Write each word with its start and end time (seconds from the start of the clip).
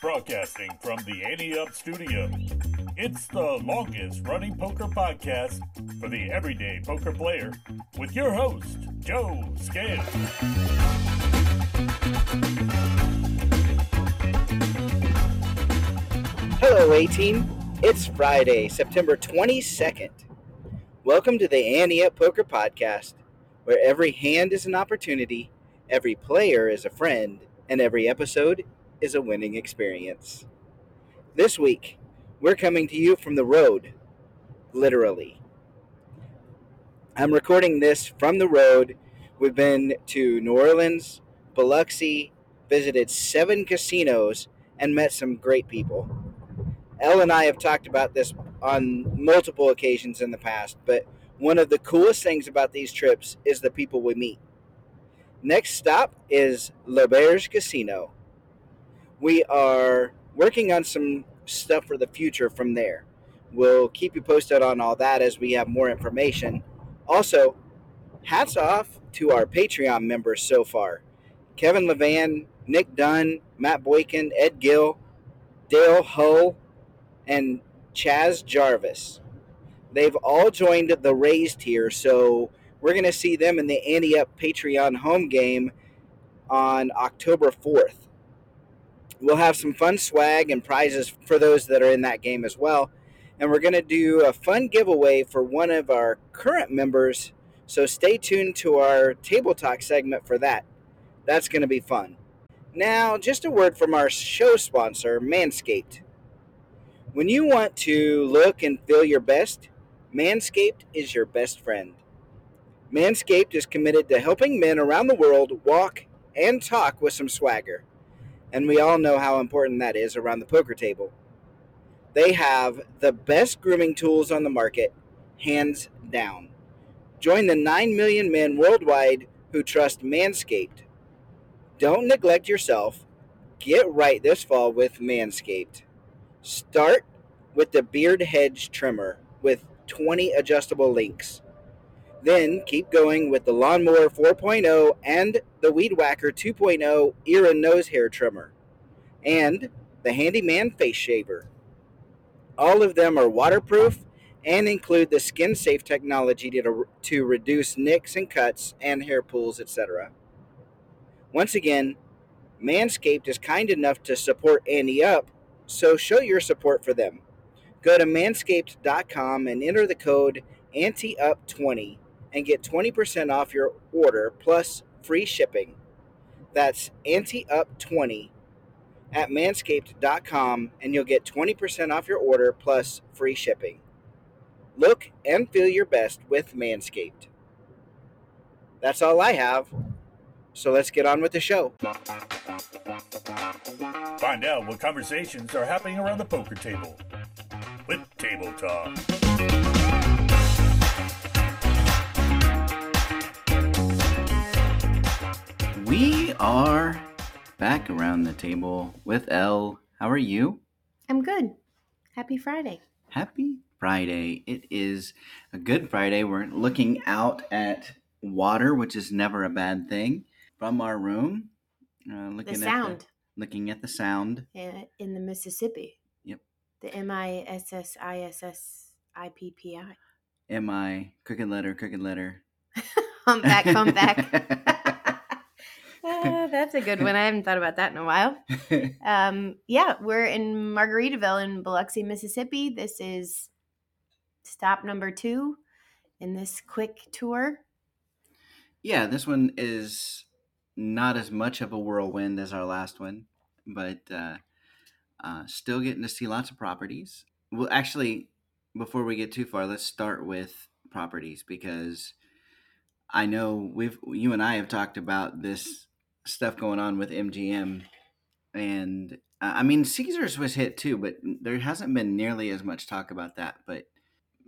Broadcasting 0.00 0.70
from 0.82 0.98
the 1.06 1.24
Ante 1.24 1.58
Up 1.58 1.72
Studio. 1.72 2.28
It's 2.98 3.26
the 3.28 3.60
longest 3.64 4.26
running 4.26 4.54
poker 4.54 4.84
podcast 4.84 5.60
for 5.98 6.10
the 6.10 6.30
everyday 6.30 6.82
poker 6.84 7.12
player 7.12 7.52
with 7.98 8.14
your 8.14 8.30
host, 8.30 8.76
Joe 8.98 9.42
Scale. 9.58 10.02
Hello, 16.60 16.92
A 16.92 17.06
Team. 17.06 17.48
It's 17.82 18.06
Friday, 18.06 18.68
September 18.68 19.16
22nd. 19.16 20.10
Welcome 21.04 21.38
to 21.38 21.48
the 21.48 21.80
Ante 21.80 22.04
Up 22.04 22.14
Poker 22.16 22.44
Podcast, 22.44 23.14
where 23.64 23.78
every 23.82 24.10
hand 24.10 24.52
is 24.52 24.66
an 24.66 24.74
opportunity, 24.74 25.50
every 25.88 26.14
player 26.14 26.68
is 26.68 26.84
a 26.84 26.90
friend, 26.90 27.40
and 27.68 27.80
every 27.80 28.08
episode 28.08 28.62
is 29.00 29.14
a 29.14 29.20
winning 29.20 29.56
experience. 29.56 30.46
This 31.34 31.58
week, 31.58 31.98
we're 32.40 32.56
coming 32.56 32.88
to 32.88 32.96
you 32.96 33.16
from 33.16 33.34
the 33.34 33.44
road, 33.44 33.92
literally. 34.72 35.40
I'm 37.16 37.32
recording 37.32 37.80
this 37.80 38.12
from 38.18 38.38
the 38.38 38.48
road. 38.48 38.96
We've 39.38 39.54
been 39.54 39.94
to 40.08 40.40
New 40.40 40.58
Orleans, 40.58 41.20
Biloxi, 41.54 42.32
visited 42.68 43.10
seven 43.10 43.64
casinos, 43.64 44.48
and 44.78 44.94
met 44.94 45.12
some 45.12 45.36
great 45.36 45.68
people. 45.68 46.08
Elle 47.00 47.20
and 47.20 47.32
I 47.32 47.44
have 47.44 47.58
talked 47.58 47.86
about 47.86 48.14
this 48.14 48.32
on 48.62 49.22
multiple 49.22 49.70
occasions 49.70 50.20
in 50.20 50.30
the 50.30 50.38
past, 50.38 50.76
but 50.86 51.06
one 51.38 51.58
of 51.58 51.68
the 51.68 51.78
coolest 51.78 52.22
things 52.22 52.48
about 52.48 52.72
these 52.72 52.92
trips 52.92 53.36
is 53.44 53.60
the 53.60 53.70
people 53.70 54.00
we 54.00 54.14
meet. 54.14 54.38
Next 55.42 55.74
stop 55.74 56.14
is 56.30 56.72
L'Auberge 56.86 57.50
Casino. 57.50 58.10
We 59.20 59.44
are 59.44 60.12
working 60.34 60.72
on 60.72 60.84
some 60.84 61.24
stuff 61.46 61.86
for 61.86 61.96
the 61.96 62.06
future 62.06 62.50
from 62.50 62.74
there. 62.74 63.04
We'll 63.52 63.88
keep 63.88 64.14
you 64.14 64.22
posted 64.22 64.62
on 64.62 64.80
all 64.80 64.96
that 64.96 65.22
as 65.22 65.38
we 65.38 65.52
have 65.52 65.68
more 65.68 65.88
information. 65.88 66.62
Also, 67.08 67.56
hats 68.24 68.56
off 68.56 69.00
to 69.12 69.30
our 69.30 69.46
Patreon 69.46 70.02
members 70.04 70.42
so 70.42 70.64
far 70.64 71.02
Kevin 71.56 71.86
Levan, 71.86 72.46
Nick 72.66 72.94
Dunn, 72.94 73.40
Matt 73.56 73.82
Boykin, 73.82 74.32
Ed 74.36 74.60
Gill, 74.60 74.98
Dale 75.70 76.02
Hull, 76.02 76.56
and 77.26 77.60
Chaz 77.94 78.44
Jarvis. 78.44 79.20
They've 79.92 80.16
all 80.16 80.50
joined 80.50 80.94
the 81.00 81.14
raised 81.14 81.60
tier, 81.60 81.88
so 81.90 82.50
we're 82.82 82.92
going 82.92 83.04
to 83.04 83.12
see 83.12 83.36
them 83.36 83.58
in 83.58 83.66
the 83.66 84.18
Up 84.18 84.28
Patreon 84.38 84.96
home 84.96 85.30
game 85.30 85.72
on 86.50 86.90
October 86.94 87.50
4th. 87.50 88.05
We'll 89.20 89.36
have 89.36 89.56
some 89.56 89.72
fun 89.72 89.98
swag 89.98 90.50
and 90.50 90.62
prizes 90.62 91.14
for 91.24 91.38
those 91.38 91.66
that 91.66 91.82
are 91.82 91.90
in 91.90 92.02
that 92.02 92.20
game 92.20 92.44
as 92.44 92.58
well. 92.58 92.90
And 93.40 93.50
we're 93.50 93.60
going 93.60 93.74
to 93.74 93.82
do 93.82 94.24
a 94.24 94.32
fun 94.32 94.68
giveaway 94.68 95.24
for 95.24 95.42
one 95.42 95.70
of 95.70 95.90
our 95.90 96.18
current 96.32 96.70
members, 96.70 97.32
so 97.66 97.86
stay 97.86 98.18
tuned 98.18 98.56
to 98.56 98.76
our 98.76 99.14
Table 99.14 99.54
Talk 99.54 99.82
segment 99.82 100.26
for 100.26 100.38
that. 100.38 100.64
That's 101.26 101.48
going 101.48 101.62
to 101.62 101.68
be 101.68 101.80
fun. 101.80 102.16
Now, 102.74 103.16
just 103.16 103.44
a 103.44 103.50
word 103.50 103.76
from 103.76 103.94
our 103.94 104.10
show 104.10 104.56
sponsor, 104.56 105.20
Manscaped. 105.20 106.00
When 107.14 107.28
you 107.28 107.46
want 107.46 107.74
to 107.76 108.24
look 108.26 108.62
and 108.62 108.78
feel 108.86 109.02
your 109.02 109.20
best, 109.20 109.70
Manscaped 110.14 110.84
is 110.92 111.14
your 111.14 111.24
best 111.26 111.60
friend. 111.60 111.94
Manscaped 112.92 113.54
is 113.54 113.66
committed 113.66 114.08
to 114.10 114.20
helping 114.20 114.60
men 114.60 114.78
around 114.78 115.06
the 115.06 115.14
world 115.14 115.60
walk 115.64 116.04
and 116.34 116.62
talk 116.62 117.00
with 117.00 117.14
some 117.14 117.28
swagger. 117.28 117.84
And 118.52 118.66
we 118.66 118.80
all 118.80 118.98
know 118.98 119.18
how 119.18 119.40
important 119.40 119.80
that 119.80 119.96
is 119.96 120.16
around 120.16 120.40
the 120.40 120.46
poker 120.46 120.74
table. 120.74 121.12
They 122.14 122.32
have 122.32 122.80
the 123.00 123.12
best 123.12 123.60
grooming 123.60 123.94
tools 123.94 124.30
on 124.32 124.42
the 124.42 124.50
market, 124.50 124.92
hands 125.38 125.88
down. 126.10 126.48
Join 127.20 127.46
the 127.46 127.56
9 127.56 127.96
million 127.96 128.30
men 128.30 128.56
worldwide 128.56 129.26
who 129.52 129.62
trust 129.62 130.02
Manscaped. 130.02 130.82
Don't 131.78 132.08
neglect 132.08 132.48
yourself. 132.48 133.04
Get 133.58 133.90
right 133.90 134.22
this 134.22 134.44
fall 134.44 134.72
with 134.72 135.00
Manscaped. 135.00 135.82
Start 136.42 137.04
with 137.54 137.72
the 137.72 137.82
Beard 137.82 138.22
Hedge 138.22 138.70
Trimmer 138.70 139.18
with 139.42 139.64
20 139.86 140.32
adjustable 140.32 140.92
links. 140.92 141.42
Then 142.22 142.62
keep 142.66 142.90
going 142.90 143.30
with 143.30 143.44
the 143.44 143.52
Lawnmower 143.52 144.08
4.0 144.08 144.96
and 145.04 145.40
the 145.60 145.72
Weed 145.72 145.96
Whacker 145.96 146.32
2.0 146.32 147.14
ear 147.26 147.46
and 147.46 147.60
nose 147.60 147.88
hair 147.88 148.08
trimmer, 148.08 148.52
and 149.24 149.68
the 150.02 150.12
Handyman 150.12 150.70
Face 150.72 150.96
Shaver. 150.96 151.48
All 152.58 152.82
of 152.82 152.94
them 152.94 153.18
are 153.18 153.28
waterproof 153.28 153.98
and 154.44 154.68
include 154.68 155.10
the 155.10 155.20
skin 155.20 155.54
safe 155.54 155.82
technology 155.82 156.50
to, 156.50 156.86
to 157.02 157.24
reduce 157.24 157.76
nicks 157.76 158.16
and 158.16 158.30
cuts 158.30 158.74
and 158.80 159.04
hair 159.04 159.22
pulls, 159.22 159.60
etc. 159.60 160.10
Once 161.32 161.54
again, 161.54 161.96
Manscaped 162.62 163.28
is 163.28 163.38
kind 163.38 163.68
enough 163.68 164.02
to 164.04 164.16
support 164.16 164.62
Ante 164.68 165.04
Up, 165.04 165.30
so 165.66 165.96
show 165.96 166.20
your 166.20 166.40
support 166.40 166.84
for 166.84 166.94
them. 166.94 167.20
Go 167.82 167.98
to 167.98 168.04
manscaped.com 168.04 169.46
and 169.46 169.62
enter 169.62 169.86
the 169.86 169.94
code 169.94 170.42
ANTEUP20 170.74 171.98
and 172.36 172.44
get 172.44 172.62
20% 172.62 173.32
off 173.32 173.54
your 173.54 173.72
order 173.92 174.32
plus 174.38 174.82
free 175.02 175.24
shipping. 175.24 175.74
That's 176.52 176.90
ANTEUP20 177.06 178.28
at 179.12 179.30
manscaped.com 179.30 180.70
and 180.82 180.94
you'll 180.94 181.04
get 181.04 181.24
20% 181.24 181.92
off 181.92 182.06
your 182.06 182.18
order 182.18 182.52
plus 182.52 183.00
free 183.14 183.34
shipping. 183.34 183.80
Look 184.76 185.10
and 185.24 185.50
feel 185.50 185.66
your 185.66 185.86
best 185.86 186.20
with 186.28 186.54
Manscaped. 186.54 187.28
That's 188.82 189.00
all 189.00 189.22
I 189.22 189.32
have. 189.32 189.68
So 190.52 190.72
let's 190.72 190.90
get 190.90 191.06
on 191.06 191.22
with 191.22 191.32
the 191.32 191.40
show. 191.40 191.72
Find 194.18 194.44
out 194.44 194.66
what 194.66 194.78
conversations 194.78 195.54
are 195.54 195.64
happening 195.64 195.98
around 195.98 196.18
the 196.18 196.24
poker 196.26 196.54
table 196.54 196.98
with 197.86 198.00
Table 198.18 198.52
Talk. 198.52 199.65
We 205.86 206.32
are 206.34 207.00
back 207.58 207.88
around 207.90 208.24
the 208.24 208.32
table 208.32 208.94
with 209.04 209.26
Elle. 209.30 209.78
How 209.98 210.10
are 210.10 210.16
you? 210.16 210.60
I'm 211.08 211.22
good. 211.22 211.52
Happy 212.14 212.36
Friday. 212.36 212.80
Happy 213.10 213.56
Friday. 213.78 214.42
It 214.46 214.64
is 214.70 215.14
a 215.52 215.58
good 215.58 215.88
Friday. 215.90 216.24
We're 216.24 216.46
looking 216.46 217.02
out 217.06 217.42
at 217.50 217.92
water, 218.20 218.74
which 218.74 218.96
is 218.96 219.12
never 219.12 219.44
a 219.44 219.50
bad 219.50 219.88
thing, 219.88 220.24
from 220.58 220.80
our 220.80 220.98
room. 220.98 221.50
Uh, 222.10 222.30
looking 222.30 222.54
at 222.54 222.60
The 222.60 222.66
At 222.66 222.72
sound 222.72 223.00
the, 223.00 223.06
looking 223.40 223.70
at 223.70 223.82
the 223.82 223.88
sound. 223.88 224.46
i- 224.54 224.88
in 224.98 225.14
the 225.14 225.20
Mississippi. 225.20 225.98
Yep. 226.24 226.40
The 226.82 226.94
M 226.94 227.10
I 227.10 227.44
S 227.46 227.72
S 227.72 227.96
I 228.00 228.20
S 228.20 228.42
S 228.42 228.92
I 229.14 229.30
P 229.34 229.52
P 229.56 229.76
I. 229.76 229.96
Am 230.52 230.68
I 230.70 231.10
crooked 231.24 231.48
letter, 231.48 231.74
crooked 231.74 232.00
letter? 232.00 232.42
Humpback, 233.26 233.64
humpback. 233.66 234.72
Ah, 236.06 236.46
that's 236.50 236.74
a 236.74 236.80
good 236.80 237.02
one. 237.02 237.16
I 237.16 237.26
haven't 237.26 237.44
thought 237.44 237.58
about 237.58 237.76
that 237.76 237.92
in 237.92 237.98
a 237.98 238.04
while. 238.04 238.36
Um, 239.04 239.56
yeah, 239.68 239.94
we're 240.00 240.24
in 240.26 240.74
Margaritaville 240.74 241.42
in 241.44 241.62
Biloxi, 241.62 242.02
Mississippi. 242.02 242.70
This 242.70 243.00
is 243.00 243.48
stop 244.42 244.84
number 244.84 245.10
two 245.10 245.56
in 246.20 246.34
this 246.34 246.60
quick 246.66 246.98
tour. 247.12 247.60
yeah, 248.82 249.06
this 249.06 249.26
one 249.26 249.52
is 249.56 250.24
not 250.76 251.16
as 251.16 251.30
much 251.30 251.60
of 251.60 251.72
a 251.72 251.78
whirlwind 251.78 252.38
as 252.40 252.52
our 252.52 252.64
last 252.64 253.00
one, 253.00 253.26
but 253.66 253.98
uh, 254.10 254.36
uh, 255.22 255.46
still 255.46 255.80
getting 255.80 256.02
to 256.02 256.08
see 256.08 256.26
lots 256.26 256.50
of 256.50 256.58
properties. 256.58 257.24
Well, 257.52 257.68
actually, 257.70 258.28
before 258.76 259.04
we 259.04 259.16
get 259.16 259.32
too 259.32 259.44
far, 259.44 259.66
let's 259.66 259.82
start 259.84 260.26
with 260.26 260.68
properties 260.90 261.44
because 261.46 262.14
I 263.10 263.26
know 263.26 263.70
we've 263.72 263.98
you 264.06 264.32
and 264.32 264.42
I 264.42 264.56
have 264.56 264.68
talked 264.68 264.96
about 264.96 265.42
this 265.42 265.86
stuff 266.26 266.56
going 266.56 266.78
on 266.78 266.98
with 266.98 267.10
MGM, 267.10 267.84
and 268.54 269.18
Uh, 269.40 269.52
I 269.56 269.62
mean, 269.62 269.84
Caesars 269.84 270.38
was 270.38 270.54
hit 270.54 270.76
too, 270.78 270.96
but 270.96 271.16
there 271.22 271.58
hasn't 271.58 271.94
been 271.94 272.16
nearly 272.16 272.50
as 272.50 272.64
much 272.64 272.86
talk 272.86 273.10
about 273.10 273.36
that. 273.36 273.56
But 273.66 273.84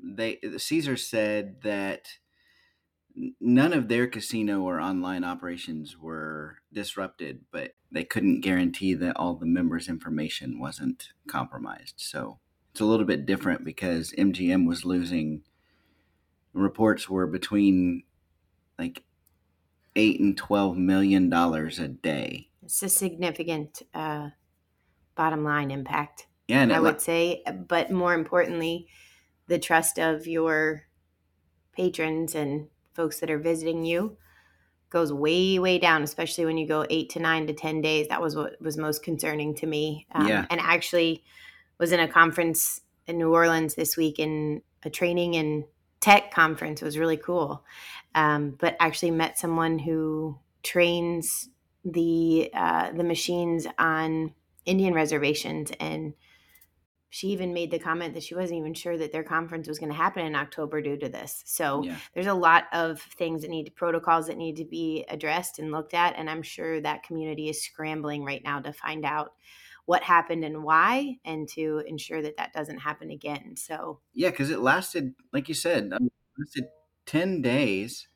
they 0.02 0.38
Caesars 0.56 1.06
said 1.06 1.60
that 1.62 2.08
none 3.40 3.72
of 3.72 3.88
their 3.88 4.06
casino 4.06 4.62
or 4.62 4.80
online 4.80 5.25
operations 5.25 5.98
were 5.98 6.58
disrupted, 6.72 7.44
but 7.50 7.72
they 7.90 8.04
couldn't 8.04 8.40
guarantee 8.40 8.94
that 8.94 9.16
all 9.16 9.34
the 9.34 9.46
members' 9.46 9.88
information 9.88 10.60
wasn't 10.60 11.08
compromised. 11.26 11.94
So 11.98 12.38
it's 12.70 12.80
a 12.80 12.84
little 12.84 13.06
bit 13.06 13.26
different 13.26 13.64
because 13.64 14.12
MGM 14.16 14.66
was 14.66 14.84
losing. 14.84 15.42
Reports 16.52 17.08
were 17.08 17.26
between 17.26 18.04
like 18.78 19.04
eight 19.98 20.20
and 20.20 20.36
twelve 20.36 20.76
million 20.76 21.28
dollars 21.28 21.78
a 21.78 21.88
day. 21.88 22.48
It's 22.62 22.82
a 22.82 22.88
significant 22.88 23.82
uh, 23.92 24.30
bottom 25.14 25.44
line 25.44 25.70
impact. 25.70 26.26
Yeah, 26.46 26.66
I 26.72 26.80
would 26.80 27.00
say, 27.00 27.42
but 27.66 27.90
more 27.90 28.14
importantly, 28.14 28.88
the 29.48 29.58
trust 29.58 29.98
of 29.98 30.26
your 30.26 30.84
patrons 31.72 32.34
and 32.34 32.68
folks 32.94 33.20
that 33.20 33.30
are 33.30 33.38
visiting 33.38 33.84
you 33.84 34.16
goes 34.90 35.12
way 35.12 35.58
way 35.58 35.78
down 35.78 36.02
especially 36.02 36.44
when 36.44 36.56
you 36.58 36.66
go 36.66 36.84
eight 36.90 37.10
to 37.10 37.20
nine 37.20 37.46
to 37.46 37.52
ten 37.52 37.80
days 37.80 38.08
that 38.08 38.20
was 38.22 38.34
what 38.34 38.60
was 38.60 38.76
most 38.76 39.02
concerning 39.02 39.54
to 39.54 39.66
me 39.66 40.06
um, 40.12 40.26
Yeah. 40.26 40.46
and 40.50 40.60
actually 40.60 41.22
was 41.78 41.92
in 41.92 42.00
a 42.00 42.08
conference 42.08 42.80
in 43.06 43.18
new 43.18 43.32
orleans 43.32 43.74
this 43.74 43.96
week 43.96 44.18
in 44.18 44.62
a 44.82 44.90
training 44.90 45.36
and 45.36 45.64
tech 46.00 46.30
conference 46.30 46.82
was 46.82 46.98
really 46.98 47.16
cool 47.16 47.64
um, 48.14 48.56
but 48.58 48.76
actually 48.80 49.10
met 49.10 49.38
someone 49.38 49.78
who 49.78 50.38
trains 50.62 51.48
the 51.84 52.50
uh, 52.54 52.92
the 52.92 53.04
machines 53.04 53.66
on 53.78 54.32
indian 54.64 54.94
reservations 54.94 55.70
and 55.80 56.14
she 57.10 57.28
even 57.28 57.54
made 57.54 57.70
the 57.70 57.78
comment 57.78 58.12
that 58.14 58.22
she 58.22 58.34
wasn't 58.34 58.58
even 58.58 58.74
sure 58.74 58.98
that 58.98 59.12
their 59.12 59.22
conference 59.22 59.66
was 59.66 59.78
going 59.78 59.90
to 59.90 59.96
happen 59.96 60.26
in 60.26 60.36
October 60.36 60.82
due 60.82 60.98
to 60.98 61.08
this. 61.08 61.42
So 61.46 61.82
yeah. 61.82 61.96
there's 62.12 62.26
a 62.26 62.34
lot 62.34 62.64
of 62.72 63.00
things 63.00 63.40
that 63.40 63.50
need 63.50 63.74
protocols 63.74 64.26
that 64.26 64.36
need 64.36 64.56
to 64.56 64.64
be 64.66 65.06
addressed 65.08 65.58
and 65.58 65.72
looked 65.72 65.94
at 65.94 66.14
and 66.16 66.28
i'm 66.28 66.42
sure 66.42 66.80
that 66.80 67.02
community 67.02 67.48
is 67.48 67.62
scrambling 67.62 68.24
right 68.24 68.42
now 68.44 68.60
to 68.60 68.72
find 68.72 69.04
out 69.04 69.32
what 69.88 70.02
happened 70.02 70.44
and 70.44 70.62
why 70.62 71.17
and 71.25 71.49
to 71.49 71.82
ensure 71.87 72.20
that 72.20 72.37
that 72.37 72.52
doesn't 72.52 72.76
happen 72.76 73.11
again 73.11 73.56
so 73.56 74.00
Yeah, 74.12 74.29
because 74.29 74.50
it 74.50 74.58
lasted, 74.61 75.14
like 75.32 75.49
you 75.49 75.55
said, 75.55 75.90
lasted 76.38 76.67
10 77.06 77.40
days 77.40 78.06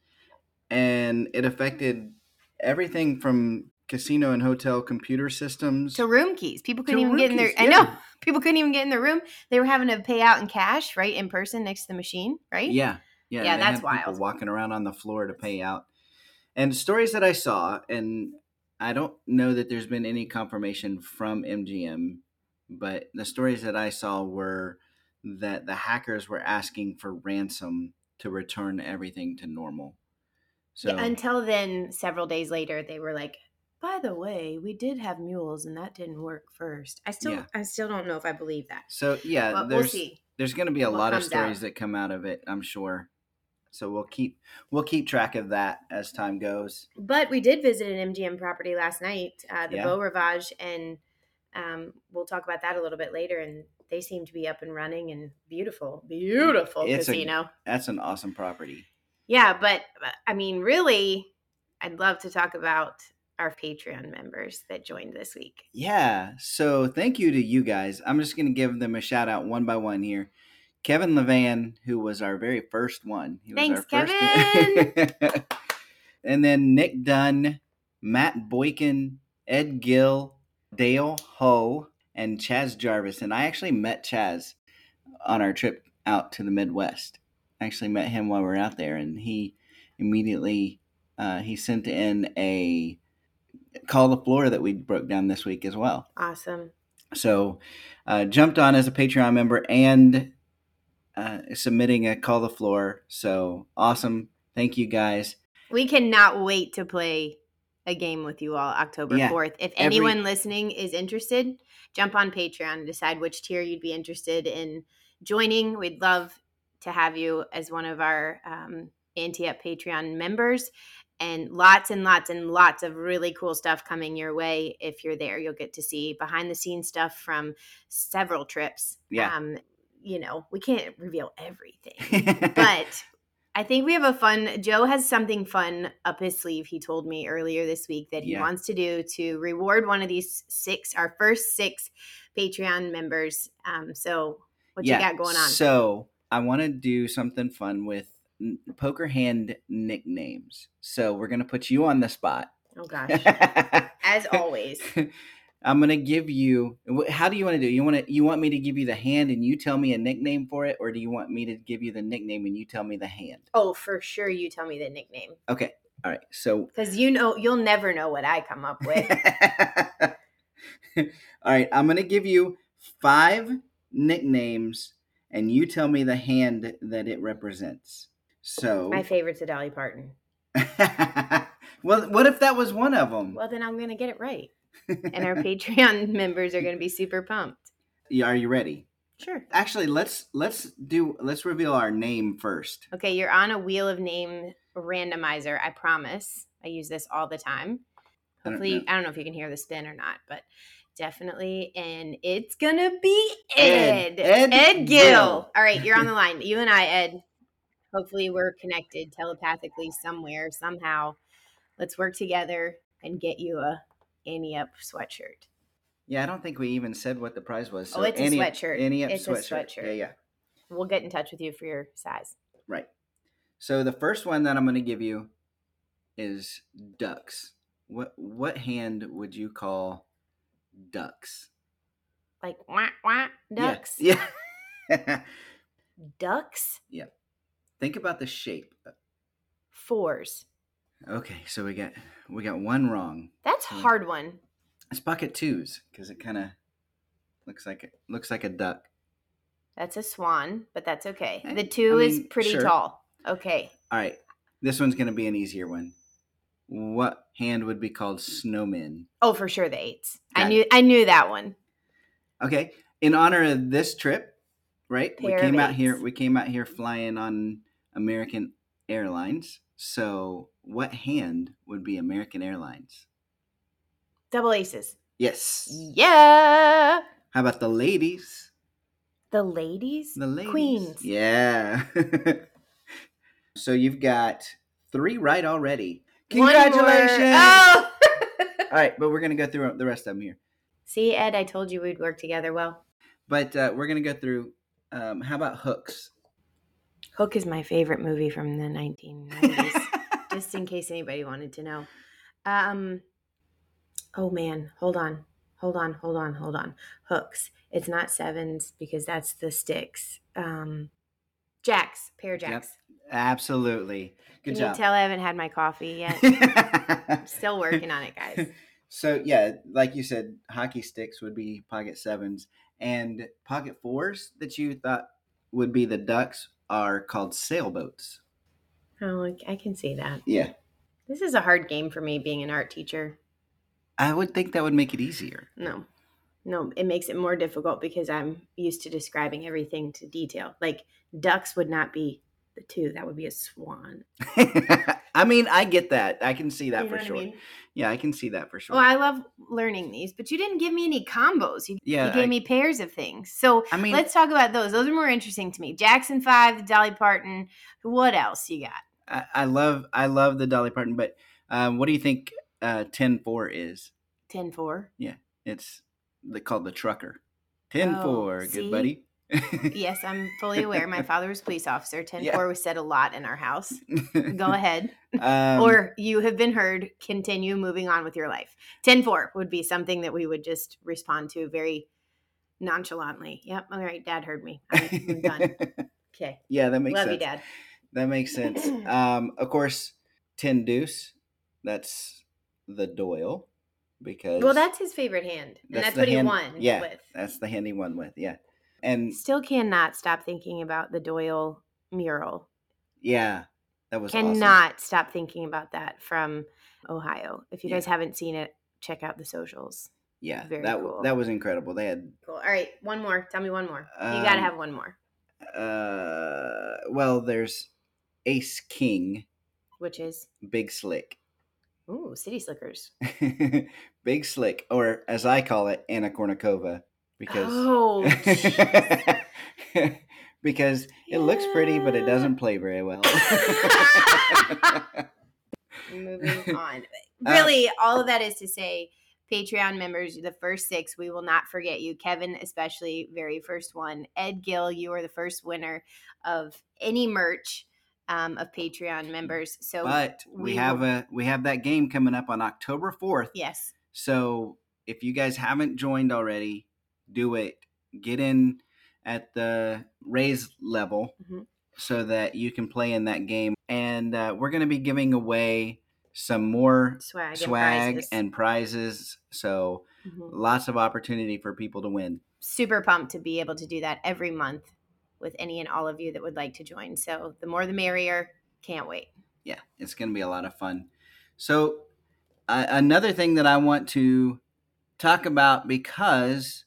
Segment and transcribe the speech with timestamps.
[0.69, 2.13] and it affected
[2.61, 5.95] everything from casino and hotel computer systems.
[5.95, 7.89] to room keys people couldn't even get in their rookies, i know
[8.21, 10.95] people couldn't even get in their room they were having to pay out in cash
[10.95, 12.99] right in person next to the machine right Yeah.
[13.31, 14.19] Yeah, Yeah, that's wild.
[14.19, 15.87] walking around on the floor to pay out.
[16.55, 18.35] And stories that I saw, and
[18.83, 22.23] I don't know that there's been any confirmation from MGM,
[22.69, 24.79] but the stories that I saw were
[25.25, 29.97] that the hackers were asking for ransom to return everything to normal.
[30.75, 33.37] So Yeah, until then several days later they were like
[33.81, 37.45] by the way we did have mules and that didn't work first i still Yeah.
[37.55, 40.55] i still don't know if i believe that So yeah, but we'll there's see there's
[40.55, 41.61] going to be a what lot of stories out.
[41.63, 43.11] that come out of it, I'm sure.
[43.73, 44.39] So we'll keep
[44.71, 46.89] we'll keep track of that as time goes.
[46.97, 49.85] But we did visit an MGM property last night, uh, the Yeah.
[49.85, 50.99] Beau Rivage, and
[51.55, 53.41] um, we'll talk about that a little bit later.
[53.41, 57.51] And they seem to be up and running and beautiful, beautiful It's a- casino.
[57.67, 58.87] That's an awesome property.
[59.27, 59.83] yeah, but
[60.27, 61.27] I mean, really,
[61.81, 62.95] I'd love to talk about
[63.39, 65.63] our Patreon members that joined this week.
[65.73, 66.33] Yeah.
[66.39, 68.01] So thank you to you guys.
[68.07, 70.31] I'm just going to give them a shout out one by one here.
[70.83, 73.39] Kevin Levan, who was our very first one.
[73.43, 75.45] He was Thanks, our first-
[76.25, 77.61] and then Nick Dunn,
[78.01, 80.35] Matt Boykin, Ed Gill,
[80.75, 83.23] Dale Ho, and Chaz Jarvis.
[83.23, 84.55] And I actually met Chaz
[85.25, 87.19] on our trip out to the Midwest.
[87.61, 89.55] I actually met him while we were out there, and he
[89.99, 90.81] immediately
[91.17, 92.99] uh, he sent in a
[93.87, 96.09] call the floor that we broke down this week as well.
[96.17, 96.73] Awesome.
[97.15, 97.61] So,
[98.07, 100.33] uh, jumped on as a Patreon member and
[101.17, 103.03] uh, submitting a call the floor.
[103.09, 104.29] So awesome!
[104.55, 105.37] Thank you guys.
[105.71, 107.39] We cannot wait to play
[107.87, 109.55] a game with you all October Yeah, 4th.
[109.59, 111.57] If every- anyone listening is interested,
[111.95, 114.85] jump on Patreon and decide which tier you'd be interested in
[115.23, 115.79] joining.
[115.79, 116.39] We'd love
[116.83, 120.71] to have you as one of our um, Ante Up Patreon members.
[121.21, 124.77] And lots and lots and lots of really cool stuff coming your way.
[124.81, 127.55] If you're there, you'll get to see behind the scenes stuff from
[127.89, 128.99] several trips.
[129.09, 129.33] Yeah.
[129.35, 129.59] Um,
[130.05, 133.05] you know, we can't reveal everything but
[133.55, 134.63] I think we have a fun.
[134.63, 136.67] Joe has something fun up his sleeve.
[136.67, 138.41] He told me earlier this week that he Yeah.
[138.41, 141.91] wants to do to reward one of these six, our first six
[142.39, 143.51] Patreon members.
[143.67, 144.39] Um, so
[144.73, 145.49] what you got going on?
[145.51, 148.07] So I want to do something fun with
[148.79, 150.69] poker hand nicknames.
[150.81, 152.51] So we're gonna put you on the spot.
[152.79, 153.11] oh gosh,
[154.03, 154.81] as always.
[155.65, 156.79] I'm gonna give you.
[157.09, 157.69] How do you want to do?
[157.69, 158.13] You want to?
[158.13, 160.67] You want me to give you the hand and you tell me a nickname for
[160.67, 162.97] it, or do you want me to give you the nickname and you tell me
[162.97, 163.43] the hand?
[163.55, 164.29] Oh, for sure.
[164.29, 165.73] You tell me the nickname Okay.
[166.05, 166.21] All right.
[166.31, 166.63] So.
[166.75, 169.11] because you know you'll never know what I come up with.
[171.45, 171.69] All right.
[171.73, 172.59] I'm gonna give you
[173.01, 173.51] five
[173.93, 174.95] nicknames,
[175.31, 178.09] and you tell me the hand that it represents.
[178.43, 178.89] So.
[178.91, 180.13] My favorite's a Dolly Parton.
[181.83, 183.35] well, what if that was one of them?
[183.35, 184.51] Well, then I'm gonna get it right,
[184.89, 187.59] and our Patreon members are gonna be super pumped.
[188.23, 188.87] Are you ready?
[189.19, 189.45] Sure.
[189.53, 192.89] Actually, let's let's do let's reveal our name first.
[192.93, 195.59] Okay, you're on a wheel of name randomizer.
[195.63, 196.47] I promise.
[196.65, 197.81] I use this all the time.
[198.45, 198.85] I don't Hopefully, know.
[198.89, 200.43] I don't know if you can hear the spin or not, but
[200.97, 201.73] definitely.
[201.77, 204.19] And it's gonna be Ed.
[204.19, 204.53] Ed.
[204.53, 204.87] Ed Gill.
[204.87, 205.51] Gill.
[205.55, 206.43] All right, you're on the line.
[206.43, 207.23] You and I, Ed.
[207.95, 211.15] Hopefully, we're connected telepathically somewhere, somehow.
[211.79, 213.83] Let's work together and get you a
[214.27, 215.47] Ante Up sweatshirt.
[216.07, 217.93] Yeah, I don't think we even said what the prize was.
[217.95, 218.81] Oh, it's a sweatshirt.
[218.81, 219.67] Ante Up It's sweatshirt.
[219.67, 219.87] sweatshirt.
[219.87, 220.13] Yeah, yeah.
[220.69, 222.37] We'll get in touch with you for your size.
[222.67, 222.87] Right.
[223.59, 225.29] So the first one that I'm going to give you
[226.17, 226.63] is
[226.99, 227.53] ducks.
[227.89, 230.07] What what hand would you call
[230.91, 231.51] ducks?
[232.43, 233.97] Like wah, wah, ducks.
[233.99, 234.21] Yeah.
[234.89, 235.23] yeah.
[236.19, 236.81] Ducks.
[236.91, 237.05] Yeah.
[237.81, 238.75] Think about the shape.
[239.71, 240.47] Fours.
[241.09, 241.93] Okay, so we got
[242.29, 243.31] we got one wrong.
[243.45, 244.39] That's hard one.
[244.91, 246.45] It's pocket twos because it kind of
[247.47, 248.85] looks like it looks like a duck.
[249.77, 251.43] That's a swan, but that's okay.
[251.45, 252.63] Eh, The two I is pretty sure.
[252.63, 253.05] tall.
[253.27, 253.71] Okay.
[253.91, 254.17] All right,
[254.61, 255.93] this one's going to be an easier one.
[256.69, 259.07] What hand would be called snowmen?
[259.21, 260.19] Oh, for sure the eights.
[260.35, 261.57] I Got knew I knew that one.
[262.43, 264.35] Okay, in honor of this trip,
[264.89, 265.17] right?
[265.17, 266.01] Pair we came out here.
[266.01, 267.61] We came out here flying on
[267.95, 268.53] American
[268.89, 269.61] Airlines.
[269.85, 273.09] So, what hand would be American Airlines?
[274.31, 274.95] Double aces.
[275.19, 275.69] Yes.
[275.73, 277.01] Yeah.
[277.31, 278.53] How about the ladies?
[279.33, 280.15] The ladies?
[280.15, 280.51] The ladies.
[280.53, 281.05] Queens.
[281.05, 281.83] Yeah.
[283.57, 284.45] so you've got
[284.93, 286.05] three right already.
[286.31, 287.35] Congratulations!
[287.37, 287.91] Oh.
[288.41, 290.39] All right, but we're gonna go through the rest of them here.
[290.85, 292.85] See, Ed, I told you we'd work together well.
[293.27, 294.53] But uh, we're gonna go through.
[294.93, 296.11] Um, how about hooks?
[297.17, 299.83] Hook is my favorite movie from the 1990s,
[300.33, 301.87] just in case anybody wanted to know.
[302.47, 303.03] Um,
[304.17, 305.25] oh man, hold on,
[305.57, 306.75] hold on, hold on, hold on.
[307.05, 307.51] Hooks.
[307.71, 310.21] It's not sevens because that's the sticks.
[310.37, 310.91] Um,
[311.63, 312.51] jacks, pair of Yep.
[312.51, 312.69] jacks.
[313.11, 314.15] Absolutely.
[314.45, 314.77] Good Can job.
[314.77, 316.19] you tell I haven't had my coffee yet?
[316.23, 318.49] I'm Still working on it, guys.
[318.95, 324.59] So yeah, like you said, hockey sticks would be pocket sevens, and pocket fours that
[324.59, 325.07] you thought
[325.51, 328.21] would be the ducks are called sailboats.
[329.01, 330.23] Oh, I- I can see that.
[330.27, 330.55] Yeah,
[331.07, 333.19] This is a hard game for me being an art teacher.
[333.99, 335.51] I would think that would make it easier.
[335.57, 335.85] No,
[336.45, 340.57] no, it makes it more difficult because I'm used to describing everything to detail.
[340.61, 340.87] Like
[341.19, 342.22] ducks would not be
[342.57, 344.05] the two, that would be a swan.
[345.15, 346.19] I mean, I get that.
[346.21, 347.17] I can see that You know for what I sure.
[347.17, 347.35] mean?
[347.75, 348.77] Yeah, I can see that for sure.
[348.77, 351.69] Well, I love learning these, but you didn't give me any combos.
[351.69, 353.33] You, yeah, you gave I, me pairs of things.
[353.33, 354.73] So I mean, let's talk about those.
[354.73, 355.75] Those are more interesting to me.
[355.75, 357.49] Jackson Five, the Dolly Parton.
[357.83, 358.73] What else you got?
[359.09, 360.97] I, I love, I love the Dolly Parton.
[360.97, 361.17] But
[361.49, 363.93] um, what do you think uh, ten four is?
[364.33, 364.91] 10 4.
[365.45, 365.83] It's
[366.27, 367.21] the, called the trucker.
[367.71, 369.03] Ten four, Oh, good buddy.
[369.75, 370.87] Yes, I'm fully aware.
[370.87, 372.03] My father was a police officer.
[372.03, 372.35] 10 Yeah.
[372.35, 373.73] 4 was said a lot in our house.
[374.37, 374.91] Go ahead.
[375.21, 378.55] um, or you have been heard continue moving on with your life
[378.87, 381.87] 10-4 would be something that we would just respond to very
[382.61, 385.55] nonchalantly yep all right dad heard me i'm, I'm done
[386.15, 387.13] okay yeah, that makes love sense.
[387.15, 387.43] you dad
[387.93, 388.67] That makes sense.
[388.87, 389.93] Um, of course,
[390.39, 391.13] ten deuce.
[391.65, 392.25] That's
[392.67, 393.49] the Doyle
[394.03, 396.81] because well that's his favorite hand and That's that's, what he won yeah.
[396.81, 398.15] with that's the hand he won with.
[398.17, 398.37] Yeah,
[398.83, 402.49] and still cannot stop thinking about the doyle mural.
[403.01, 403.45] Yeah,
[403.91, 404.33] that was awesome.
[404.35, 406.45] cannot stop thinking about that from
[406.89, 407.45] ohio.
[407.51, 407.77] If you Yeah.
[407.77, 409.91] guys haven't seen it check out the socials.
[410.21, 411.03] Yeah, very that cool.
[411.03, 411.75] that was incredible.
[411.75, 412.37] They had cool.
[412.37, 413.27] All right one more.
[413.31, 413.89] Tell me one more.
[414.01, 414.97] You gotta Um, have one more.
[415.55, 417.71] uh, well, there's
[418.27, 419.25] Ace King,
[419.79, 420.29] which is?
[420.51, 421.19] Big Slick,
[421.91, 422.93] ooh city slickers.
[424.05, 426.83] Big Slick, or as I call it, Anna Kournikova,
[427.19, 428.03] because oh
[430.43, 433.03] because it looks pretty, but it doesn't play very well.
[435.93, 436.83] moving on.
[437.27, 438.91] Uh, Really, all of that is to say,
[439.33, 441.95] Patreon members, the first six, we will not forget you.
[441.95, 444.07] Kevin, especially, very first one.
[444.17, 445.85] Ed Gill, you are the first winner
[446.25, 447.67] of any merch
[448.09, 449.57] um, of Patreon members.
[449.61, 452.91] So, but we, we have will- a we have that game coming up on October
[452.91, 453.31] fourth.
[453.35, 456.67] yes, So if you guys haven't joined already,
[457.13, 457.59] do it.
[458.01, 458.61] Get in
[459.05, 461.47] at the raise level Mhm.
[461.77, 463.55] so that you can play in that game.
[463.69, 465.81] And uh, we're going to be giving away
[466.13, 469.19] some more swag, swag and, and prizes.
[469.31, 470.21] So prizes.
[470.21, 470.31] Mhm.
[470.33, 472.21] lots of opportunity for people to win.
[472.45, 474.73] super pumped to be able to do that every month
[475.21, 476.97] with any and all of you that would like to join.
[476.97, 478.31] So, the more the merrier.
[478.63, 479.09] Can't wait.
[479.45, 480.89] yeah, it's going to be a lot of fun.
[481.37, 481.85] So,
[482.49, 484.41] uh, another thing that I want to
[484.99, 486.65] talk about because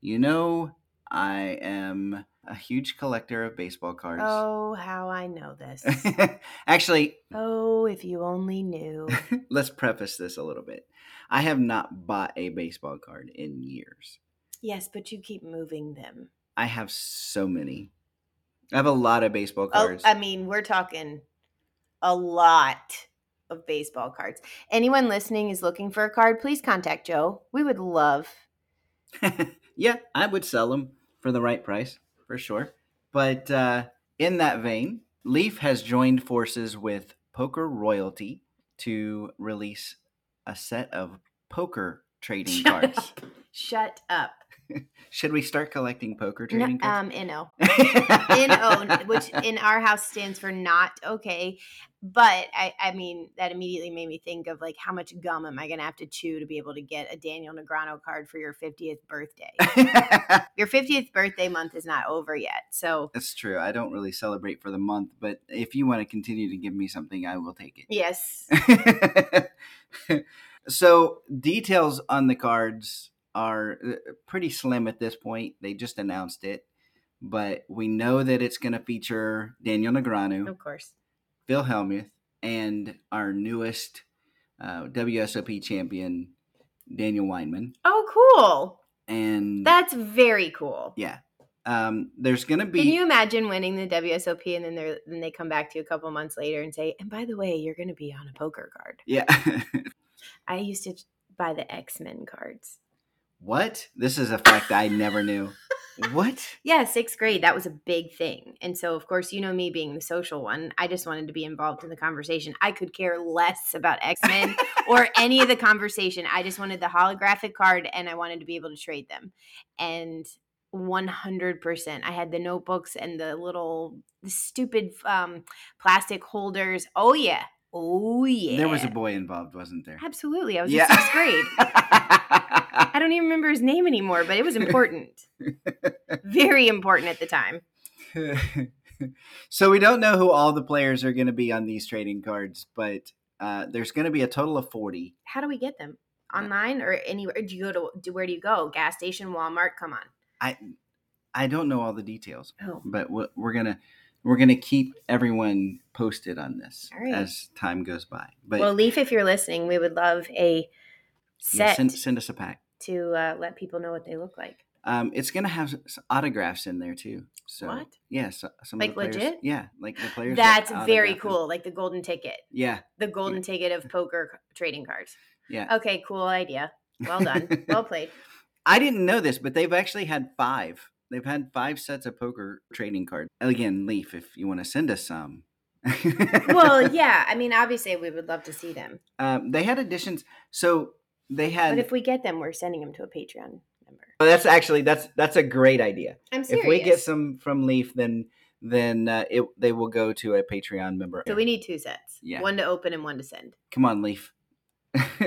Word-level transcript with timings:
you 0.00 0.18
know 0.18 0.72
I 1.10 1.58
am 1.60 2.24
a 2.46 2.54
huge 2.54 2.96
collector 2.96 3.44
of 3.44 3.56
baseball 3.56 3.94
cards. 3.94 4.22
Oh, 4.24 4.74
how 4.74 5.08
I 5.08 5.26
know 5.26 5.54
this. 5.54 5.84
Actually, 6.66 7.16
oh, 7.34 7.86
if 7.86 8.04
you 8.04 8.22
only 8.22 8.62
knew. 8.62 9.08
let's 9.50 9.70
preface 9.70 10.16
this 10.16 10.36
a 10.36 10.42
little 10.42 10.62
bit. 10.62 10.86
I 11.30 11.42
have 11.42 11.58
not 11.58 12.06
bought 12.06 12.32
a 12.36 12.48
baseball 12.50 12.98
card 12.98 13.30
in 13.34 13.62
years. 13.62 14.18
Yes, 14.62 14.88
but 14.92 15.12
you 15.12 15.20
keep 15.20 15.42
moving 15.42 15.94
them. 15.94 16.28
I 16.56 16.66
have 16.66 16.90
so 16.90 17.46
many. 17.46 17.90
I 18.72 18.76
have 18.76 18.86
a 18.86 18.90
lot 18.90 19.22
of 19.22 19.32
baseball 19.32 19.70
Oh, 19.72 19.86
cards. 19.86 20.02
I 20.04 20.14
mean, 20.14 20.46
we're 20.46 20.62
talking 20.62 21.20
a 22.02 22.14
lot 22.14 22.96
of 23.50 23.66
baseball 23.66 24.10
cards. 24.10 24.40
Anyone 24.70 25.08
listening 25.08 25.50
is 25.50 25.62
looking 25.62 25.90
for 25.90 26.04
a 26.04 26.10
card, 26.10 26.40
please 26.40 26.60
contact 26.60 27.06
Joe. 27.06 27.42
We 27.52 27.62
would 27.62 27.78
love 27.78 28.26
yeah, 29.78 29.96
I 30.14 30.26
would 30.26 30.44
sell 30.44 30.68
them 30.68 30.90
for 31.20 31.32
the 31.32 31.40
right 31.40 31.64
price 31.64 31.98
for 32.26 32.36
sure. 32.36 32.74
But 33.12 33.50
uh, 33.50 33.84
in 34.18 34.36
that 34.38 34.60
vein, 34.60 35.00
Leaf 35.24 35.58
has 35.58 35.82
joined 35.82 36.22
forces 36.22 36.76
with 36.76 37.14
Poker 37.32 37.66
Royalty 37.68 38.42
to 38.78 39.30
release 39.38 39.96
a 40.46 40.54
set 40.54 40.92
of 40.92 41.18
poker 41.48 42.04
trading 42.20 42.54
Shut 42.62 42.66
cards. 42.82 42.98
up. 42.98 43.20
Shut 43.52 44.00
up. 44.10 44.30
Should 45.10 45.32
we 45.32 45.42
start 45.42 45.70
collecting 45.70 46.16
poker 46.16 46.46
No, 46.50 46.58
trading 46.58 46.78
cards? 46.78 47.14
um, 47.14 47.26
NO. 47.26 47.50
NO, 47.60 48.96
which 49.06 49.30
in 49.44 49.58
our 49.58 49.80
house 49.80 50.06
stands 50.06 50.38
for 50.38 50.52
not 50.52 50.92
okay. 51.04 51.58
But 52.00 52.46
I, 52.54 52.74
I 52.78 52.92
mean, 52.92 53.30
that 53.38 53.50
immediately 53.50 53.90
made 53.90 54.06
me 54.06 54.18
think 54.24 54.46
of 54.46 54.60
like 54.60 54.76
how 54.78 54.92
much 54.92 55.18
gum 55.20 55.44
am 55.46 55.58
I 55.58 55.66
going 55.66 55.78
to 55.78 55.84
have 55.84 55.96
to 55.96 56.06
chew 56.06 56.38
to 56.38 56.46
be 56.46 56.58
able 56.58 56.74
to 56.74 56.82
get 56.82 57.12
a 57.12 57.16
Daniel 57.16 57.54
Negreanu 57.54 58.00
card 58.02 58.28
for 58.28 58.38
your 58.38 58.54
50th 58.54 58.98
birthday? 59.08 59.50
your 60.56 60.68
50th 60.68 61.12
birthday 61.12 61.48
month 61.48 61.74
is 61.74 61.84
not 61.84 62.06
over 62.06 62.36
yet. 62.36 62.64
So, 62.70 63.10
That's 63.14 63.34
true. 63.34 63.58
I 63.58 63.72
don't 63.72 63.92
really 63.92 64.12
celebrate 64.12 64.62
for 64.62 64.70
the 64.70 64.78
month, 64.78 65.10
but 65.18 65.40
if 65.48 65.74
you 65.74 65.86
want 65.86 66.00
to 66.00 66.04
continue 66.04 66.48
to 66.50 66.56
give 66.56 66.74
me 66.74 66.86
something, 66.86 67.26
I 67.26 67.36
will 67.38 67.54
take 67.54 67.78
it. 67.78 67.86
yes. 67.88 68.48
so 70.68 71.22
details 71.40 72.00
on 72.08 72.28
the 72.28 72.36
cards 72.36 73.10
are 73.38 73.78
uh, 73.86 73.92
pretty 74.26 74.50
slim 74.50 74.88
at 74.88 74.98
this 74.98 75.14
point. 75.14 75.54
They 75.60 75.74
just 75.74 75.98
announced 75.98 76.42
it, 76.42 76.66
but 77.22 77.64
we 77.68 77.86
know 77.86 78.22
that 78.24 78.42
it's 78.42 78.58
going 78.58 78.72
to 78.72 78.80
feature 78.80 79.54
Daniel 79.62 79.92
Negreanu, 79.92 80.48
Of 80.48 80.58
course. 80.58 80.92
Phil 81.46 81.62
Hellmuth, 81.64 82.10
and 82.42 82.96
our 83.12 83.32
newest 83.32 84.02
uh, 84.60 84.84
WSOP 84.86 85.62
champion, 85.62 86.30
Daniel 86.94 87.26
Weinman. 87.26 87.74
Oh, 87.84 88.04
cool. 88.12 88.80
And 89.06 89.64
That's 89.64 89.94
very 89.94 90.50
cool. 90.50 90.92
yeah, 90.96 91.18
um, 91.64 92.10
there's 92.18 92.44
going 92.44 92.58
to 92.58 92.66
be. 92.66 92.82
Can 92.82 92.92
you 92.92 93.02
imagine 93.04 93.48
winning 93.48 93.76
the 93.76 93.86
WSOP 93.86 94.56
and 94.56 94.64
then 94.64 94.74
they 94.74 94.96
then 95.06 95.20
they 95.20 95.30
come 95.30 95.48
back 95.48 95.70
to 95.70 95.78
you 95.78 95.82
a 95.82 95.86
couple 95.86 96.10
months 96.10 96.36
later 96.36 96.60
and 96.60 96.74
say, 96.74 96.94
"And 97.00 97.08
by 97.08 97.24
the 97.24 97.36
way, 97.36 97.54
you're 97.56 97.74
going 97.74 97.88
to 97.88 97.94
be 97.94 98.12
on 98.12 98.28
a 98.28 98.38
poker 98.38 98.70
card." 98.76 99.00
yeah. 99.06 99.24
I 100.48 100.56
used 100.56 100.84
to 100.84 100.94
buy 101.38 101.54
the 101.54 101.70
X 101.72 102.00
Men 102.00 102.26
cards. 102.26 102.78
What? 103.40 103.88
This 103.96 104.18
is 104.18 104.30
a 104.30 104.38
fact 104.38 104.70
I 104.70 104.88
never 104.88 105.22
knew. 105.22 105.50
What? 106.12 106.46
Yeah, 106.62 106.84
sixth 106.84 107.18
grade, 107.18 107.42
that 107.42 107.56
was 107.56 107.66
a 107.66 107.70
big 107.70 108.14
thing. 108.14 108.54
And 108.62 108.78
so, 108.78 108.94
of 108.94 109.08
course, 109.08 109.32
you 109.32 109.40
know 109.40 109.52
me 109.52 109.70
being 109.70 109.94
the 109.94 110.00
social 110.00 110.44
one, 110.44 110.72
I 110.78 110.86
just 110.86 111.08
wanted 111.08 111.26
to 111.26 111.32
be 111.32 111.44
involved 111.44 111.82
in 111.82 111.90
the 111.90 111.96
conversation. 111.96 112.54
I 112.60 112.70
could 112.70 112.94
care 112.94 113.18
less 113.18 113.74
about 113.74 113.98
X 114.00 114.20
Men 114.24 114.54
or 114.88 115.08
any 115.16 115.40
of 115.40 115.48
the 115.48 115.56
conversation. 115.56 116.24
I 116.32 116.44
just 116.44 116.60
wanted 116.60 116.80
the 116.80 116.86
holographic 116.86 117.52
card 117.54 117.88
and 117.92 118.08
I 118.08 118.14
wanted 118.14 118.38
to 118.38 118.46
be 118.46 118.54
able 118.54 118.70
to 118.70 118.76
trade 118.76 119.08
them. 119.08 119.32
And 119.76 120.24
100%. 120.74 122.00
I 122.04 122.10
had 122.12 122.30
the 122.30 122.38
notebooks 122.38 122.94
and 122.94 123.18
the 123.18 123.36
little 123.36 123.98
the 124.22 124.30
stupid 124.30 124.90
um, 125.04 125.44
plastic 125.80 126.22
holders. 126.22 126.86
Oh, 126.94 127.14
yeah. 127.14 127.44
Oh, 127.72 128.24
yeah. 128.24 128.56
There 128.56 128.68
was 128.68 128.84
a 128.84 128.88
boy 128.88 129.12
involved, 129.12 129.54
wasn't 129.54 129.84
there? 129.84 129.98
Absolutely. 130.02 130.58
I 130.58 130.62
was 130.62 130.72
in 130.72 130.78
sixth 130.78 131.12
grade. 131.12 131.44
I 131.58 132.96
don't 132.98 133.12
even 133.12 133.24
remember 133.24 133.50
his 133.50 133.60
name 133.60 133.86
anymore, 133.86 134.24
but 134.24 134.36
it 134.36 134.44
was 134.44 134.56
important. 134.56 135.10
Very 136.24 136.68
important 136.68 137.08
at 137.08 137.20
the 137.20 137.26
time. 137.26 137.60
so 139.48 139.70
we 139.70 139.78
don't 139.78 140.00
know 140.00 140.16
who 140.16 140.30
all 140.30 140.52
the 140.52 140.62
players 140.62 141.04
are 141.04 141.12
going 141.12 141.26
to 141.26 141.32
be 141.32 141.52
on 141.52 141.66
these 141.66 141.86
trading 141.86 142.22
cards, 142.22 142.66
but 142.74 143.12
uh, 143.40 143.66
there's 143.70 143.90
going 143.92 144.06
to 144.06 144.10
be 144.10 144.22
a 144.22 144.28
total 144.28 144.56
of 144.56 144.70
40. 144.70 145.14
How 145.24 145.40
do 145.40 145.48
we 145.48 145.58
get 145.58 145.78
them? 145.78 145.98
Online 146.34 146.82
or 146.82 146.92
anywhere? 146.92 147.34
Do 147.34 147.54
you 147.56 147.64
go 147.64 147.72
to 147.72 147.90
do 148.00 148.12
where 148.12 148.26
do 148.26 148.32
you 148.32 148.40
go? 148.40 148.70
Gas 148.72 148.96
station, 148.96 149.28
Walmart? 149.28 149.70
Come 149.78 149.92
on. 149.92 150.00
I 150.40 150.58
I 151.34 151.46
don't 151.46 151.68
know 151.68 151.80
all 151.80 151.92
the 151.94 152.02
details, 152.02 152.52
Oh, 152.62 152.82
but 152.84 153.10
we're, 153.10 153.28
we're 153.34 153.52
gonna 153.54 153.78
we're 154.28 154.36
gonna 154.36 154.54
keep 154.54 154.94
everyone 155.08 155.80
posted 155.94 156.38
on 156.38 156.58
this 156.58 156.90
right. 157.00 157.14
as 157.14 157.48
time 157.54 157.82
goes 157.82 158.04
by. 158.04 158.28
But 158.46 158.60
well, 158.60 158.74
Leaf, 158.74 158.98
if 158.98 159.10
you're 159.10 159.24
listening, 159.24 159.66
we 159.66 159.78
would 159.78 159.94
love 159.94 160.28
a 160.28 160.68
yeah, 161.54 161.68
set 161.68 161.76
send, 161.76 161.92
send 161.92 162.18
us 162.18 162.28
a 162.28 162.34
pack. 162.34 162.60
to 162.80 163.14
uh, 163.14 163.36
let 163.38 163.56
people 163.56 163.80
know 163.80 163.90
what 163.90 164.04
they 164.04 164.18
look 164.18 164.36
like. 164.36 164.66
Um, 164.84 165.12
it's 165.14 165.30
gonna 165.30 165.48
have 165.48 165.74
autographs 166.10 166.66
in 166.66 166.78
there 166.78 166.94
too. 166.94 167.24
So 167.46 167.68
What? 167.68 167.86
Yeah, 168.10 168.28
so, 168.28 168.50
some 168.64 168.78
Like 168.78 168.90
of 168.90 168.96
the 168.96 169.00
players, 169.00 169.14
legit? 169.16 169.38
Yeah, 169.42 169.66
like 169.80 169.96
the 169.96 170.08
players. 170.08 170.36
That's 170.36 170.70
very 170.84 171.12
them. 171.12 171.20
cool. 171.20 171.48
Like 171.48 171.64
the 171.64 171.70
golden 171.70 172.02
ticket, 172.02 172.36
Yeah, 172.52 172.80
the 172.98 173.06
golden 173.06 173.40
ticket 173.40 173.72
of 173.72 173.88
poker 173.88 174.40
trading 174.54 174.84
cards. 174.84 175.16
yeah. 175.48 175.76
Okay, 175.76 176.04
cool 176.06 176.24
idea. 176.24 176.70
Well 177.00 177.20
done. 177.20 177.64
well 177.68 177.82
played. 177.82 178.10
I 178.66 178.78
didn't 178.78 179.06
know 179.06 179.20
this, 179.20 179.38
but 179.38 179.54
they've 179.54 179.72
actually 179.72 180.04
had 180.04 180.32
five. 180.36 180.90
They've 181.10 181.24
had 181.24 181.50
five 181.52 181.80
sets 181.80 182.06
of 182.06 182.18
poker 182.18 182.62
trading 182.72 183.06
cards. 183.06 183.30
Again, 183.40 183.86
Leaf, 183.86 184.14
if 184.14 184.36
you 184.36 184.46
want 184.46 184.60
to 184.60 184.64
send 184.64 184.90
us 184.90 185.06
some. 185.06 185.44
Well, 186.48 186.88
yeah. 186.92 187.24
I 187.26 187.34
mean, 187.34 187.52
obviously, 187.52 187.96
we 187.96 188.10
would 188.10 188.28
love 188.28 188.42
to 188.44 188.52
see 188.52 188.72
them. 188.72 189.00
um, 189.18 189.50
they 189.50 189.62
had 189.62 189.78
additions. 189.78 190.24
So 190.50 190.90
they 191.30 191.50
had. 191.50 191.76
But 191.76 191.84
if 191.84 191.90
we 191.90 192.00
get 192.00 192.22
them, 192.22 192.40
we're 192.40 192.52
sending 192.52 192.80
them 192.80 192.92
to 192.94 193.04
a 193.04 193.06
Patreon 193.06 193.60
member. 193.86 194.06
Oh, 194.20 194.26
that's 194.26 194.46
actually 194.46 194.82
that's 194.82 195.08
that's 195.16 195.36
a 195.36 195.42
great 195.42 195.80
idea. 195.80 196.16
I'm 196.32 196.44
serious. 196.44 196.64
If 196.64 196.68
we 196.68 196.82
get 196.82 197.00
some 197.00 197.38
from 197.40 197.66
Leaf, 197.66 197.94
then 197.94 198.26
then 198.60 199.08
uh, 199.08 199.24
it 199.30 199.44
they 199.56 199.72
will 199.72 199.88
go 199.88 200.12
to 200.14 200.34
a 200.34 200.42
Patreon 200.42 200.96
member. 200.96 201.22
So 201.26 201.34
we 201.34 201.44
need 201.44 201.62
two 201.62 201.78
sets. 201.78 202.18
Yeah. 202.22 202.42
One 202.42 202.56
to 202.56 202.64
open 202.64 202.92
and 202.92 203.04
one 203.04 203.18
to 203.18 203.24
send. 203.24 203.54
Come 203.70 203.84
on, 203.84 204.02
Leaf. 204.02 204.32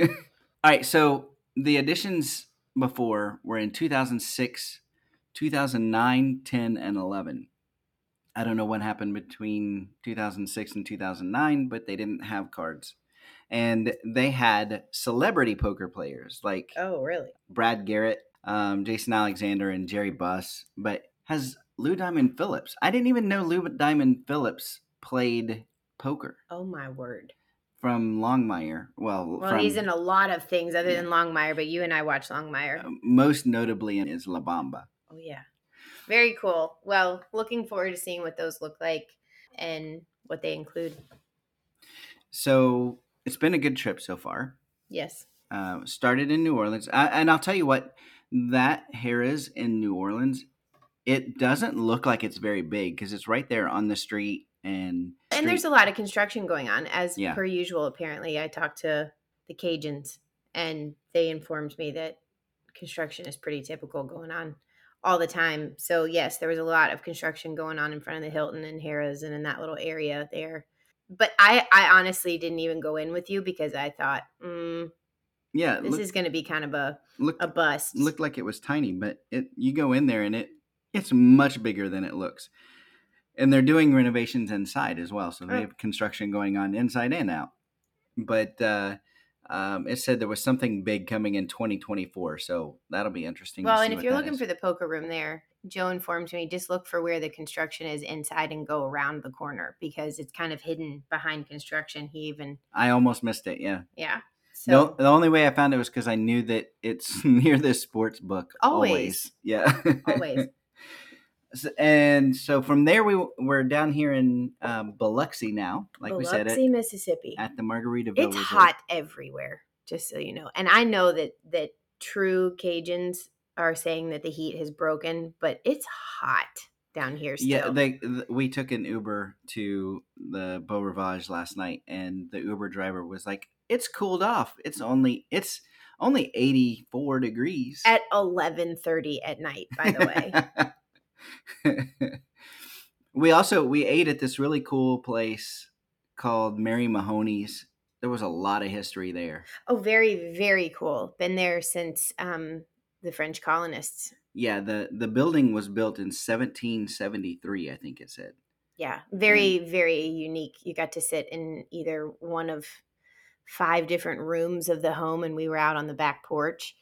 All 0.63 0.69
right, 0.69 0.85
so 0.85 1.29
the 1.55 1.77
additions 1.77 2.47
before 2.77 3.39
were 3.43 3.57
in 3.57 3.71
2006, 3.71 4.81
2009, 5.33 6.41
10, 6.45 6.77
and 6.77 6.97
11. 6.97 7.47
I 8.35 8.43
don't 8.43 8.55
know 8.57 8.65
what 8.65 8.81
happened 8.81 9.13
between 9.13 9.89
2006 10.03 10.71
and 10.73 10.85
2009, 10.85 11.67
but 11.67 11.85
they 11.87 11.95
didn't 11.95 12.23
have 12.25 12.51
cards. 12.51 12.95
And 13.49 13.93
they 14.05 14.31
had 14.31 14.83
celebrity 14.91 15.55
poker 15.55 15.89
players 15.89 16.39
like 16.43 16.71
Oh, 16.77 17.01
really? 17.01 17.29
Brad 17.49 17.85
Garrett, 17.85 18.19
um, 18.45 18.85
Jason 18.85 19.11
Alexander, 19.11 19.69
and 19.69 19.87
Jerry 19.89 20.11
Buss, 20.11 20.63
but 20.77 21.03
has 21.25 21.57
Lou 21.77 21.95
Diamond 21.97 22.37
Phillips. 22.37 22.75
I 22.81 22.91
didn't 22.91 23.07
even 23.07 23.27
know 23.27 23.43
Lou 23.43 23.67
Diamond 23.67 24.23
Phillips 24.27 24.79
played 25.01 25.65
poker 25.97 26.37
Oh 26.49 26.63
my 26.63 26.87
word. 26.87 27.33
from 27.81 28.19
Longmire. 28.19 28.87
Well, 28.95 29.39
Well, 29.41 29.49
from, 29.51 29.59
he's 29.59 29.75
in 29.75 29.89
a 29.89 29.95
lot 29.95 30.29
of 30.29 30.45
things 30.45 30.73
other 30.73 30.91
Yeah. 30.91 31.01
than 31.01 31.11
Longmire, 31.11 31.55
but 31.55 31.67
you 31.67 31.83
and 31.83 31.93
I 31.93 32.03
watch 32.03 32.29
Longmire. 32.29 32.85
uh, 32.85 32.89
most 33.03 33.45
notably 33.45 33.99
in 33.99 34.07
is 34.07 34.25
La 34.27 34.39
Bamba. 34.39 34.85
Oh 35.11 35.17
yeah. 35.17 35.41
Very 36.07 36.35
cool. 36.39 36.77
Well, 36.83 37.23
looking 37.33 37.65
forward 37.65 37.91
to 37.91 37.97
seeing 37.97 38.21
what 38.21 38.37
those 38.37 38.61
look 38.61 38.77
like 38.79 39.07
and 39.57 40.01
what 40.27 40.41
they 40.41 40.53
include. 40.53 40.95
So 42.31 42.99
it's 43.25 43.37
been 43.37 43.53
a 43.53 43.59
good 43.59 43.77
trip 43.77 43.99
so 43.99 44.17
far. 44.17 44.55
Yes. 44.89 45.25
Uh, 45.49 45.79
started 45.85 46.31
in 46.31 46.43
New 46.43 46.57
Orleans, 46.57 46.87
I, 46.91 47.07
and 47.07 47.29
I'll 47.29 47.39
tell 47.39 47.55
you 47.55 47.65
what, 47.65 47.95
that 48.31 48.85
Harrah's 48.95 49.49
in 49.49 49.81
New 49.81 49.95
Orleans, 49.95 50.45
it 51.05 51.37
doesn't 51.37 51.75
look 51.75 52.05
like 52.05 52.23
it's 52.23 52.37
very 52.37 52.61
big 52.61 52.95
because 52.95 53.11
it's 53.11 53.27
right 53.27 53.47
there 53.49 53.67
on 53.67 53.89
the 53.89 53.97
street 53.97 54.47
and 54.63 55.11
And 55.31 55.47
there's 55.47 55.65
a 55.65 55.69
lot 55.69 55.89
of 55.89 55.95
construction 55.95 56.45
going 56.45 56.69
on, 56.69 56.87
as 56.87 57.17
Yeah. 57.17 57.33
per 57.33 57.43
usual. 57.43 57.85
Apparently, 57.85 58.39
I 58.39 58.47
talked 58.47 58.79
to 58.81 59.11
the 59.47 59.53
Cajuns, 59.55 60.19
and 60.53 60.95
they 61.13 61.29
informed 61.29 61.77
me 61.77 61.91
that 61.91 62.19
construction 62.73 63.27
is 63.27 63.35
pretty 63.35 63.61
typical 63.61 64.03
going 64.03 64.31
on 64.31 64.55
all 65.03 65.17
the 65.19 65.27
time. 65.27 65.75
So 65.77 66.05
yes, 66.05 66.37
there 66.37 66.49
was 66.49 66.59
a 66.59 66.63
lot 66.63 66.93
of 66.93 67.03
construction 67.03 67.55
going 67.55 67.79
on 67.79 67.93
in 67.93 68.01
front 68.01 68.17
of 68.17 68.23
the 68.23 68.29
Hilton 68.29 68.63
and 68.63 68.81
Harrah's 68.81 69.23
and 69.23 69.33
in 69.33 69.43
that 69.43 69.59
little 69.59 69.77
area 69.79 70.29
there. 70.31 70.65
But 71.09 71.31
I, 71.39 71.67
I 71.71 71.99
honestly 71.99 72.37
didn't 72.37 72.59
even 72.59 72.79
go 72.79 72.95
in 72.95 73.11
with 73.11 73.29
you 73.29 73.41
because 73.41 73.73
I 73.73 73.89
thought 73.89 74.23
mm, 74.43 74.89
yeah, 75.53 75.81
this 75.81 75.91
look, 75.91 75.99
is 75.99 76.11
going 76.11 76.23
to 76.25 76.29
be 76.31 76.43
kind 76.43 76.63
of 76.63 76.73
a, 76.73 76.99
looked 77.19 77.43
a 77.43 77.47
bust. 77.47 77.97
looked 77.97 78.19
like 78.21 78.37
it 78.37 78.45
was 78.45 78.59
tiny, 78.59 78.93
but 78.93 79.17
it 79.31 79.47
you 79.57 79.73
go 79.73 79.91
in 79.93 80.05
there 80.05 80.23
and 80.23 80.35
it 80.35 80.49
it's 80.93 81.11
much 81.11 81.61
bigger 81.61 81.89
than 81.89 82.03
it 82.03 82.13
looks. 82.13 82.49
And 83.37 83.51
they're 83.51 83.61
doing 83.61 83.93
renovations 83.95 84.51
inside 84.51 84.99
as 84.99 85.11
well, 85.11 85.31
so 85.31 85.45
they 85.45 85.55
Oh. 85.55 85.61
have 85.61 85.77
construction 85.77 86.31
going 86.31 86.57
on 86.57 86.75
inside 86.75 87.13
and 87.13 87.29
out. 87.31 87.49
But 88.17 88.61
uh, 88.61 88.97
um, 89.51 89.85
it 89.85 89.97
said 89.97 90.19
there 90.19 90.29
was 90.29 90.41
something 90.41 90.83
big 90.83 91.07
coming 91.07 91.35
in 91.35 91.47
2024, 91.47 92.39
so 92.39 92.77
that'll 92.89 93.11
be 93.11 93.25
interesting. 93.25 93.65
Well, 93.65 93.75
to 93.75 93.81
see 93.81 93.85
and 93.85 93.93
if 93.93 94.01
you're 94.01 94.13
looking 94.13 94.33
is. 94.33 94.39
for 94.39 94.45
the 94.45 94.55
poker 94.55 94.87
room 94.87 95.09
there, 95.09 95.43
Joe 95.67 95.89
informed 95.89 96.31
me 96.31 96.47
just 96.47 96.69
look 96.69 96.87
for 96.87 97.01
where 97.01 97.19
the 97.19 97.29
construction 97.29 97.85
is 97.85 98.01
inside 98.01 98.53
and 98.53 98.65
go 98.65 98.85
around 98.85 99.23
the 99.23 99.29
corner 99.29 99.75
because 99.81 100.19
it's 100.19 100.31
kind 100.31 100.53
of 100.53 100.61
hidden 100.61 101.03
behind 101.09 101.49
construction. 101.49 102.09
He 102.13 102.19
even, 102.19 102.59
I 102.73 102.91
almost 102.91 103.23
missed 103.23 103.45
it. 103.45 103.59
Yeah, 103.59 103.81
yeah. 103.97 104.21
So 104.53 104.95
the 104.97 105.07
only 105.07 105.27
way 105.27 105.45
I 105.45 105.49
found 105.49 105.73
it 105.73 105.77
was 105.77 105.89
because 105.89 106.07
I 106.07 106.15
knew 106.15 106.43
that 106.43 106.67
it's 106.81 107.25
near 107.25 107.57
this 107.57 107.81
sports 107.81 108.21
book. 108.21 108.53
Always. 108.61 109.33
yeah, 109.43 109.81
always. 110.07 110.47
And 111.77 112.35
so 112.35 112.61
from 112.61 112.85
there 112.85 113.03
we 113.03 113.21
we're 113.37 113.63
down 113.63 113.91
here 113.91 114.13
in 114.13 114.51
um, 114.61 114.93
Biloxi 114.97 115.51
now, 115.51 115.89
like 115.99 116.13
we 116.13 116.25
said 116.25 116.45
Biloxi, 116.45 116.69
Mississippi. 116.69 117.35
at 117.37 117.55
the 117.57 117.63
Margaritaville. 117.63 118.13
It's 118.17 118.37
Resort. 118.37 118.45
hot 118.45 118.75
everywhere, 118.89 119.63
just 119.87 120.09
so 120.09 120.17
you 120.17 120.33
know. 120.33 120.49
And 120.55 120.69
I 120.69 120.83
know 120.83 121.11
that 121.11 121.33
that 121.51 121.71
true 121.99 122.55
Cajuns 122.55 123.17
are 123.57 123.75
saying 123.75 124.09
that 124.09 124.23
the 124.23 124.29
heat 124.29 124.57
has 124.57 124.71
broken, 124.71 125.33
but 125.39 125.59
it's 125.65 125.85
hot 125.85 126.47
down 126.93 127.15
here 127.15 127.37
still. 127.37 127.49
Yeah, 127.49 127.69
they 127.69 127.93
th- 127.93 128.29
we 128.29 128.49
took 128.49 128.71
an 128.71 128.85
Uber 128.85 129.35
to 129.49 130.03
the 130.29 130.63
Beau 130.65 130.81
Rivage 130.81 131.29
last 131.29 131.57
night, 131.57 131.83
and 131.87 132.29
the 132.31 132.39
Uber 132.39 132.69
driver 132.69 133.05
was 133.05 133.25
like, 133.25 133.49
"It's 133.69 133.87
cooled 133.87 134.23
off. 134.23 134.55
It's 134.63 134.81
only 134.81 135.25
it's 135.31 135.61
only 135.99 136.31
eighty 136.33 136.87
four 136.91 137.19
degrees 137.19 137.81
at 137.85 138.01
11:30 138.11 139.19
at 139.23 139.39
night, 139.39 139.67
by 139.77 139.91
the 139.91 140.05
way." 140.05 140.71
we 143.13 143.31
also 143.31 143.63
we 143.63 143.85
ate 143.85 144.07
at 144.07 144.19
this 144.19 144.39
really 144.39 144.61
cool 144.61 144.99
place 144.99 145.69
called 146.17 146.59
Mary 146.59 146.87
Mahoney's. 146.87 147.67
There 148.01 148.09
was 148.09 148.21
a 148.21 148.27
lot 148.27 148.63
of 148.63 148.69
history 148.69 149.11
there. 149.11 149.45
Oh, 149.67 149.77
very 149.77 150.35
very 150.35 150.73
cool. 150.77 151.15
Been 151.19 151.35
there 151.35 151.61
since 151.61 152.11
um, 152.17 152.65
the 153.03 153.11
French 153.11 153.41
colonists. 153.41 154.13
Yeah, 154.33 154.59
the 154.59 154.89
the 154.91 155.07
building 155.07 155.53
was 155.53 155.67
built 155.67 155.97
in 155.97 156.05
1773, 156.05 157.69
I 157.69 157.75
think 157.75 157.99
it 157.99 158.09
said. 158.09 158.33
Yeah, 158.77 159.01
very 159.11 159.57
and, 159.57 159.69
very 159.69 160.01
unique. 160.05 160.55
You 160.63 160.73
got 160.73 160.93
to 160.93 161.01
sit 161.01 161.27
in 161.31 161.65
either 161.71 162.11
one 162.19 162.49
of 162.49 162.65
five 163.47 163.85
different 163.85 164.21
rooms 164.21 164.69
of 164.69 164.81
the 164.81 164.93
home 164.93 165.23
and 165.23 165.35
we 165.35 165.49
were 165.49 165.57
out 165.57 165.75
on 165.75 165.87
the 165.87 165.93
back 165.93 166.23
porch, 166.25 166.75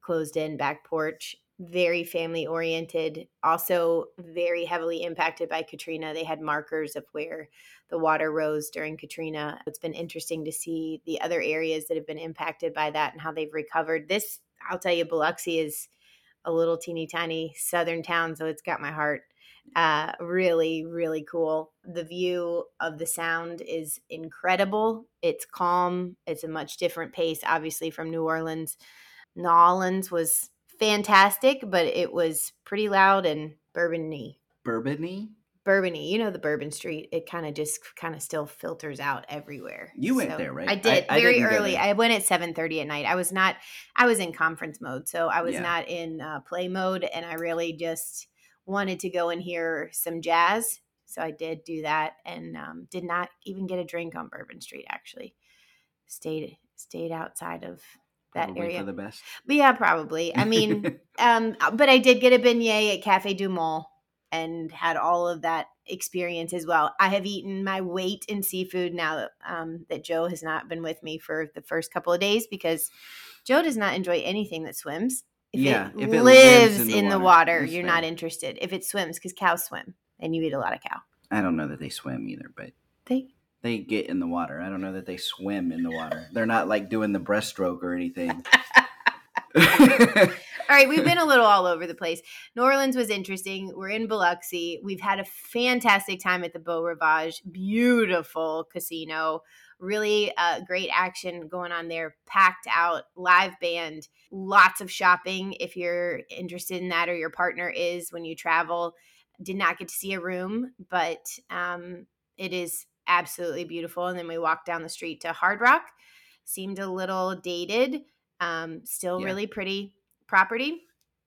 closed 0.00 0.36
in 0.36 0.56
back 0.56 0.84
porch, 0.86 1.36
very 1.60 2.02
family 2.02 2.46
oriented, 2.46 3.28
also 3.42 4.06
very 4.18 4.64
heavily 4.64 5.04
impacted 5.04 5.48
by 5.48 5.62
Katrina. 5.62 6.12
They 6.12 6.24
had 6.24 6.40
markers 6.40 6.96
of 6.96 7.04
where 7.12 7.48
the 7.90 7.98
water 7.98 8.32
rose 8.32 8.70
during 8.70 8.96
Katrina. 8.96 9.60
It's 9.66 9.78
been 9.78 9.94
interesting 9.94 10.44
to 10.44 10.52
see 10.52 11.00
the 11.06 11.20
other 11.20 11.40
areas 11.40 11.86
that 11.86 11.96
have 11.96 12.06
been 12.06 12.18
impacted 12.18 12.74
by 12.74 12.90
that 12.90 13.12
and 13.12 13.20
how 13.20 13.32
they've 13.32 13.52
recovered. 13.52 14.08
This, 14.08 14.40
I'll 14.68 14.78
tell 14.78 14.92
you, 14.92 15.04
Biloxi 15.04 15.60
is 15.60 15.88
a 16.44 16.52
little 16.52 16.76
teeny 16.76 17.06
tiny 17.06 17.54
southern 17.56 18.02
town, 18.02 18.34
so 18.34 18.46
it's 18.46 18.62
got 18.62 18.80
my 18.80 18.90
heart. 18.90 19.22
Uh, 19.76 20.12
really, 20.20 20.84
really 20.84 21.22
cool. 21.22 21.72
The 21.84 22.04
view 22.04 22.64
of 22.80 22.98
the 22.98 23.06
sound 23.06 23.62
is 23.62 24.00
incredible. 24.10 25.06
It's 25.22 25.46
calm. 25.46 26.16
It's 26.26 26.44
a 26.44 26.48
much 26.48 26.76
different 26.76 27.12
pace, 27.12 27.40
obviously, 27.46 27.90
from 27.90 28.10
New 28.10 28.24
Orleans. 28.24 28.76
New 29.36 29.48
Orleans 29.48 30.10
was 30.10 30.50
fantastic, 30.78 31.62
but 31.64 31.86
it 31.86 32.12
was 32.12 32.52
pretty 32.64 32.88
loud 32.88 33.26
and 33.26 33.54
bourbony. 33.74 34.36
Bourbony? 34.66 35.28
Bourbony, 35.66 36.10
you 36.10 36.18
know 36.18 36.30
the 36.30 36.38
Bourbon 36.38 36.70
Street. 36.70 37.08
It 37.10 37.28
kind 37.28 37.46
of 37.46 37.54
just 37.54 37.80
kind 37.96 38.14
of 38.14 38.20
still 38.20 38.44
filters 38.44 39.00
out 39.00 39.24
everywhere. 39.30 39.92
You 39.96 40.16
went 40.16 40.30
so 40.30 40.36
there, 40.36 40.52
right? 40.52 40.68
I 40.68 40.74
did 40.74 41.06
I, 41.08 41.20
very 41.20 41.42
I 41.42 41.46
early. 41.46 41.76
I 41.76 41.94
went 41.94 42.12
at 42.12 42.22
seven 42.22 42.52
thirty 42.52 42.82
at 42.82 42.86
night. 42.86 43.06
I 43.06 43.14
was 43.14 43.32
not. 43.32 43.56
I 43.96 44.04
was 44.04 44.18
in 44.18 44.34
conference 44.34 44.80
mode, 44.82 45.08
so 45.08 45.28
I 45.28 45.40
was 45.40 45.54
yeah. 45.54 45.62
not 45.62 45.88
in 45.88 46.20
uh, 46.20 46.40
play 46.40 46.68
mode, 46.68 47.04
and 47.04 47.24
I 47.24 47.34
really 47.34 47.72
just 47.72 48.28
wanted 48.66 49.00
to 49.00 49.10
go 49.10 49.30
and 49.30 49.40
hear 49.40 49.88
some 49.92 50.20
jazz. 50.20 50.80
So 51.06 51.22
I 51.22 51.30
did 51.30 51.64
do 51.64 51.80
that, 51.80 52.14
and 52.26 52.58
um, 52.58 52.86
did 52.90 53.04
not 53.04 53.30
even 53.44 53.66
get 53.66 53.78
a 53.78 53.84
drink 53.84 54.14
on 54.14 54.28
Bourbon 54.28 54.60
Street. 54.60 54.84
Actually, 54.90 55.34
stayed 56.06 56.58
stayed 56.76 57.10
outside 57.10 57.64
of 57.64 57.80
that 58.34 58.46
probably 58.46 58.62
area 58.62 58.78
for 58.80 58.84
the 58.84 58.92
best. 58.92 59.22
But 59.46 59.56
yeah, 59.56 59.72
probably. 59.72 60.36
I 60.36 60.44
mean, 60.44 60.98
um, 61.18 61.56
but 61.72 61.88
I 61.88 61.98
did 61.98 62.20
get 62.20 62.32
a 62.32 62.38
beignet 62.38 62.96
at 62.96 63.02
Cafe 63.02 63.34
Du 63.34 63.48
Monde 63.48 63.84
and 64.30 64.70
had 64.72 64.96
all 64.96 65.28
of 65.28 65.42
that 65.42 65.66
experience 65.86 66.52
as 66.52 66.66
well. 66.66 66.94
I 66.98 67.08
have 67.08 67.26
eaten 67.26 67.62
my 67.62 67.80
weight 67.80 68.24
in 68.28 68.42
seafood 68.42 68.92
now 68.92 69.16
that, 69.16 69.30
um, 69.46 69.86
that 69.88 70.04
Joe 70.04 70.26
has 70.26 70.42
not 70.42 70.68
been 70.68 70.82
with 70.82 71.02
me 71.02 71.18
for 71.18 71.50
the 71.54 71.62
first 71.62 71.92
couple 71.92 72.12
of 72.12 72.20
days 72.20 72.46
because 72.46 72.90
Joe 73.44 73.62
does 73.62 73.76
not 73.76 73.94
enjoy 73.94 74.22
anything 74.24 74.64
that 74.64 74.76
swims. 74.76 75.24
If 75.52 75.60
yeah, 75.60 75.90
it 75.96 76.08
if 76.08 76.12
it 76.12 76.22
lives, 76.22 76.80
in 76.80 76.88
the 76.88 76.98
in 76.98 77.04
water, 77.04 77.18
the 77.18 77.24
water 77.24 77.64
you're 77.64 77.84
fair. 77.84 77.92
not 77.92 78.02
interested. 78.02 78.58
If 78.60 78.72
it 78.72 78.84
swims, 78.84 79.18
because 79.18 79.32
cows 79.32 79.64
swim 79.64 79.94
and 80.18 80.34
you 80.34 80.42
eat 80.42 80.52
a 80.52 80.58
lot 80.58 80.74
of 80.74 80.80
cow. 80.80 80.98
I 81.30 81.40
don't 81.40 81.56
know 81.56 81.68
that 81.68 81.78
they 81.78 81.90
swim 81.90 82.28
either, 82.28 82.50
but 82.56 82.72
they 83.06 83.28
they 83.64 83.78
get 83.78 84.06
in 84.06 84.20
the 84.20 84.26
water. 84.26 84.60
I 84.60 84.68
don't 84.68 84.82
know 84.82 84.92
that 84.92 85.06
they 85.06 85.16
swim 85.16 85.72
in 85.72 85.82
the 85.82 85.90
water. 85.90 86.28
They're 86.32 86.44
not 86.44 86.68
like 86.68 86.90
doing 86.90 87.12
the 87.12 87.18
breaststroke 87.18 87.82
or 87.82 87.94
anything. 87.94 88.30
all 89.56 89.64
right, 90.68 90.88
we've 90.88 91.02
been 91.02 91.16
a 91.16 91.24
little 91.24 91.46
all 91.46 91.64
over 91.64 91.86
the 91.86 91.94
place. 91.94 92.20
New 92.54 92.62
Orleans 92.62 92.94
was 92.94 93.08
interesting. 93.08 93.72
We're 93.74 93.88
in 93.88 94.06
Biloxi. 94.06 94.80
We've 94.84 95.00
had 95.00 95.18
a 95.18 95.24
fantastic 95.24 96.20
time 96.20 96.44
at 96.44 96.52
the 96.52 96.58
Beau 96.58 96.82
Rivage. 96.82 97.40
Beautiful 97.50 98.68
casino. 98.70 99.40
Really 99.78 100.30
uh, 100.36 100.60
great 100.66 100.90
action 100.94 101.48
going 101.48 101.72
on 101.72 101.88
there. 101.88 102.16
Packed 102.26 102.66
out, 102.70 103.04
live 103.16 103.58
band, 103.60 104.08
lots 104.30 104.82
of 104.82 104.90
shopping 104.90 105.54
if 105.58 105.74
you're 105.74 106.20
interested 106.28 106.82
in 106.82 106.90
that 106.90 107.08
or 107.08 107.16
your 107.16 107.30
partner 107.30 107.70
is 107.70 108.12
when 108.12 108.26
you 108.26 108.36
travel. 108.36 108.94
Did 109.42 109.56
not 109.56 109.78
get 109.78 109.88
to 109.88 109.94
see 109.94 110.12
a 110.12 110.20
room, 110.20 110.72
but 110.90 111.26
um, 111.48 112.06
it 112.36 112.52
is 112.52 112.84
absolutely 113.06 113.64
beautiful. 113.64 114.06
And 114.06 114.18
then 114.18 114.28
we 114.28 114.38
walked 114.38 114.66
down 114.66 114.82
the 114.82 114.88
street 114.88 115.20
to 115.22 115.32
Hard 115.32 115.60
Rock. 115.60 115.82
Seemed 116.44 116.78
a 116.78 116.86
little 116.88 117.34
dated, 117.36 118.02
um, 118.40 118.84
still 118.84 119.18
Yeah. 119.20 119.26
really 119.26 119.46
pretty 119.46 119.94
property. 120.26 120.82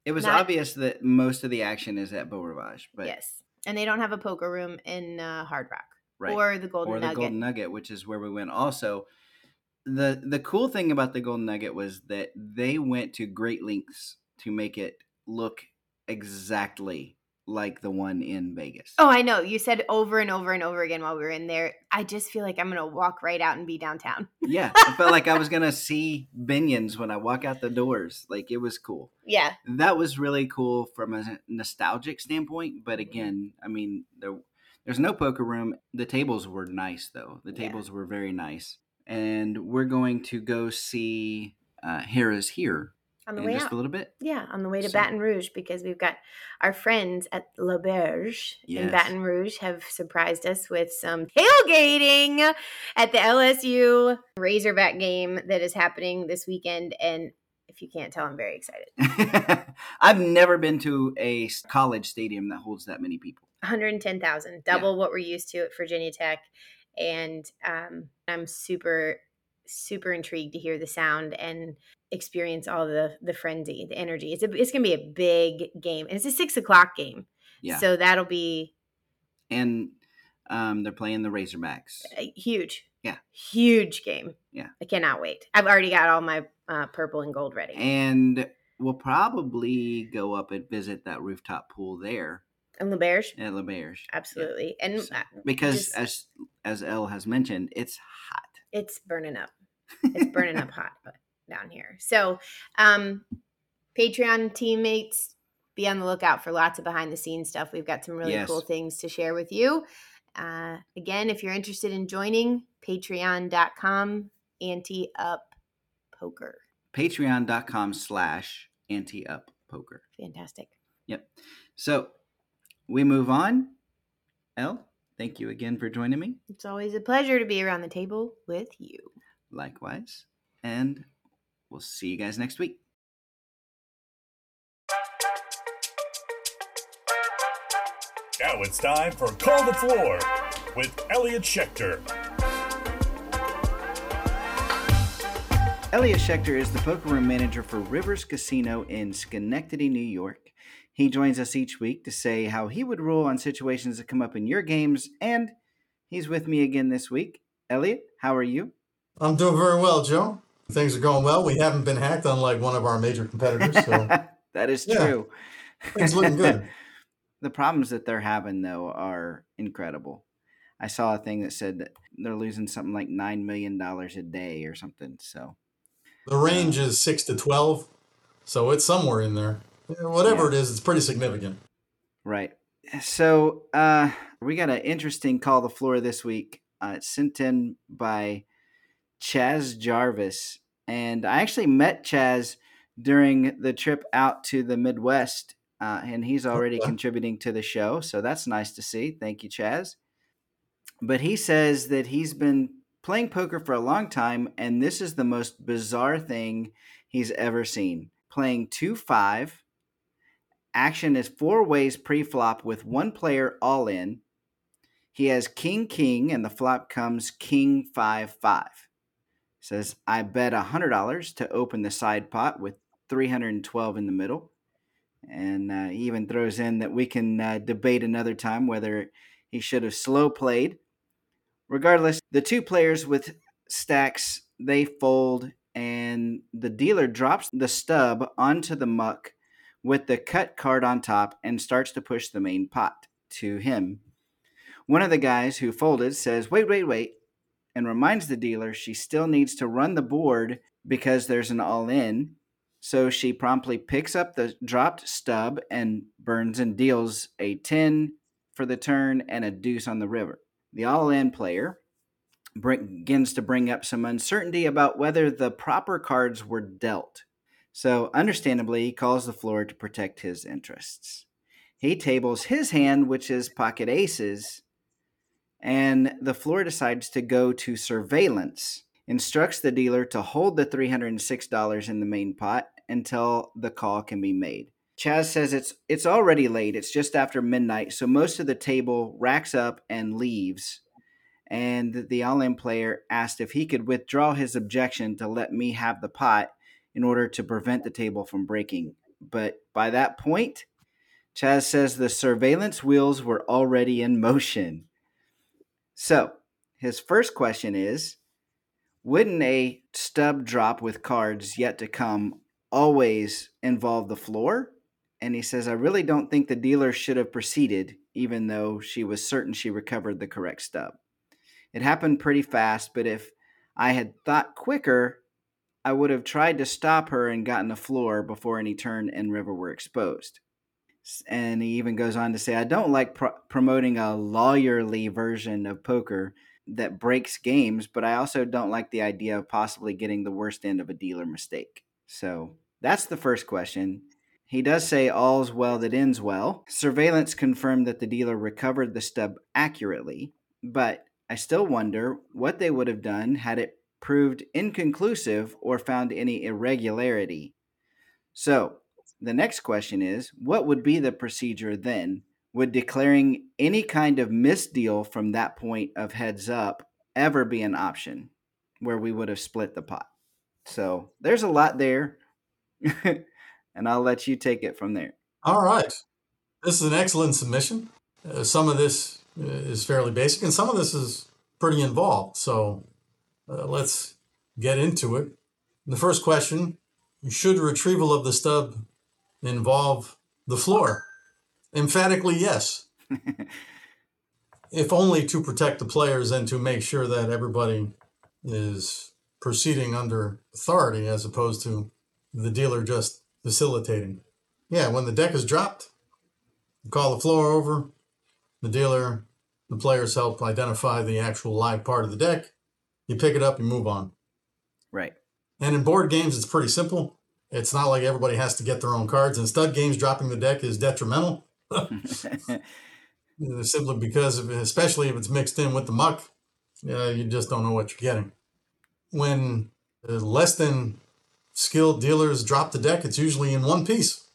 it 0.06 0.12
was 0.14 0.24
Not- 0.24 0.40
obvious 0.40 0.74
that 0.76 1.04
most 1.04 1.44
of 1.44 1.50
the 1.50 1.62
action 1.64 1.98
is 1.98 2.14
at 2.14 2.30
Beau 2.30 2.40
Rivage, 2.42 2.90
but 2.96 3.08
yes, 3.08 3.44
and 3.66 3.78
they 3.78 3.84
don't 3.84 4.00
have 4.00 4.14
a 4.14 4.18
poker 4.18 4.50
room 4.50 4.80
in 4.86 5.20
uh, 5.20 5.44
Hard 5.44 5.68
Rock 5.70 5.84
right. 6.18 6.34
or 6.34 6.58
the 6.58 6.70
Golden 6.70 6.94
or 6.94 7.00
the 7.02 7.08
Nugget. 7.08 7.16
Golden 7.18 7.40
Nugget, 7.40 7.72
which 7.72 7.92
is 7.92 8.08
where 8.08 8.18
we 8.20 8.30
went. 8.30 8.50
Also, 8.50 9.06
the 9.86 10.22
the 10.26 10.40
cool 10.40 10.70
thing 10.70 10.94
about 10.94 11.12
the 11.14 11.20
Golden 11.20 11.46
Nugget 11.46 11.76
was 11.76 12.02
that 12.04 12.32
they 12.38 12.78
went 12.80 13.14
to 13.16 13.26
great 13.26 13.64
lengths 13.64 14.16
to 14.40 14.52
make 14.52 14.78
it 14.78 15.00
look 15.26 15.60
exactly 16.08 17.17
like 17.48 17.82
the 17.82 17.90
one 17.90 18.22
in 18.22 18.54
Vegas. 18.56 18.94
Oh, 19.00 19.08
I 19.10 19.22
know. 19.22 19.40
You 19.42 19.58
said 19.58 19.86
over 19.88 20.20
and 20.20 20.30
over 20.30 20.52
and 20.52 20.62
over 20.62 20.84
again 20.84 21.02
while 21.02 21.16
we 21.16 21.24
were 21.24 21.30
in 21.30 21.48
there. 21.48 21.76
I 21.92 22.04
just 22.04 22.30
feel 22.30 22.44
like 22.44 22.60
I'm 22.60 22.68
gonna 22.70 22.86
walk 22.86 23.24
right 23.24 23.40
out 23.42 23.58
and 23.58 23.66
be 23.66 23.78
downtown. 23.78 24.28
yeah, 24.42 24.72
I 24.76 24.94
felt 24.98 25.12
like 25.12 25.28
I 25.28 25.38
was 25.38 25.50
gonna 25.50 25.72
see 25.72 26.28
Binions 26.38 26.98
when 26.98 27.10
I 27.10 27.18
walk 27.18 27.46
out 27.46 27.62
the 27.62 27.70
doors. 27.70 28.26
Like 28.30 28.52
it 28.52 28.58
was 28.58 28.78
cool. 28.78 29.12
Yeah, 29.30 29.54
That 29.68 29.98
was 29.98 30.18
really 30.18 30.48
cool 30.48 30.86
from 30.96 31.14
a 31.14 31.40
nostalgic 31.50 32.22
standpoint. 32.22 32.86
But 32.86 33.00
again, 33.00 33.52
I 33.64 33.68
mean, 33.68 34.06
there 34.20 34.36
there's 34.86 35.00
no 35.00 35.12
poker 35.14 35.44
room. 35.44 35.76
The 35.94 36.06
tables 36.06 36.48
were 36.48 36.66
nice 36.66 37.10
though. 37.14 37.42
The 37.44 37.52
Yeah. 37.52 37.68
tables 37.68 37.92
were 37.92 38.06
very 38.06 38.32
nice, 38.32 38.78
and 39.06 39.58
we're 39.68 39.86
going 39.86 40.24
to 40.24 40.40
go 40.42 40.70
see 40.70 41.56
uh, 41.84 42.00
Harrah's 42.02 42.50
here 42.50 42.94
on 43.28 43.36
the 43.36 43.42
in 43.42 43.48
way 43.48 43.54
just 43.54 43.66
out. 43.68 43.74
a 43.74 43.76
little 43.76 43.92
bit. 43.92 44.14
Yeah, 44.20 44.46
on 44.52 44.64
the 44.64 44.70
way 44.70 44.82
to 44.82 44.90
So- 44.90 44.94
Baton 44.94 45.20
Rouge 45.20 45.50
because 45.54 45.84
we've 45.84 45.98
got 45.98 46.16
our 46.62 46.74
friends 46.74 47.28
at 47.32 47.48
L'Auberge 47.58 48.56
in 48.68 48.90
Baton 48.90 49.22
Rouge 49.22 49.58
have 49.58 49.84
surprised 49.84 50.46
us 50.46 50.70
with 50.70 50.92
some 50.92 51.26
tailgating 51.28 52.54
at 52.96 53.12
the 53.12 53.18
LSU 53.18 54.18
Razorback 54.38 55.00
game 55.00 55.40
that 55.48 55.62
is 55.62 55.74
happening 55.74 56.28
this 56.28 56.48
weekend. 56.48 56.96
And 57.00 57.32
if 57.68 57.82
you 57.82 57.90
can't 57.90 58.12
tell, 58.14 58.26
I'm 58.26 58.38
very 58.38 58.56
excited. 58.56 59.66
I've 60.02 60.20
never 60.20 60.58
been 60.58 60.80
to 60.80 61.14
a 61.18 61.50
college 61.68 62.10
stadium 62.10 62.50
that 62.50 62.58
holds 62.60 62.86
that 62.86 63.02
many 63.02 63.18
people. 63.18 63.48
110,000, 63.64 64.64
double 64.64 64.96
what 64.98 65.12
we're 65.12 65.18
used 65.18 65.50
to 65.50 65.60
at 65.60 65.76
Virginia 65.76 66.12
Tech. 66.12 66.40
And 66.98 67.46
um, 67.66 68.06
I'm 68.28 68.48
super, 68.48 69.18
super 69.66 70.12
intrigued 70.14 70.54
to 70.54 70.60
hear 70.60 70.78
the 70.80 70.88
sound 70.88 71.34
and 71.34 71.76
experience 72.12 72.68
all 72.68 72.88
the 72.88 73.18
the 73.22 73.34
frenzy, 73.34 73.86
the 73.90 73.98
energy. 73.98 74.34
It's 74.34 74.44
a, 74.44 74.52
it's 74.52 74.72
gonna 74.72 74.84
be 74.84 74.94
a 74.94 74.98
big 75.14 75.70
game, 75.82 76.08
and 76.08 76.16
it's 76.16 76.26
a 76.26 76.32
six 76.32 76.56
o'clock 76.58 76.96
game. 76.96 77.26
Yeah, 77.62 77.78
So 77.80 77.96
that'll 77.98 78.26
be 78.26 78.76
and 79.50 79.90
um, 80.50 80.84
they're 80.84 80.92
playing 80.92 81.24
the 81.24 81.30
Razorbacks. 81.30 82.04
huge, 82.36 82.86
Yeah. 83.04 83.18
huge 83.32 84.04
game. 84.04 84.36
Yeah. 84.52 84.68
I 84.82 84.86
cannot 84.86 85.22
wait. 85.22 85.46
I've 85.54 85.66
already 85.66 85.90
got 85.90 86.08
all 86.10 86.22
my 86.22 86.46
uh, 86.70 86.86
purple 86.88 87.22
and 87.22 87.34
gold 87.34 87.56
ready. 87.56 87.74
And 87.76 88.48
we'll 88.80 88.94
probably 88.94 90.04
go 90.14 90.34
up 90.36 90.52
and 90.52 90.70
visit 90.70 91.06
that 91.06 91.22
rooftop 91.22 91.70
pool 91.72 91.98
there 91.98 92.44
And 92.80 92.92
L'Auberge, 92.92 93.28
at 93.40 93.54
L'Auberge. 93.54 94.00
absolutely. 94.14 94.76
And 94.82 95.02
So- 95.02 95.16
uh, 95.16 95.24
Because 95.44 95.88
Just- 95.88 95.98
as 95.98 96.26
as 96.64 96.84
Elle 96.84 97.08
has 97.08 97.26
mentioned, 97.26 97.70
it's 97.76 97.98
hot. 98.30 98.50
it's 98.72 99.00
burning 99.00 99.36
up. 99.38 99.50
It's 100.04 100.32
burning 100.32 100.58
up 100.58 100.70
hot 100.72 100.92
down 101.50 101.70
here. 101.70 101.98
So, 102.00 102.40
um, 102.78 103.26
Patreon 103.98 104.54
teammates, 104.54 105.36
be 105.76 105.88
on 105.88 106.00
the 106.00 106.06
lookout 106.06 106.44
for 106.44 106.52
lots 106.52 106.80
of 106.80 106.86
behind 106.86 107.12
the 107.12 107.18
scenes 107.18 107.50
stuff. 107.50 107.70
We've 107.72 107.86
got 107.86 108.04
some 108.06 108.16
really 108.16 108.34
Yes. 108.34 108.48
cool 108.48 108.62
things 108.62 108.98
to 108.98 109.10
share 109.10 109.34
with 109.34 109.52
you. 109.52 109.86
Uh, 110.36 110.78
again, 110.96 111.30
if 111.30 111.42
you're 111.44 111.54
interested 111.54 111.92
in 111.92 112.08
joining, 112.08 112.64
patreon.com, 112.88 114.30
Ante 114.62 115.10
Up 115.18 115.44
poker. 116.20 116.58
Patreon.com 116.94 117.94
slash 117.94 118.70
Ante 118.90 119.26
Up 119.28 119.52
poker. 119.70 120.02
Fantastic. 120.20 120.68
Yep. 121.08 121.28
So 121.76 122.08
we 122.88 123.04
move 123.04 123.30
on. 123.30 123.70
Elle, 124.58 124.84
thank 125.18 125.40
you 125.40 125.50
again 125.50 125.78
for 125.78 125.90
joining 125.90 126.20
me. 126.20 126.36
It's 126.50 126.66
always 126.66 126.96
a 126.96 127.00
pleasure 127.00 127.38
to 127.40 127.46
be 127.46 127.62
around 127.64 127.82
the 127.82 127.88
table 127.88 128.34
with 128.48 128.70
you. 128.80 128.98
Likewise. 129.52 130.26
And 130.64 131.06
We'll 131.70 131.82
see 131.82 132.08
you 132.08 132.18
guys 132.18 132.38
next 132.38 132.60
week. 132.60 132.78
Now 138.40 138.62
it's 138.62 138.78
time 138.78 139.12
for 139.12 139.28
Call 139.34 139.66
the 139.66 139.74
Floor 139.74 140.20
with 140.76 141.06
Elliott 141.10 141.42
Schechter. 141.42 142.02
Elliott 145.92 146.20
Schechter 146.20 146.58
is 146.58 146.72
the 146.72 146.80
poker 146.80 147.10
room 147.10 147.28
manager 147.28 147.64
for 147.64 147.80
Rivers 147.80 148.24
Casino 148.24 148.84
in 148.84 149.12
Schenectady, 149.12 149.90
New 149.90 150.00
York. 150.00 150.52
He 150.94 151.10
joins 151.10 151.40
us 151.40 151.56
each 151.56 151.80
week 151.80 152.04
to 152.04 152.12
say 152.12 152.46
how 152.46 152.68
he 152.68 152.84
would 152.84 153.02
rule 153.02 153.26
on 153.26 153.38
situations 153.38 153.98
that 153.98 154.08
come 154.08 154.22
up 154.22 154.36
in 154.36 154.48
your 154.48 154.62
games, 154.62 155.10
and 155.22 155.52
he's 156.08 156.28
with 156.28 156.48
me 156.48 156.62
again 156.64 156.90
this 156.90 157.10
week. 157.10 157.42
Elliott, 157.70 158.04
how 158.20 158.36
are 158.36 158.44
you? 158.44 158.72
I'm 159.20 159.36
doing 159.36 159.58
very 159.58 159.80
well, 159.80 160.04
Joe. 160.04 160.42
Things 160.72 160.96
are 160.96 161.00
going 161.00 161.24
well. 161.24 161.44
We 161.44 161.58
haven't 161.58 161.86
been 161.86 161.98
hacked, 161.98 162.26
unlike 162.26 162.60
one 162.62 162.76
of 162.76 162.86
our 162.86 163.00
major 163.00 163.26
competitors. 163.26 163.84
So 163.86 164.08
that 164.54 164.70
is 164.70 164.86
Yeah. 164.88 164.96
true. 165.06 165.30
things 165.94 166.14
looking 166.16 166.36
good. 166.38 166.68
the 167.42 167.50
problems 167.50 167.90
that 167.92 168.06
they're 168.06 168.20
having, 168.20 168.62
though, 168.62 168.90
are 168.90 169.46
incredible. 169.58 170.26
I 170.80 170.88
saw 170.88 171.16
a 171.16 171.18
thing 171.18 171.42
that 171.44 171.54
said 171.54 171.80
that 171.80 171.94
they're 172.18 172.36
losing 172.36 172.68
something 172.68 172.94
like 172.94 173.08
$9 173.10 173.44
million 173.46 173.82
a 173.82 174.22
day 174.24 174.66
or 174.66 174.76
something. 174.76 175.18
So, 175.20 175.56
The 176.28 176.36
range 176.38 176.78
is 176.78 177.02
six 177.02 177.24
to 177.26 177.36
twelve, 177.36 177.88
so 178.46 178.70
it's 178.72 178.86
somewhere 178.86 179.22
in 179.22 179.34
there. 179.36 179.62
Whatever 179.88 180.44
Yeah. 180.44 180.48
it 180.50 180.54
is, 180.56 180.70
it's 180.72 180.80
pretty 180.82 181.02
significant. 181.02 181.60
right. 182.26 182.52
So, 183.02 183.64
uh, 183.74 184.12
we 184.42 184.56
got 184.56 184.70
an 184.70 184.80
interesting 184.80 185.40
call 185.40 185.62
the 185.62 185.70
floor 185.70 186.00
this 186.00 186.24
week. 186.24 186.62
Uh, 186.82 186.94
it's 186.98 187.08
sent 187.08 187.40
in 187.40 187.76
by 187.90 188.46
Chaz 189.22 189.78
Jarvis. 189.78 190.60
And 190.88 191.26
I 191.26 191.42
actually 191.42 191.68
met 191.68 192.04
Chaz 192.06 192.58
during 193.00 193.60
the 193.62 193.74
trip 193.74 194.04
out 194.14 194.44
to 194.46 194.64
the 194.64 194.78
Midwest, 194.78 195.56
uh, 195.82 196.02
and 196.04 196.26
he's 196.26 196.46
already 196.46 196.80
Okay. 196.80 196.86
contributing 196.86 197.38
to 197.40 197.52
the 197.52 197.62
show. 197.62 198.00
So 198.02 198.22
that's 198.22 198.48
nice 198.48 198.72
to 198.74 198.82
see. 198.82 199.12
Thank 199.12 199.44
you, 199.44 199.50
Chaz. 199.50 199.96
But 201.02 201.22
he 201.22 201.36
says 201.36 201.90
that 201.90 202.08
he's 202.08 202.34
been 202.34 202.82
playing 203.04 203.30
poker 203.30 203.60
for 203.60 203.74
a 203.74 203.80
long 203.80 204.10
time, 204.10 204.50
and 204.58 204.82
this 204.82 205.02
is 205.02 205.16
the 205.16 205.24
most 205.24 205.66
bizarre 205.66 206.20
thing 206.20 206.74
he's 207.08 207.32
ever 207.32 207.64
seen. 207.66 208.12
Playing 208.30 208.68
2 208.70 208.96
5. 208.96 209.64
Action 210.74 211.16
is 211.16 211.28
four 211.28 211.64
ways 211.64 211.98
pre 211.98 212.24
flop 212.24 212.64
with 212.64 212.86
one 212.86 213.12
player 213.12 213.58
all 213.62 213.88
in. 213.88 214.22
He 215.12 215.28
has 215.28 215.48
King 215.48 215.88
King, 215.88 216.32
and 216.32 216.46
the 216.46 216.50
flop 216.50 216.90
comes 216.90 217.32
King 217.32 217.84
5 217.84 218.36
5. 218.42 218.87
Says, 219.68 219.98
I 220.08 220.22
bet 220.22 220.54
$100 220.54 221.36
to 221.36 221.52
open 221.52 221.82
the 221.82 221.92
side 221.92 222.32
pot 222.32 222.58
with 222.58 222.76
312 223.10 223.98
in 223.98 224.06
the 224.06 224.14
middle. 224.14 224.54
And 225.30 225.70
uh, 225.70 225.88
he 225.90 226.04
even 226.04 226.26
throws 226.26 226.58
in 226.58 226.80
that 226.80 226.94
we 226.94 227.06
can 227.06 227.42
uh, 227.42 227.58
debate 227.58 228.02
another 228.02 228.34
time 228.34 228.66
whether 228.66 229.12
he 229.52 229.60
should 229.60 229.84
have 229.84 229.94
slow 229.94 230.30
played. 230.30 230.78
Regardless, 231.68 232.22
the 232.32 232.40
two 232.40 232.62
players 232.62 233.06
with 233.06 233.36
stacks 233.68 234.44
they 234.58 234.86
fold, 234.86 235.52
and 235.76 236.44
the 236.54 236.70
dealer 236.70 237.06
drops 237.06 237.50
the 237.52 237.68
stub 237.68 238.30
onto 238.38 238.74
the 238.74 238.86
muck 238.86 239.34
with 239.84 240.08
the 240.08 240.18
cut 240.18 240.56
card 240.56 240.86
on 240.86 241.02
top 241.02 241.38
and 241.44 241.62
starts 241.62 241.92
to 241.92 242.02
push 242.02 242.30
the 242.30 242.40
main 242.40 242.70
pot 242.70 243.08
to 243.32 243.58
him. 243.58 244.00
One 244.86 245.02
of 245.02 245.10
the 245.10 245.18
guys 245.18 245.58
who 245.58 245.74
folded 245.74 246.16
says, 246.16 246.50
Wait, 246.50 246.70
wait, 246.70 246.86
wait, 246.86 247.16
and 247.78 247.88
reminds 247.88 248.28
the 248.28 248.36
dealer 248.36 248.74
she 248.74 248.96
still 248.96 249.28
needs 249.28 249.54
to 249.54 249.68
run 249.68 249.94
the 249.94 250.02
board 250.02 250.58
because 250.88 251.28
there's 251.28 251.52
an 251.52 251.60
all 251.60 251.90
in. 251.90 252.32
So 252.80 253.12
she 253.12 253.32
promptly 253.32 253.78
picks 253.78 254.16
up 254.16 254.34
the 254.34 254.56
dropped 254.66 255.08
stub 255.08 255.60
and 255.70 256.02
burns 256.20 256.58
and 256.58 256.76
deals 256.76 257.30
a 257.38 257.58
10 257.58 258.14
for 258.56 258.66
the 258.66 258.78
turn 258.78 259.22
and 259.30 259.46
a 259.46 259.52
deuce 259.52 259.88
on 259.88 260.00
the 260.00 260.08
river. 260.08 260.40
The 260.74 260.86
all 260.86 261.12
in 261.12 261.30
player 261.30 261.78
begins 262.60 263.34
to 263.34 263.44
bring 263.44 263.70
up 263.70 263.86
some 263.86 264.06
uncertainty 264.06 264.66
about 264.66 264.98
whether 264.98 265.30
the 265.30 265.52
proper 265.52 266.00
cards 266.00 266.44
were 266.44 266.62
dealt. 266.62 267.26
So, 267.74 268.10
understandably, 268.12 268.86
he 268.86 268.92
calls 268.92 269.28
the 269.28 269.34
floor 269.34 269.66
to 269.66 269.76
protect 269.76 270.22
his 270.22 270.46
interests. 270.46 271.28
He 271.78 271.96
tables 271.96 272.46
his 272.46 272.72
hand, 272.72 273.08
which 273.08 273.30
is 273.30 273.50
pocket 273.50 273.88
aces, 273.88 274.64
and 275.68 276.14
the 276.22 276.34
floor 276.34 276.64
decides 276.64 277.10
to 277.10 277.22
go 277.22 277.52
to 277.52 277.76
surveillance, 277.76 278.86
instructs 279.06 279.60
the 279.60 279.70
dealer 279.70 280.06
to 280.06 280.22
hold 280.22 280.56
the 280.56 280.66
$306 280.66 281.90
in 281.90 282.00
the 282.00 282.06
main 282.06 282.34
pot 282.34 282.70
until 282.88 283.52
the 283.54 283.70
call 283.70 284.02
can 284.02 284.22
be 284.22 284.32
made. 284.32 284.68
Chaz 284.98 285.26
says 285.26 285.52
it's 285.52 285.74
it's 285.90 286.06
already 286.06 286.48
late. 286.48 286.78
It's 286.78 286.92
just 286.92 287.18
after 287.18 287.42
midnight, 287.42 287.92
so 287.92 288.08
most 288.08 288.40
of 288.40 288.48
the 288.48 288.56
table 288.56 289.18
racks 289.20 289.54
up 289.54 289.82
and 289.90 290.16
leaves. 290.16 290.80
And 291.52 292.08
the 292.10 292.24
all-in 292.24 292.56
player 292.56 293.02
asked 293.10 293.42
if 293.42 293.52
he 293.52 293.66
could 293.66 293.88
withdraw 293.88 294.34
his 294.34 294.56
objection 294.56 295.18
to 295.18 295.28
let 295.28 295.52
me 295.52 295.74
have 295.74 296.00
the 296.00 296.10
pot 296.10 296.50
in 296.96 297.04
order 297.04 297.28
to 297.28 297.44
prevent 297.44 297.84
the 297.84 297.90
table 297.90 298.26
from 298.26 298.46
breaking. 298.46 298.96
But 299.20 299.58
by 299.74 299.90
that 299.90 300.18
point, 300.18 300.64
Chaz 301.36 301.64
says 301.64 301.98
the 301.98 302.10
surveillance 302.10 302.86
wheels 302.86 303.22
were 303.22 303.46
already 303.50 304.02
in 304.02 304.22
motion. 304.22 304.87
So, 306.00 306.34
his 306.78 307.00
first 307.00 307.34
question 307.34 307.74
is 307.74 308.18
Wouldn't 309.04 309.42
a 309.42 309.82
stub 309.94 310.46
drop 310.46 310.80
with 310.80 311.02
cards 311.02 311.58
yet 311.58 311.80
to 311.80 311.88
come 311.88 312.42
always 312.72 313.50
involve 313.64 314.08
the 314.08 314.16
floor? 314.16 314.74
And 315.20 315.34
he 315.34 315.42
says, 315.42 315.68
I 315.68 315.72
really 315.72 316.04
don't 316.04 316.30
think 316.30 316.48
the 316.48 316.56
dealer 316.56 316.92
should 316.92 317.18
have 317.18 317.32
proceeded, 317.32 317.96
even 318.14 318.46
though 318.46 318.80
she 318.80 319.04
was 319.04 319.28
certain 319.28 319.54
she 319.54 319.72
recovered 319.72 320.20
the 320.20 320.28
correct 320.28 320.62
stub. 320.62 320.94
It 321.74 321.82
happened 321.82 322.20
pretty 322.20 322.44
fast, 322.44 322.92
but 322.94 323.08
if 323.08 323.32
I 323.76 323.94
had 323.94 324.24
thought 324.24 324.54
quicker, 324.54 325.24
I 325.84 325.94
would 325.94 326.12
have 326.12 326.24
tried 326.24 326.60
to 326.60 326.66
stop 326.68 327.10
her 327.10 327.28
and 327.28 327.44
gotten 327.44 327.70
the 327.70 327.76
floor 327.76 328.22
before 328.22 328.60
any 328.60 328.76
turn 328.76 329.10
and 329.10 329.34
river 329.34 329.52
were 329.52 329.72
exposed. 329.72 330.42
And 331.28 331.62
he 331.62 331.70
even 331.78 331.96
goes 331.96 332.16
on 332.16 332.34
to 332.34 332.40
say, 332.40 332.56
I 332.56 332.64
don't 332.64 332.92
like 332.92 333.16
pro- 333.16 333.36
promoting 333.50 333.98
a 333.98 334.16
lawyerly 334.18 335.12
version 335.14 335.66
of 335.66 335.84
poker 335.84 336.34
that 336.68 337.00
breaks 337.00 337.38
games, 337.38 337.88
but 337.88 338.04
I 338.04 338.16
also 338.16 338.44
don't 338.46 338.70
like 338.70 338.92
the 338.92 339.02
idea 339.02 339.38
of 339.38 339.48
possibly 339.48 339.94
getting 339.94 340.24
the 340.24 340.32
worst 340.32 340.66
end 340.66 340.82
of 340.82 340.90
a 340.90 340.94
dealer 340.94 341.26
mistake. 341.26 341.84
So 342.08 342.58
that's 342.82 343.06
the 343.06 343.18
first 343.18 343.48
question. 343.48 344.02
He 344.46 344.62
does 344.62 344.88
say 344.88 345.10
all's 345.10 345.52
well 345.52 345.78
that 345.80 345.94
ends 345.94 346.22
well. 346.22 346.64
Surveillance 346.70 347.34
confirmed 347.34 347.86
that 347.88 348.00
the 348.00 348.08
dealer 348.08 348.38
recovered 348.38 348.94
the 348.94 349.02
stub 349.02 349.36
accurately, 349.54 350.32
but 350.64 351.06
I 351.30 351.36
still 351.36 351.66
wonder 351.66 352.18
what 352.32 352.60
they 352.60 352.72
would 352.72 352.88
have 352.88 353.02
done 353.02 353.36
had 353.36 353.60
it 353.60 353.80
proved 354.00 354.46
inconclusive 354.54 355.56
or 355.60 355.78
found 355.78 356.14
any 356.14 356.46
irregularity. 356.46 357.54
So, 358.34 358.78
the 359.22 359.34
next 359.34 359.62
question 359.62 360.02
is 360.02 360.32
what 360.38 360.66
would 360.66 360.84
be 360.84 361.00
the 361.00 361.12
procedure 361.12 361.76
then? 361.76 362.24
Would 362.54 362.72
declaring 362.72 363.48
any 363.60 363.84
kind 363.84 364.20
of 364.20 364.30
misdeal 364.30 365.06
from 365.06 365.32
that 365.34 365.58
point 365.58 365.92
of 365.96 366.14
heads 366.14 366.50
up 366.50 366.88
ever 367.16 367.46
be 367.46 367.62
an 367.62 367.76
option 367.76 368.30
where 368.80 368.98
we 368.98 369.12
would 369.12 369.30
have 369.30 369.40
split 369.40 369.76
the 369.76 369.82
pot? 369.82 370.08
So, 370.66 371.12
there's 371.22 371.44
a 371.44 371.48
lot 371.48 371.78
there, 371.78 372.18
and 373.04 373.88
I'll 373.88 374.02
let 374.02 374.28
you 374.28 374.36
take 374.36 374.64
it 374.64 374.78
from 374.78 374.94
there. 374.94 375.14
All 375.44 375.62
right. 375.62 375.94
This 376.64 376.82
is 376.82 376.92
an 376.92 376.98
excellent 376.98 377.36
submission. 377.36 377.90
Uh, 378.30 378.44
some 378.44 378.68
of 378.68 378.78
this 378.78 379.20
uh, 379.40 379.46
is 379.46 379.86
fairly 379.86 380.12
basic, 380.12 380.44
and 380.44 380.54
some 380.54 380.70
of 380.70 380.76
this 380.76 380.94
is 380.94 381.30
pretty 381.60 381.82
involved. 381.82 382.38
So 382.38 382.84
uh, 383.50 383.66
let's 383.66 384.16
get 384.60 384.78
into 384.78 385.16
it. 385.16 385.30
The 385.86 385.96
first 385.96 386.24
question 386.24 386.78
Should 387.30 387.60
retrieval 387.60 388.14
of 388.14 388.26
the 388.26 388.34
stub 388.34 388.76
involve 389.42 390.18
the 390.46 390.58
floor? 390.58 391.06
Emphatically, 391.76 392.38
yes. 392.38 392.88
if 394.72 394.92
only 394.92 395.26
to 395.26 395.44
protect 395.44 395.80
the 395.80 395.86
players 395.86 396.32
and 396.32 396.48
to 396.48 396.60
make 396.60 396.82
sure 396.82 397.08
that 397.08 397.30
everybody 397.30 397.92
is 398.44 399.12
proceeding 399.42 399.96
under 399.96 400.42
authority 400.54 401.08
as 401.08 401.26
opposed 401.26 401.62
to 401.64 401.92
the 402.34 402.52
dealer 402.52 402.84
just 402.84 403.22
facilitating. 403.44 404.22
Yeah, 404.70 404.90
when 404.90 405.06
the 405.06 405.12
deck 405.12 405.34
is 405.34 405.46
dropped, 405.46 405.90
you 406.84 406.90
call 406.90 407.16
the 407.16 407.22
floor 407.22 407.48
over, 407.48 407.90
the 408.62 408.70
dealer, 408.70 409.26
the 409.70 409.78
players 409.78 410.16
help 410.16 410.42
identify 410.42 411.02
the 411.02 411.20
actual 411.20 411.54
live 411.54 411.84
part 411.84 412.06
of 412.06 412.12
the 412.12 412.18
deck. 412.18 412.52
You 413.08 413.16
pick 413.16 413.36
it 413.36 413.44
up, 413.44 413.60
you 413.60 413.66
move 413.66 413.88
on. 413.88 414.12
Right. 414.92 415.14
And 415.60 415.76
in 415.76 415.84
board 415.84 416.10
games, 416.10 416.36
it's 416.36 416.46
pretty 416.46 416.68
simple. 416.70 417.20
It's 417.52 417.74
not 417.74 417.88
like 417.88 418.04
everybody 418.04 418.36
has 418.36 418.56
to 418.56 418.64
get 418.64 418.82
their 418.82 418.94
own 418.94 419.08
cards. 419.08 419.38
And 419.38 419.48
stud 419.48 419.74
games, 419.74 419.98
dropping 419.98 420.30
the 420.30 420.36
deck 420.36 420.64
is 420.64 420.78
detrimental. 420.78 421.46
Simply 423.62 423.98
because 423.98 424.40
of 424.40 424.50
especially 424.50 425.10
if 425.10 425.16
it's 425.16 425.30
mixed 425.30 425.60
in 425.60 425.74
with 425.74 425.86
the 425.86 425.92
muck, 425.92 426.24
uh, 426.90 427.10
you 427.10 427.24
just 427.26 427.50
don't 427.50 427.64
know 427.64 427.72
what 427.72 427.92
you're 427.92 428.14
getting. 428.14 428.32
When 429.12 429.72
uh, 430.08 430.14
less 430.14 430.56
than 430.56 431.00
skilled 431.54 432.02
dealers 432.02 432.44
drop 432.44 432.72
the 432.72 432.80
deck, 432.80 433.06
it's 433.06 433.18
usually 433.18 433.54
in 433.54 433.64
one 433.64 433.86
piece. 433.86 434.28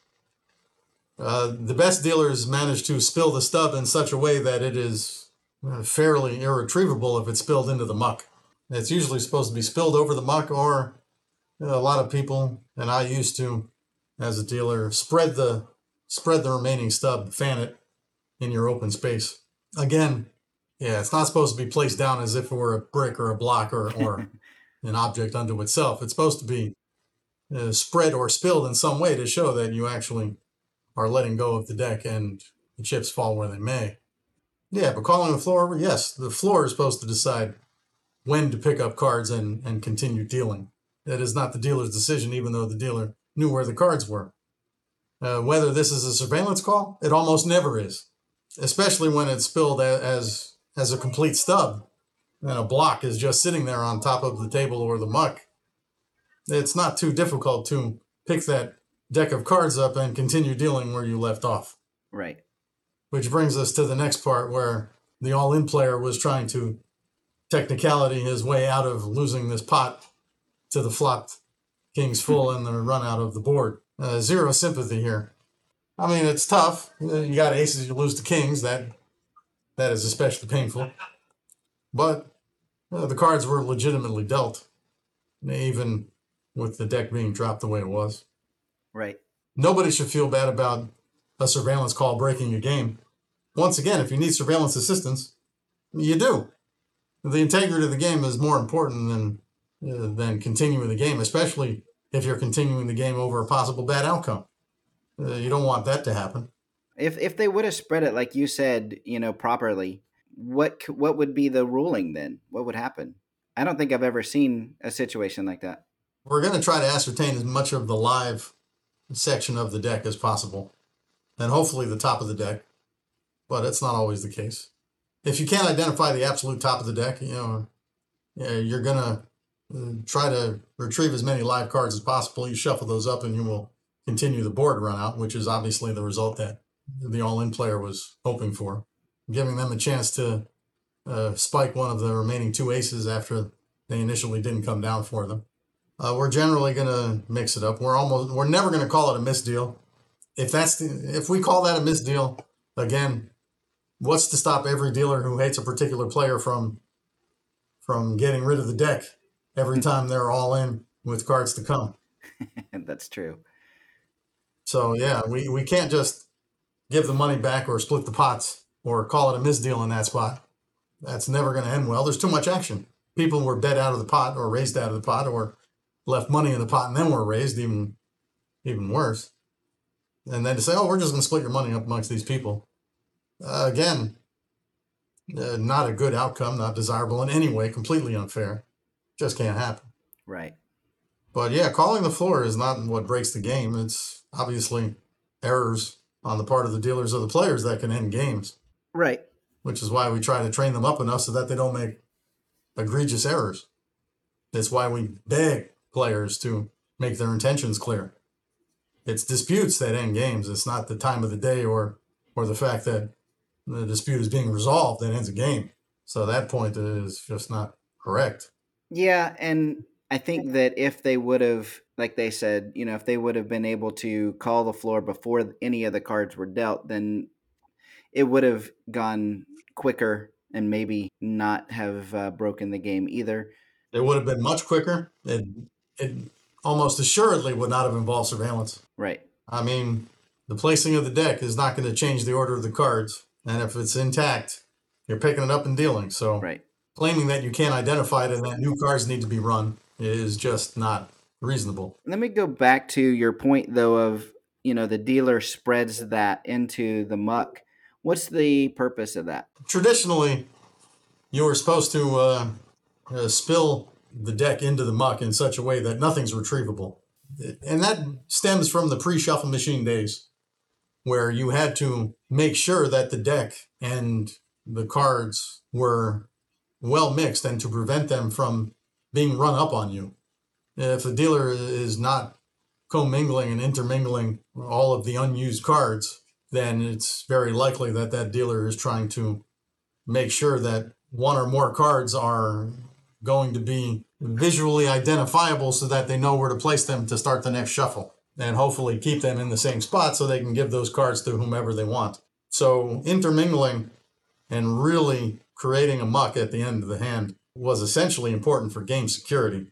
Uh, 1.19 1.55
the 1.59 1.75
best 1.75 2.03
dealers 2.03 2.47
manage 2.49 2.85
to 2.85 3.01
spill 3.01 3.31
the 3.31 3.43
stub 3.43 3.75
in 3.75 3.87
such 3.87 4.13
a 4.13 4.17
way 4.17 4.39
that 4.39 4.63
it 4.63 4.77
is 4.77 5.29
uh, 5.67 5.83
fairly 5.83 6.43
irretrievable 6.43 7.19
if 7.19 7.29
it's 7.29 7.41
spilled 7.41 7.71
into 7.71 7.85
the 7.85 7.95
muck. 7.95 8.27
It's 8.71 8.91
usually 8.91 9.21
supposed 9.21 9.51
to 9.51 9.55
be 9.55 9.63
spilled 9.63 9.95
over 9.95 10.15
the 10.15 10.23
muck, 10.23 10.51
or 10.51 10.95
a 11.63 11.79
lot 11.79 12.05
of 12.05 12.11
people, 12.11 12.63
and 12.77 12.91
I 12.91 13.03
used 13.03 13.37
to, 13.37 13.71
as 14.19 14.39
a 14.39 14.47
dealer, 14.47 14.91
spread 14.91 15.37
the 15.37 15.67
spread 16.09 16.43
the 16.43 16.51
remaining 16.51 16.91
stub, 16.91 17.33
fan 17.33 17.59
it 17.59 17.77
in 18.39 18.53
your 18.53 18.69
open 18.69 18.91
space. 18.91 19.39
Again, 19.79 20.27
yeah, 20.79 21.01
it's 21.01 21.13
not 21.13 21.27
supposed 21.27 21.57
to 21.57 21.65
be 21.65 21.71
placed 21.71 21.97
down 21.97 22.21
as 22.21 22.35
if 22.35 22.47
it 22.47 22.55
were 22.55 22.75
a 22.75 22.81
brick 22.81 23.19
or 23.19 23.31
a 23.31 23.37
block 23.37 23.73
or, 23.73 23.91
or 23.95 24.29
an 24.83 24.95
object 24.95 25.35
unto 25.35 25.61
itself. 25.63 26.03
It's 26.03 26.13
supposed 26.13 26.41
to 26.41 26.45
be 26.45 26.75
uh, 27.55 27.73
spread 27.73 28.13
or 28.13 28.29
spilled 28.29 28.67
in 28.67 28.75
some 28.75 28.99
way 28.99 29.15
to 29.15 29.27
show 29.27 29.53
that 29.55 29.73
you 29.73 29.87
actually 29.87 30.37
are 30.97 31.09
letting 31.09 31.37
go 31.37 31.55
of 31.55 31.67
the 31.67 31.75
deck 31.75 32.05
and 32.05 32.43
the 32.77 32.83
chips 32.83 33.11
fall 33.11 33.37
where 33.37 33.49
they 33.49 33.59
may. 33.59 33.99
Yeah, 34.71 34.93
but 34.93 35.05
calling 35.05 35.33
the 35.33 35.39
floor, 35.39 35.65
over, 35.65 35.79
yes, 35.79 36.13
the 36.13 36.31
floor 36.31 36.65
is 36.65 36.73
supposed 36.73 37.01
to 37.01 37.07
decide 37.07 37.55
when 38.25 38.51
to 38.51 38.59
pick 38.59 38.81
up 38.81 38.97
cards 38.97 39.31
and, 39.31 39.65
and 39.65 39.83
continue 39.83 40.25
dealing. 40.25 40.72
That 41.05 41.21
is 41.21 41.35
not 41.35 41.53
the 41.53 41.59
dealer's 41.59 41.91
decision, 41.91 42.33
even 42.33 42.53
though 42.53 42.67
the 42.67 42.79
dealer 42.79 43.15
knew 43.35 43.51
where 43.51 43.65
the 43.65 43.75
cards 43.75 44.09
were. 44.09 44.33
Uh, 45.21 45.41
whether 45.41 45.73
this 45.73 45.91
is 45.91 46.05
a 46.05 46.13
surveillance 46.13 46.61
call, 46.61 46.99
it 47.03 47.13
almost 47.13 47.47
never 47.47 47.79
is, 47.79 48.09
especially 48.59 49.09
when 49.09 49.29
it's 49.29 49.47
spilled 49.47 49.81
as 49.81 50.57
as 50.77 50.93
a 50.93 50.99
complete 50.99 51.37
stub 51.37 51.87
and 52.43 52.59
a 52.59 52.65
block 52.65 53.05
is 53.05 53.19
just 53.19 53.43
sitting 53.43 53.65
there 53.65 53.83
on 53.83 54.01
top 54.01 54.23
of 54.23 54.39
the 54.39 54.49
table 54.49 54.81
or 54.81 54.99
the 54.99 55.07
muck. 55.07 55.43
It's 56.49 56.75
not 56.75 56.97
too 56.97 57.13
difficult 57.13 57.67
to 57.69 58.01
pick 58.27 58.45
that 58.47 58.75
deck 59.13 59.33
of 59.33 59.45
cards 59.45 59.79
up 59.79 59.97
and 59.97 60.17
continue 60.17 60.55
dealing 60.55 60.93
where 60.93 61.05
you 61.05 61.21
left 61.21 61.45
off. 61.45 61.77
Right. 62.11 62.41
Which 63.11 63.31
brings 63.31 63.57
us 63.57 63.73
to 63.73 63.85
the 63.85 63.95
next 63.95 64.19
part 64.25 64.51
where 64.51 64.93
the 65.21 65.33
all 65.33 65.53
in 65.53 65.67
player 65.67 65.99
was 65.99 66.19
trying 66.19 66.49
to 66.49 66.81
technicality 67.51 68.21
his 68.21 68.43
way 68.43 68.67
out 68.67 68.87
of 68.87 69.05
losing 69.07 69.49
this 69.49 69.63
pot 69.63 70.05
to 70.73 70.83
the 70.83 70.91
flopped 70.91 71.39
kings 71.95 72.21
full 72.23 72.51
and 72.51 72.67
the 72.67 72.73
run 72.73 73.05
out 73.07 73.21
of 73.21 73.35
the 73.35 73.41
board. 73.41 73.79
Uh, 73.99 74.21
zero 74.21 74.53
sympathy 74.53 75.01
here. 75.01 75.33
I 75.99 76.09
mean, 76.09 76.27
it's 76.27 76.47
tough. 76.47 76.91
You 77.01 77.35
got 77.35 77.53
aces, 77.53 77.87
you 77.87 77.95
lose 77.95 78.15
to 78.15 78.23
kings. 78.23 78.63
That 78.63 78.87
that 79.77 79.93
is 79.93 80.05
especially 80.05 80.49
painful. 80.49 80.91
But 81.93 82.27
uh, 82.91 83.07
the 83.07 83.15
cards 83.15 83.47
were 83.47 83.63
legitimately 83.63 84.25
dealt, 84.25 84.67
even 85.49 86.09
with 86.55 86.79
the 86.79 86.87
deck 86.87 87.13
being 87.13 87.33
dropped 87.33 87.61
the 87.61 87.69
way 87.69 87.81
it 87.81 87.89
was. 87.89 88.25
Right. 88.93 89.19
Nobody 89.57 89.91
should 89.91 90.09
feel 90.09 90.29
bad 90.29 90.49
about 90.49 90.91
a 91.39 91.49
surveillance 91.49 91.93
call 91.93 92.17
breaking 92.17 92.55
a 92.55 92.61
game. 92.61 92.99
Once 93.55 93.79
again, 93.79 94.01
if 94.01 94.11
you 94.11 94.17
need 94.17 94.35
surveillance 94.35 94.77
assistance, 94.77 95.35
you 95.93 96.17
do. 96.17 96.49
The 97.25 97.41
integrity 97.41 97.85
of 97.85 97.91
the 97.91 97.97
game 97.97 98.25
is 98.25 98.39
more 98.39 98.59
important 98.59 99.09
than 99.09 99.41
than 99.83 100.41
continuing 100.41 100.89
the 100.89 100.97
game, 100.97 101.21
especially 101.21 101.83
if 102.13 102.25
you're 102.25 102.39
continuing 102.39 102.87
the 102.87 102.95
game 102.95 103.17
over 103.17 103.41
a 103.41 103.47
possible 103.47 103.85
bad 103.85 104.05
outcome. 104.05 104.45
Uh, 105.19 105.35
you 105.35 105.49
don't 105.49 105.65
want 105.65 105.85
that 105.85 106.05
to 106.05 106.15
happen. 106.15 106.49
If 106.97 107.19
if 107.19 107.37
they 107.37 107.49
would 107.49 107.65
have 107.65 107.75
spread 107.75 108.03
it 108.03 108.15
like 108.15 108.35
you 108.35 108.47
said, 108.47 109.01
you 109.05 109.19
know, 109.19 109.33
properly, 109.33 110.03
what 110.35 110.89
what 110.89 111.17
would 111.17 111.35
be 111.35 111.49
the 111.49 111.67
ruling 111.67 112.13
then? 112.13 112.39
What 112.51 112.67
would 112.67 112.75
happen? 112.75 113.17
I 113.57 113.65
don't 113.65 113.77
think 113.77 113.93
I've 113.93 114.03
ever 114.03 114.23
seen 114.23 114.75
a 114.81 114.91
situation 114.91 115.45
like 115.45 115.61
that. 115.61 115.85
We're 116.25 116.41
going 116.41 116.55
to 116.55 116.63
try 116.63 116.81
to 116.81 116.87
ascertain 116.87 117.35
as 117.37 117.45
much 117.45 117.73
of 117.73 117.87
the 117.89 117.97
live 117.97 118.53
section 119.13 119.59
of 119.59 119.73
the 119.73 119.79
deck 119.79 120.07
as 120.07 120.17
possible, 120.17 120.75
and 121.39 121.51
hopefully 121.51 121.87
the 121.87 121.99
top 121.99 122.21
of 122.21 122.29
the 122.29 122.35
deck, 122.35 122.65
but 123.49 123.65
it's 123.65 123.83
not 123.83 123.95
always 123.95 124.23
the 124.23 124.31
case. 124.31 124.71
If 125.25 125.41
you 125.41 125.47
can't 125.47 125.69
identify 125.69 126.13
the 126.13 126.25
absolute 126.25 126.61
top 126.61 126.81
of 126.81 126.87
the 126.87 126.93
deck, 126.93 127.21
you 127.21 127.33
know, 127.33 127.67
you're 128.37 128.83
going 128.83 128.97
to 128.97 129.03
uh, 129.03 129.23
try 130.07 130.29
to 130.29 130.61
retrieve 130.79 131.13
as 131.13 131.23
many 131.23 131.43
live 131.43 131.69
cards 131.69 131.95
as 131.95 132.01
possible. 132.01 132.49
You 132.49 132.55
shuffle 132.55 132.87
those 132.87 133.07
up, 133.07 133.25
and 133.25 133.35
you 133.35 133.45
will 133.45 133.71
continue 134.07 134.43
the 134.43 134.51
board 134.51 134.83
run 134.83 134.99
out, 134.99 135.19
which 135.19 135.35
is 135.35 135.47
obviously 135.47 135.93
the 135.93 136.03
result 136.03 136.37
that 136.39 136.61
the 137.01 137.21
all-in 137.21 137.51
player 137.51 137.79
was 137.79 138.17
hoping 138.25 138.53
for, 138.53 138.85
giving 139.31 139.57
them 139.57 139.73
a 139.73 139.77
chance 139.77 140.11
to 140.13 140.47
uh, 141.07 141.35
spike 141.35 141.75
one 141.75 141.91
of 141.91 142.01
the 142.01 142.15
remaining 142.15 142.53
two 142.53 142.71
aces 142.71 143.07
after 143.07 143.53
they 143.89 144.01
initially 144.01 144.41
didn't 144.41 144.65
come 144.65 144.81
down 144.81 145.05
for 145.05 145.27
them. 145.27 145.45
Uh, 145.99 146.15
we're 146.17 146.31
generally 146.31 146.75
going 146.75 146.87
to 146.87 147.23
mix 147.33 147.57
it 147.57 147.63
up. 147.63 147.81
We're 147.81 147.97
almost 147.97 148.33
we're 148.35 148.49
never 148.49 148.71
going 148.71 148.83
to 148.83 148.89
call 148.89 149.15
it 149.15 149.19
a 149.19 149.23
misdeal. 149.23 149.77
If 150.37 150.51
that's 150.51 150.77
the, 150.77 151.17
if 151.17 151.29
we 151.29 151.41
call 151.41 151.63
that 151.63 151.79
a 151.79 151.81
misdeal, 151.81 152.41
again, 152.77 153.31
what's 153.99 154.27
to 154.29 154.37
stop 154.37 154.67
every 154.67 154.91
dealer 154.91 155.23
who 155.23 155.39
hates 155.39 155.59
a 155.59 155.63
particular 155.63 156.07
player 156.07 156.39
from 156.39 156.81
from 157.81 158.17
getting 158.17 158.45
rid 158.45 158.59
of 158.59 158.67
the 158.67 158.75
deck 158.75 159.05
every 159.57 159.81
time 159.81 160.09
they're 160.09 160.31
all 160.31 160.55
in 160.55 160.85
with 161.05 161.27
cards 161.27 161.55
to 161.55 161.63
come? 161.63 161.95
that's 162.73 163.09
true. 163.09 163.39
So 164.65 164.95
yeah, 164.95 165.23
we, 165.27 165.49
we 165.49 165.65
can't 165.65 165.91
just 165.91 166.27
give 166.91 167.07
the 167.07 167.15
money 167.15 167.39
back 167.39 167.69
or 167.69 167.79
split 167.79 168.07
the 168.07 168.13
pots 168.13 168.65
or 168.85 169.05
call 169.05 169.35
it 169.35 169.39
a 169.39 169.43
misdeal 169.43 169.83
in 169.83 169.91
that 169.91 170.07
spot. 170.07 170.45
That's 171.01 171.29
never 171.29 171.53
going 171.53 171.65
to 171.65 171.71
end 171.71 171.89
well. 171.89 172.05
There's 172.05 172.19
too 172.19 172.29
much 172.29 172.47
action. 172.47 172.87
People 173.17 173.43
were 173.43 173.57
bet 173.57 173.77
out 173.77 173.93
of 173.93 173.99
the 173.99 174.05
pot 174.05 174.37
or 174.37 174.49
raised 174.49 174.79
out 174.79 174.89
of 174.89 174.95
the 174.95 175.01
pot 175.01 175.27
or 175.27 175.57
left 176.07 176.31
money 176.31 176.53
in 176.53 176.61
the 176.61 176.67
pot 176.67 176.89
and 176.89 176.97
then 176.97 177.11
were 177.11 177.25
raised, 177.25 177.59
even 177.59 177.97
even 178.65 178.89
worse. 178.91 179.31
And 180.27 180.47
then 180.47 180.57
to 180.57 180.63
say, 180.63 180.73
oh, 180.75 180.87
we're 180.87 181.01
just 181.01 181.11
going 181.11 181.21
to 181.21 181.27
split 181.27 181.43
your 181.43 181.51
money 181.51 181.75
up 181.75 181.85
amongst 181.85 182.09
these 182.09 182.23
people. 182.23 182.69
Uh, 183.45 183.69
again, 183.71 184.17
uh, 185.37 185.57
not 185.57 185.89
a 185.89 185.93
good 185.93 186.15
outcome, 186.15 186.59
not 186.59 186.77
desirable 186.77 187.23
in 187.23 187.31
any 187.31 187.49
way, 187.49 187.69
completely 187.69 188.15
unfair. 188.15 188.65
Just 189.23 189.39
can't 189.39 189.57
happen. 189.57 189.85
Right. 190.27 190.57
But 191.33 191.53
yeah, 191.53 191.71
calling 191.71 192.03
the 192.03 192.11
floor 192.11 192.43
is 192.43 192.57
not 192.57 192.85
what 192.87 193.07
breaks 193.07 193.31
the 193.31 193.41
game. 193.41 193.79
It's 193.79 194.25
obviously 194.33 194.97
errors 195.45 195.99
on 196.25 196.39
the 196.39 196.45
part 196.45 196.67
of 196.67 196.73
the 196.73 196.81
dealers 196.81 197.15
or 197.15 197.21
the 197.21 197.29
players 197.29 197.63
that 197.63 197.79
can 197.79 197.93
end 197.93 198.11
games. 198.11 198.57
Right. 198.93 199.21
Which 199.63 199.81
is 199.81 199.93
why 199.93 200.11
we 200.11 200.19
try 200.19 200.43
to 200.43 200.51
train 200.51 200.73
them 200.73 200.85
up 200.85 201.01
enough 201.01 201.21
so 201.21 201.31
that 201.31 201.47
they 201.47 201.55
don't 201.55 201.73
make 201.73 202.01
egregious 202.77 203.25
errors. 203.25 203.69
That's 204.53 204.73
why 204.73 204.89
we 204.89 205.11
beg 205.25 205.69
players 205.95 206.37
to 206.39 206.69
make 206.99 207.17
their 207.17 207.33
intentions 207.33 207.79
clear. 207.79 208.15
It's 209.07 209.23
disputes 209.23 209.79
that 209.79 209.95
end 209.95 210.15
games. 210.15 210.49
It's 210.49 210.67
not 210.67 210.89
the 210.89 210.97
time 210.97 211.23
of 211.23 211.31
the 211.31 211.37
day 211.37 211.65
or 211.65 212.01
or 212.35 212.45
the 212.45 212.57
fact 212.57 212.87
that 212.87 213.11
the 213.69 213.87
dispute 213.87 214.21
is 214.21 214.29
being 214.29 214.51
resolved 214.51 215.01
that 215.01 215.15
ends 215.15 215.29
a 215.29 215.33
game. 215.33 215.71
So 216.07 216.27
that 216.27 216.49
point 216.49 216.77
is 216.77 217.21
just 217.21 217.53
not 217.53 217.77
correct. 218.03 218.51
Yeah, 218.95 219.35
and 219.39 219.85
I 220.11 220.19
think 220.19 220.53
that 220.53 220.75
if 220.77 221.03
they 221.03 221.17
would 221.17 221.41
have, 221.41 221.81
like 221.97 222.17
they 222.17 222.31
said, 222.31 222.73
you 222.75 222.85
know, 222.85 222.95
if 222.95 223.07
they 223.07 223.17
would 223.17 223.37
have 223.37 223.49
been 223.49 223.65
able 223.65 223.91
to 223.93 224.35
call 224.35 224.65
the 224.65 224.73
floor 224.73 225.01
before 225.01 225.55
any 225.63 225.85
of 225.85 225.95
the 225.95 226.01
cards 226.01 226.37
were 226.37 226.47
dealt, 226.47 226.89
then 226.89 227.29
it 228.13 228.25
would 228.25 228.45
have 228.45 228.71
gone 228.91 229.47
quicker 229.75 230.31
and 230.53 230.69
maybe 230.69 231.11
not 231.21 231.71
have 231.71 232.15
uh, 232.15 232.31
broken 232.31 232.71
the 232.71 232.79
game 232.79 233.09
either. 233.09 233.51
It 233.93 234.05
would 234.05 234.17
have 234.17 234.27
been 234.27 234.43
much 234.43 234.67
quicker. 234.67 235.13
It, 235.25 235.47
it 235.97 236.13
almost 236.63 237.01
assuredly 237.01 237.55
would 237.55 237.71
not 237.71 237.87
have 237.87 237.97
involved 237.97 238.29
surveillance. 238.29 238.83
Right. 238.99 239.23
I 239.49 239.63
mean, 239.63 240.09
the 240.49 240.55
placing 240.55 240.95
of 240.95 241.05
the 241.05 241.11
deck 241.11 241.43
is 241.43 241.57
not 241.57 241.77
going 241.77 241.89
to 241.89 241.95
change 241.95 242.25
the 242.25 242.35
order 242.35 242.55
of 242.55 242.63
the 242.63 242.71
cards. 242.71 243.25
And 243.47 243.63
if 243.63 243.75
it's 243.77 243.97
intact, 243.97 244.63
you're 245.09 245.19
picking 245.19 245.45
it 245.45 245.51
up 245.51 245.65
and 245.65 245.77
dealing. 245.77 246.11
So 246.11 246.39
right. 246.39 246.63
Claiming 246.97 247.27
that 247.29 247.43
you 247.43 247.51
can't 247.51 247.75
identify 247.75 248.27
it 248.27 248.33
and 248.33 248.45
that 248.45 248.59
new 248.59 248.77
cards 248.77 249.09
need 249.09 249.21
to 249.21 249.27
be 249.27 249.39
run 249.39 249.79
is 249.99 250.37
just 250.37 250.77
not 250.77 251.11
reasonable. 251.41 251.99
Let 252.07 252.19
me 252.19 252.29
go 252.29 252.47
back 252.47 252.89
to 252.89 253.03
your 253.03 253.33
point 253.33 253.75
though 253.75 253.97
of, 253.97 254.31
you 254.63 254.75
know, 254.75 254.87
the 254.87 254.99
dealer 254.99 255.41
spreads 255.41 256.07
that 256.09 256.43
into 256.45 257.05
the 257.05 257.17
muck. 257.17 257.63
What's 258.03 258.27
the 258.27 258.69
purpose 258.69 259.17
of 259.17 259.27
that? 259.27 259.49
Traditionally, 259.67 260.47
you 261.31 261.45
were 261.45 261.55
supposed 261.55 261.93
to 261.93 262.17
uh, 262.17 262.47
uh, 263.11 263.29
spill 263.29 263.93
the 264.15 264.33
deck 264.33 264.63
into 264.63 264.85
the 264.85 264.93
muck 264.93 265.23
in 265.23 265.33
such 265.33 265.59
a 265.59 265.63
way 265.63 265.81
that 265.81 265.99
nothing's 265.99 266.35
retrievable. 266.35 266.99
And 267.67 267.83
that 267.83 268.01
stems 268.29 268.69
from 268.69 268.91
the 268.91 268.99
pre 268.99 269.19
shuffle 269.19 269.49
machine 269.49 269.85
days, 269.85 270.29
where 271.05 271.31
you 271.31 271.51
had 271.51 271.75
to 271.77 272.15
make 272.29 272.55
sure 272.57 272.89
that 272.89 273.11
the 273.11 273.17
deck 273.17 273.55
and 273.81 274.31
the 274.67 274.85
cards 274.85 275.63
were 275.73 276.29
well 276.83 277.15
mixed 277.15 277.45
and 277.45 277.61
to 277.61 277.69
prevent 277.69 278.09
them 278.09 278.31
from 278.31 278.73
being 279.15 279.39
run 279.39 279.55
up 279.55 279.73
on 279.73 279.91
you. 279.91 280.15
If 280.77 281.07
a 281.07 281.13
dealer 281.13 281.51
is 281.51 281.99
not 281.99 282.37
commingling 282.91 283.53
and 283.53 283.61
intermingling 283.61 284.41
all 284.55 284.93
of 284.93 285.05
the 285.05 285.17
unused 285.17 285.63
cards, 285.63 286.23
then 286.51 286.83
it's 286.83 287.25
very 287.29 287.53
likely 287.53 287.91
that 287.93 288.11
that 288.11 288.33
dealer 288.33 288.67
is 288.67 288.77
trying 288.77 289.09
to 289.11 289.45
make 290.07 290.31
sure 290.31 290.59
that 290.59 290.93
one 291.11 291.37
or 291.37 291.47
more 291.47 291.75
cards 291.75 292.15
are 292.15 292.69
going 293.23 293.55
to 293.55 293.61
be 293.61 294.05
visually 294.21 294.89
identifiable 294.89 295.73
so 295.73 295.87
that 295.87 296.09
they 296.09 296.17
know 296.17 296.35
where 296.35 296.49
to 296.49 296.57
place 296.57 296.85
them 296.85 297.07
to 297.07 297.17
start 297.17 297.43
the 297.43 297.51
next 297.51 297.71
shuffle. 297.71 298.15
and 298.39 298.57
hopefully 298.57 298.97
keep 298.97 299.21
them 299.21 299.39
in 299.39 299.51
the 299.51 299.59
same 299.59 299.79
spot 299.83 300.17
so 300.17 300.27
they 300.27 300.41
can 300.41 300.55
give 300.55 300.71
those 300.71 300.89
cards 300.89 301.21
to 301.21 301.33
whomever 301.33 301.75
they 301.75 301.85
want. 301.85 302.19
So 302.49 303.03
intermingling 303.05 303.91
and 304.49 304.83
really 304.83 305.42
creating 305.63 306.01
a 306.01 306.05
muck 306.05 306.37
at 306.37 306.51
the 306.51 306.61
end 306.61 306.83
of 306.83 306.89
the 306.89 306.99
hand 306.99 307.37
was 307.55 307.81
essentially 307.81 308.33
important 308.33 308.73
for 308.73 308.83
game 308.83 309.07
security. 309.07 309.69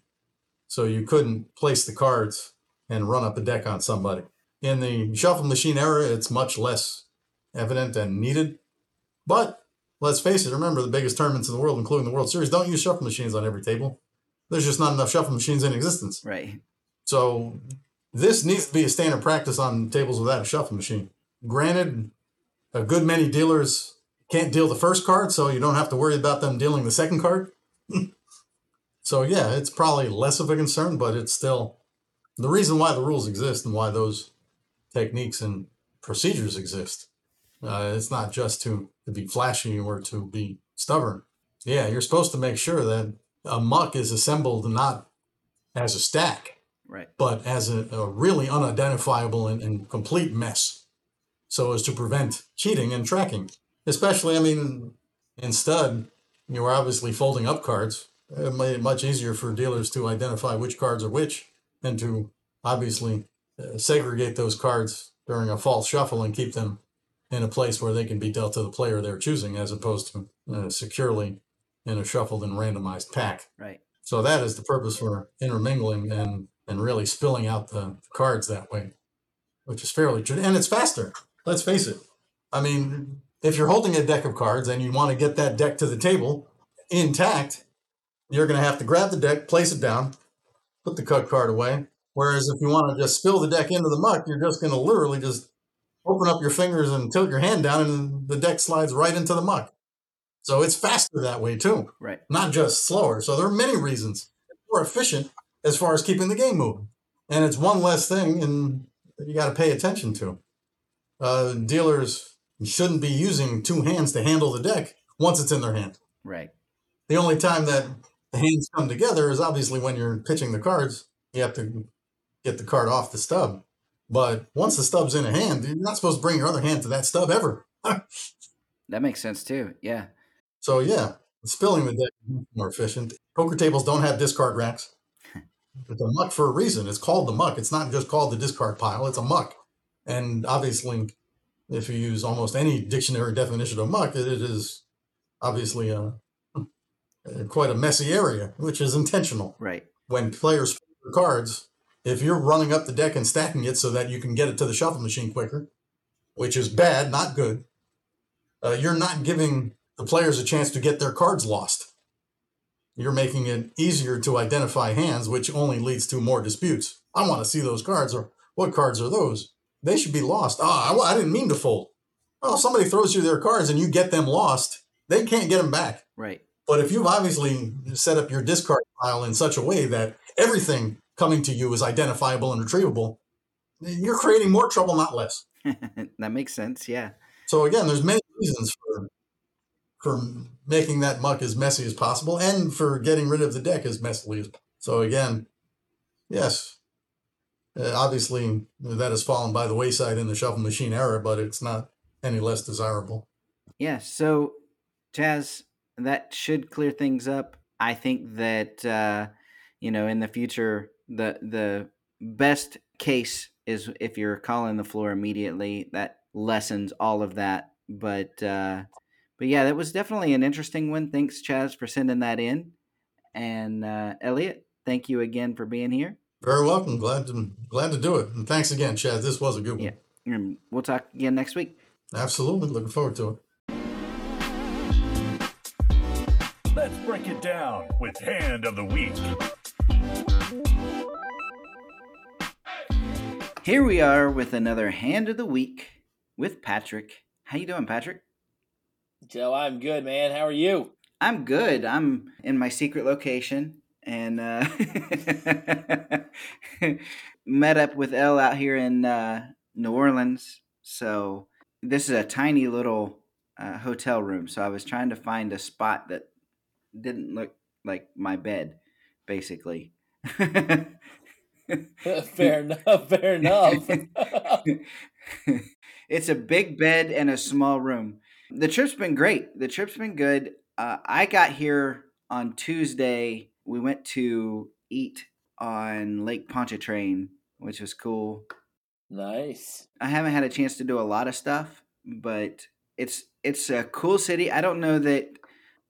So 0.68 0.84
you 0.84 1.02
couldn't 1.02 1.56
place 1.56 1.84
the 1.84 1.92
cards 1.92 2.52
and 2.88 3.10
run 3.10 3.24
up 3.24 3.36
a 3.36 3.40
deck 3.40 3.66
on 3.66 3.80
somebody. 3.80 4.22
In 4.62 4.78
the 4.78 5.16
shuffle 5.16 5.44
machine 5.44 5.76
era, 5.76 6.04
it's 6.04 6.30
much 6.30 6.56
less 6.56 7.06
evident 7.56 7.96
and 7.96 8.20
needed. 8.20 8.60
But 9.26 9.64
let's 10.00 10.20
face 10.20 10.46
it, 10.46 10.52
remember 10.52 10.80
the 10.80 10.96
biggest 10.96 11.18
tournaments 11.18 11.48
in 11.48 11.56
the 11.56 11.60
world, 11.60 11.80
including 11.80 12.04
the 12.04 12.14
World 12.14 12.30
Series, 12.30 12.50
don't 12.50 12.68
use 12.68 12.82
shuffle 12.82 13.02
machines 13.02 13.34
on 13.34 13.44
every 13.44 13.60
table. 13.60 13.98
There's 14.48 14.66
just 14.66 14.78
not 14.78 14.92
enough 14.92 15.10
shuffle 15.10 15.34
machines 15.34 15.64
in 15.64 15.72
existence. 15.72 16.22
Right. 16.24 16.60
So 17.02 17.60
this 18.12 18.44
needs 18.44 18.68
to 18.68 18.72
be 18.72 18.84
a 18.84 18.88
standard 18.88 19.22
practice 19.22 19.58
on 19.58 19.90
tables 19.90 20.20
without 20.20 20.42
a 20.42 20.44
shuffle 20.44 20.76
machine. 20.76 21.10
Granted, 21.48 22.12
a 22.72 22.84
good 22.84 23.02
many 23.02 23.28
dealers 23.28 23.96
can't 24.30 24.52
deal 24.52 24.68
the 24.68 24.74
first 24.74 25.04
card, 25.04 25.32
so 25.32 25.48
you 25.48 25.60
don't 25.60 25.74
have 25.74 25.88
to 25.90 25.96
worry 25.96 26.14
about 26.14 26.40
them 26.40 26.58
dealing 26.58 26.84
the 26.84 26.90
second 26.90 27.20
card. 27.20 27.50
so 29.02 29.22
yeah, 29.22 29.50
it's 29.52 29.70
probably 29.70 30.08
less 30.08 30.40
of 30.40 30.50
a 30.50 30.56
concern, 30.56 30.98
but 30.98 31.16
it's 31.16 31.32
still 31.32 31.78
the 32.36 32.48
reason 32.48 32.78
why 32.78 32.94
the 32.94 33.02
rules 33.02 33.26
exist 33.28 33.64
and 33.64 33.74
why 33.74 33.90
those 33.90 34.30
techniques 34.94 35.40
and 35.40 35.66
procedures 36.02 36.56
exist. 36.56 37.08
Uh, 37.62 37.92
it's 37.94 38.10
not 38.10 38.32
just 38.32 38.62
to, 38.62 38.88
to 39.04 39.10
be 39.12 39.26
flashy 39.26 39.78
or 39.78 40.00
to 40.00 40.26
be 40.26 40.58
stubborn. 40.76 41.22
Yeah, 41.64 41.88
you're 41.88 42.00
supposed 42.00 42.32
to 42.32 42.38
make 42.38 42.56
sure 42.56 42.84
that 42.84 43.14
a 43.44 43.60
muck 43.60 43.94
is 43.94 44.12
assembled 44.12 44.70
not 44.70 45.08
as 45.74 45.94
a 45.94 46.00
stack, 46.00 46.56
Right. 46.88 47.08
but 47.18 47.46
as 47.46 47.68
a, 47.68 47.86
a 47.92 48.08
really 48.08 48.48
unidentifiable 48.48 49.46
and, 49.46 49.62
and 49.62 49.88
complete 49.88 50.32
mess 50.32 50.86
so 51.48 51.72
as 51.72 51.82
to 51.82 51.92
prevent 51.92 52.42
cheating 52.56 52.92
and 52.92 53.04
tracking. 53.04 53.50
Especially, 53.90 54.36
I 54.36 54.40
mean, 54.40 54.94
in 55.36 55.52
stud, 55.52 56.08
you 56.48 56.62
were 56.62 56.70
obviously 56.70 57.10
folding 57.10 57.46
up 57.46 57.64
cards. 57.64 58.08
It 58.30 58.54
made 58.54 58.76
it 58.76 58.82
much 58.82 59.02
easier 59.02 59.34
for 59.34 59.52
dealers 59.52 59.90
to 59.90 60.06
identify 60.06 60.54
which 60.54 60.78
cards 60.78 61.02
are 61.02 61.10
which 61.10 61.50
and 61.82 61.98
to 61.98 62.30
obviously 62.62 63.26
uh, 63.58 63.78
segregate 63.78 64.36
those 64.36 64.54
cards 64.54 65.10
during 65.26 65.50
a 65.50 65.58
false 65.58 65.88
shuffle 65.88 66.22
and 66.22 66.34
keep 66.34 66.54
them 66.54 66.78
in 67.32 67.42
a 67.42 67.48
place 67.48 67.82
where 67.82 67.92
they 67.92 68.04
can 68.04 68.20
be 68.20 68.30
dealt 68.30 68.52
to 68.54 68.62
the 68.62 68.70
player 68.70 69.00
they're 69.00 69.18
choosing 69.18 69.56
as 69.56 69.72
opposed 69.72 70.12
to 70.12 70.28
uh, 70.54 70.70
securely 70.70 71.40
in 71.84 71.98
a 71.98 72.04
shuffled 72.04 72.44
and 72.44 72.52
randomized 72.52 73.12
pack. 73.12 73.48
Right. 73.58 73.80
So 74.02 74.22
that 74.22 74.44
is 74.44 74.54
the 74.54 74.62
purpose 74.62 74.98
for 74.98 75.30
intermingling 75.40 76.12
and 76.12 76.46
and 76.68 76.80
really 76.80 77.06
spilling 77.06 77.48
out 77.48 77.70
the 77.70 77.96
cards 78.12 78.46
that 78.46 78.70
way, 78.70 78.92
which 79.64 79.82
is 79.82 79.90
fairly 79.90 80.22
true. 80.22 80.40
And 80.40 80.56
it's 80.56 80.68
faster. 80.68 81.12
Let's 81.44 81.62
face 81.62 81.88
it. 81.88 81.96
I 82.52 82.60
mean, 82.60 83.22
if 83.42 83.56
you're 83.56 83.68
holding 83.68 83.96
a 83.96 84.04
deck 84.04 84.24
of 84.24 84.34
cards 84.34 84.68
and 84.68 84.82
you 84.82 84.92
want 84.92 85.10
to 85.10 85.16
get 85.16 85.36
that 85.36 85.56
deck 85.56 85.78
to 85.78 85.86
the 85.86 85.96
table 85.96 86.48
intact, 86.90 87.64
you're 88.30 88.46
going 88.46 88.58
to 88.60 88.66
have 88.66 88.78
to 88.78 88.84
grab 88.84 89.10
the 89.10 89.16
deck, 89.16 89.48
place 89.48 89.72
it 89.72 89.80
down, 89.80 90.12
put 90.84 90.96
the 90.96 91.02
cut 91.02 91.28
card 91.28 91.50
away. 91.50 91.86
Whereas 92.14 92.48
if 92.48 92.60
you 92.60 92.68
want 92.68 92.96
to 92.96 93.02
just 93.02 93.18
spill 93.18 93.40
the 93.40 93.48
deck 93.48 93.70
into 93.70 93.88
the 93.88 93.98
muck, 93.98 94.24
you're 94.26 94.40
just 94.40 94.60
going 94.60 94.72
to 94.72 94.78
literally 94.78 95.20
just 95.20 95.48
open 96.04 96.28
up 96.28 96.40
your 96.40 96.50
fingers 96.50 96.90
and 96.90 97.12
tilt 97.12 97.30
your 97.30 97.38
hand 97.38 97.62
down, 97.62 97.82
and 97.84 98.28
the 98.28 98.36
deck 98.36 98.58
slides 98.58 98.92
right 98.92 99.14
into 99.14 99.34
the 99.34 99.40
muck. 99.42 99.72
So 100.42 100.62
it's 100.62 100.74
faster 100.74 101.20
that 101.20 101.40
way 101.40 101.56
too 101.56 101.92
Right. 102.00 102.20
not 102.30 102.52
just 102.52 102.86
slower. 102.86 103.20
So 103.20 103.36
there 103.36 103.46
are 103.46 103.52
many 103.52 103.76
reasons. 103.76 104.30
It's 104.48 104.60
more 104.72 104.82
efficient 104.82 105.30
as 105.64 105.76
far 105.76 105.92
as 105.92 106.02
keeping 106.02 106.28
the 106.28 106.34
game 106.34 106.56
moving. 106.56 106.88
And 107.28 107.44
it's 107.44 107.58
one 107.58 107.82
less 107.82 108.08
thing 108.08 108.42
and 108.42 108.86
you 109.18 109.34
got 109.34 109.48
to 109.48 109.54
pay 109.54 109.70
attention 109.70 110.14
to. 110.14 110.38
Uh, 111.20 111.52
dealers 111.52 112.29
shouldn't 112.66 113.00
be 113.00 113.08
using 113.08 113.62
two 113.62 113.82
hands 113.82 114.12
to 114.12 114.22
handle 114.22 114.52
the 114.52 114.62
deck 114.62 114.94
once 115.18 115.40
it's 115.40 115.52
in 115.52 115.60
their 115.60 115.74
hand. 115.74 115.98
Right. 116.24 116.50
The 117.08 117.16
only 117.16 117.36
time 117.36 117.64
that 117.66 117.86
the 118.32 118.38
hands 118.38 118.68
come 118.74 118.88
together 118.88 119.30
is 119.30 119.40
obviously 119.40 119.80
when 119.80 119.96
you're 119.96 120.18
pitching 120.18 120.52
the 120.52 120.58
cards. 120.58 121.06
You 121.32 121.42
have 121.42 121.54
to 121.54 121.86
get 122.44 122.58
the 122.58 122.64
card 122.64 122.88
off 122.88 123.12
the 123.12 123.18
stub. 123.18 123.62
But 124.08 124.46
once 124.54 124.76
the 124.76 124.82
stub's 124.82 125.14
in 125.14 125.24
a 125.24 125.32
hand, 125.32 125.64
you're 125.64 125.76
not 125.76 125.96
supposed 125.96 126.18
to 126.18 126.22
bring 126.22 126.38
your 126.38 126.48
other 126.48 126.60
hand 126.60 126.82
to 126.82 126.88
that 126.88 127.06
stub 127.06 127.30
ever. 127.30 127.66
That 128.90 129.02
makes 129.02 129.20
sense 129.20 129.44
too. 129.44 129.74
Yeah. 129.80 130.06
So 130.58 130.80
yeah, 130.80 131.12
spilling 131.44 131.86
the 131.86 131.92
deck 131.92 132.10
is 132.28 132.44
more 132.54 132.68
efficient. 132.68 133.14
Poker 133.36 133.56
tables 133.56 133.84
don't 133.84 134.02
have 134.02 134.18
discard 134.18 134.56
racks. 134.56 134.94
It's 135.88 136.02
a 136.02 136.10
muck 136.10 136.32
for 136.32 136.46
a 136.46 136.52
reason. 136.52 136.88
It's 136.88 136.98
called 136.98 137.28
the 137.28 137.32
muck. 137.32 137.56
It's 137.56 137.70
not 137.70 137.92
just 137.92 138.08
called 138.08 138.32
the 138.32 138.36
discard 138.36 138.78
pile. 138.78 139.06
It's 139.06 139.16
a 139.16 139.22
muck. 139.22 139.54
And 140.04 140.44
obviously, 140.44 141.10
if 141.70 141.88
you 141.88 141.96
use 141.96 142.24
almost 142.24 142.56
any 142.56 142.82
dictionary 142.82 143.32
definition 143.32 143.78
of 143.78 143.88
muck, 143.88 144.16
it 144.16 144.26
is 144.26 144.82
obviously 145.40 145.90
a, 145.90 146.14
quite 147.48 147.70
a 147.70 147.74
messy 147.74 148.12
area, 148.12 148.52
which 148.56 148.80
is 148.80 148.94
intentional. 148.94 149.56
Right. 149.58 149.86
When 150.08 150.32
players 150.32 150.72
spill 150.72 150.88
their 151.04 151.12
cards, 151.12 151.68
if 152.04 152.22
you're 152.22 152.40
running 152.40 152.72
up 152.72 152.86
the 152.86 152.92
deck 152.92 153.14
and 153.14 153.26
stacking 153.26 153.64
it 153.64 153.76
so 153.76 153.90
that 153.90 154.10
you 154.10 154.20
can 154.20 154.34
get 154.34 154.48
it 154.48 154.58
to 154.58 154.66
the 154.66 154.74
shuffle 154.74 155.00
machine 155.00 155.32
quicker, 155.32 155.68
which 156.34 156.56
is 156.56 156.68
bad, 156.68 157.10
not 157.10 157.36
good, 157.36 157.64
uh, 158.64 158.76
you're 158.78 158.96
not 158.96 159.22
giving 159.22 159.72
the 159.96 160.04
players 160.04 160.38
a 160.38 160.44
chance 160.44 160.70
to 160.70 160.80
get 160.80 160.98
their 160.98 161.12
cards 161.12 161.46
lost. 161.46 161.92
You're 162.96 163.12
making 163.12 163.46
it 163.46 163.70
easier 163.78 164.18
to 164.20 164.36
identify 164.36 164.92
hands, 164.92 165.28
which 165.28 165.54
only 165.54 165.78
leads 165.78 166.06
to 166.08 166.20
more 166.20 166.42
disputes. 166.42 167.00
I 167.14 167.28
want 167.28 167.42
to 167.42 167.48
see 167.48 167.60
those 167.60 167.82
cards, 167.82 168.12
or 168.12 168.30
what 168.56 168.74
cards 168.74 169.00
are 169.00 169.08
those? 169.08 169.52
They 169.82 169.96
should 169.96 170.12
be 170.12 170.20
lost. 170.20 170.58
Ah, 170.62 170.94
I, 170.94 171.12
I 171.12 171.14
didn't 171.16 171.32
mean 171.32 171.48
to 171.48 171.54
fold. 171.54 171.88
Oh, 172.42 172.56
somebody 172.56 172.84
throws 172.84 173.14
you 173.14 173.20
their 173.20 173.38
cards 173.38 173.70
and 173.70 173.78
you 173.78 173.88
get 173.88 174.10
them 174.10 174.26
lost. 174.26 174.82
They 175.08 175.24
can't 175.24 175.48
get 175.48 175.60
them 175.60 175.70
back. 175.70 176.04
Right. 176.16 176.42
But 176.66 176.80
if 176.80 176.92
you've 176.92 177.06
obviously 177.06 177.72
set 177.94 178.16
up 178.16 178.30
your 178.30 178.42
discard 178.42 178.82
pile 179.02 179.24
in 179.24 179.34
such 179.34 179.56
a 179.56 179.62
way 179.62 179.86
that 179.86 180.16
everything 180.38 180.98
coming 181.16 181.42
to 181.42 181.52
you 181.52 181.72
is 181.72 181.82
identifiable 181.82 182.52
and 182.52 182.64
retrievable, 182.64 183.18
you're 183.80 184.18
creating 184.18 184.50
more 184.50 184.68
trouble, 184.68 184.94
not 184.94 185.14
less. 185.14 185.46
that 186.18 186.32
makes 186.32 186.54
sense. 186.54 186.88
Yeah. 186.88 187.10
So 187.46 187.64
again, 187.64 187.86
there's 187.86 188.04
many 188.04 188.20
reasons 188.38 188.72
for 188.72 189.08
for 190.00 190.20
making 190.66 191.00
that 191.00 191.20
muck 191.20 191.42
as 191.42 191.56
messy 191.56 191.84
as 191.84 191.94
possible 191.94 192.38
and 192.38 192.72
for 192.72 192.98
getting 192.98 193.28
rid 193.28 193.42
of 193.42 193.52
the 193.52 193.60
deck 193.60 193.84
as 193.84 194.00
messily 194.00 194.40
as 194.40 194.50
so 194.78 195.02
again 195.02 195.46
yes 196.28 196.78
uh, 197.78 197.92
obviously 197.94 198.62
that 198.80 199.10
has 199.10 199.22
fallen 199.22 199.52
by 199.52 199.66
the 199.66 199.74
wayside 199.74 200.18
in 200.18 200.26
the 200.26 200.34
shuffle 200.34 200.58
machine 200.58 200.92
era 200.92 201.20
but 201.20 201.38
it's 201.38 201.62
not 201.62 201.90
any 202.22 202.40
less 202.40 202.62
desirable 202.62 203.26
Yeah. 203.78 203.98
So, 203.98 204.52
Chaz, 205.14 205.62
that 205.96 206.34
should 206.34 206.70
clear 206.70 206.90
things 206.90 207.26
up. 207.26 207.56
I 207.80 207.94
think 207.94 208.36
that 208.36 208.84
uh, 208.84 209.28
you 209.80 209.90
know 209.90 210.06
in 210.06 210.20
the 210.20 210.28
future 210.28 210.90
the 211.08 211.38
the 211.40 211.88
best 212.20 212.76
case 212.98 213.48
is 213.66 213.90
if 213.98 214.18
you're 214.18 214.36
calling 214.36 214.76
the 214.76 214.84
floor 214.84 215.10
immediately. 215.10 215.88
That 215.92 216.18
lessens 216.34 216.92
all 217.00 217.22
of 217.22 217.36
that. 217.36 217.72
But 217.88 218.42
uh, 218.42 218.84
but 219.38 219.48
yeah, 219.48 219.64
that 219.64 219.76
was 219.76 219.92
definitely 219.92 220.34
an 220.34 220.42
interesting 220.42 220.90
one. 220.90 221.10
Thanks, 221.10 221.42
Chaz, 221.42 221.76
for 221.76 221.86
sending 221.86 222.20
that 222.20 222.38
in. 222.38 222.72
And 223.34 223.84
uh, 223.84 224.14
Elliott, 224.20 224.66
thank 224.84 225.08
you 225.08 225.20
again 225.20 225.56
for 225.56 225.64
being 225.64 225.90
here. 225.90 226.18
Very 226.42 226.64
welcome 226.66 226.98
glad 226.98 227.26
to 227.26 227.50
glad 227.68 227.92
to 227.92 227.98
do 227.98 228.16
it 228.16 228.28
and 228.34 228.46
thanks 228.48 228.70
again 228.70 228.96
chad 228.96 229.22
this 229.22 229.40
was 229.40 229.56
a 229.56 229.60
good 229.60 229.72
one 229.74 229.80
Yeah. 229.80 229.90
And 230.26 230.58
we'll 230.70 230.82
talk 230.82 231.06
again 231.14 231.34
next 231.34 231.54
week. 231.54 231.78
absolutely 232.14 232.68
looking 232.68 232.88
forward 232.88 233.16
to 233.16 233.28
it 233.30 233.36
Let's 236.76 236.96
break 237.04 237.26
it 237.26 237.42
down 237.42 237.88
with 238.00 238.16
Hand 238.20 238.64
of 238.64 238.76
the 238.76 238.84
Week. 238.84 239.12
Here 243.64 243.82
we 243.84 244.00
are 244.00 244.30
with 244.30 244.54
another 244.54 244.90
hand 244.90 245.28
of 245.28 245.36
the 245.36 245.44
week 245.44 246.04
with 246.38 246.62
Patrick. 246.62 247.24
How 247.44 247.58
you 247.58 247.66
doing, 247.66 247.86
Patrick? 247.86 248.22
Joe, 249.26 249.52
I'm 249.52 249.80
good, 249.80 250.04
man. 250.04 250.30
How 250.30 250.46
are 250.46 250.52
you? 250.52 250.92
I'm 251.20 251.44
good. 251.44 251.84
I'm 251.84 252.32
in 252.42 252.56
my 252.56 252.68
secret 252.68 253.04
location 253.04 253.82
and 254.10 254.40
uh, 254.40 254.66
met 257.46 257.76
up 257.76 257.94
with 257.94 258.12
Elle 258.12 258.40
out 258.40 258.56
here 258.56 258.74
in 258.76 259.04
uh, 259.04 259.46
New 259.76 259.92
Orleans. 259.92 260.62
So 260.82 261.46
this 261.80 262.08
is 262.08 262.16
a 262.16 262.24
tiny 262.24 262.66
little 262.66 263.20
uh, 263.56 263.78
hotel 263.78 264.20
room. 264.20 264.48
So 264.48 264.62
I 264.62 264.68
was 264.68 264.84
trying 264.84 265.10
to 265.10 265.16
find 265.16 265.52
a 265.52 265.60
spot 265.60 266.08
that 266.08 266.28
didn't 267.00 267.36
look 267.36 267.54
like 267.84 268.08
my 268.16 268.34
bed, 268.34 268.80
basically. 269.28 269.92
fair 270.26 270.88
enough. 271.68 273.08
Fair 273.08 273.34
enough. 273.36 273.86
it's 276.08 276.28
a 276.28 276.34
big 276.34 276.78
bed 276.78 277.12
and 277.12 277.30
a 277.30 277.36
small 277.36 277.80
room. 277.80 278.18
The 278.50 278.66
trip's 278.66 278.94
been 278.94 279.14
great. 279.14 279.56
The 279.56 279.68
trip's 279.68 279.96
been 279.96 280.16
good. 280.16 280.54
Uh, 280.76 280.96
I 281.06 281.26
got 281.26 281.52
here 281.52 282.06
on 282.28 282.54
Tuesday. 282.54 283.50
We 283.70 283.80
went 283.80 284.04
to 284.16 284.70
eat 284.90 285.26
on 285.58 286.24
Lake 286.24 286.48
Pontchartrain 286.48 287.28
which 287.60 287.80
was 287.80 287.94
cool. 287.94 288.44
Nice. 289.08 289.86
I 290.00 290.08
haven't 290.08 290.32
had 290.32 290.44
a 290.44 290.48
chance 290.48 290.76
to 290.78 290.84
do 290.84 290.98
a 290.98 291.02
lot 291.02 291.28
of 291.28 291.36
stuff, 291.36 291.82
but 292.04 292.66
it's 292.96 293.24
it's 293.44 293.70
a 293.70 293.84
cool 293.84 294.18
city. 294.18 294.50
I 294.50 294.60
don't 294.60 294.80
know 294.80 294.98
that 294.98 295.38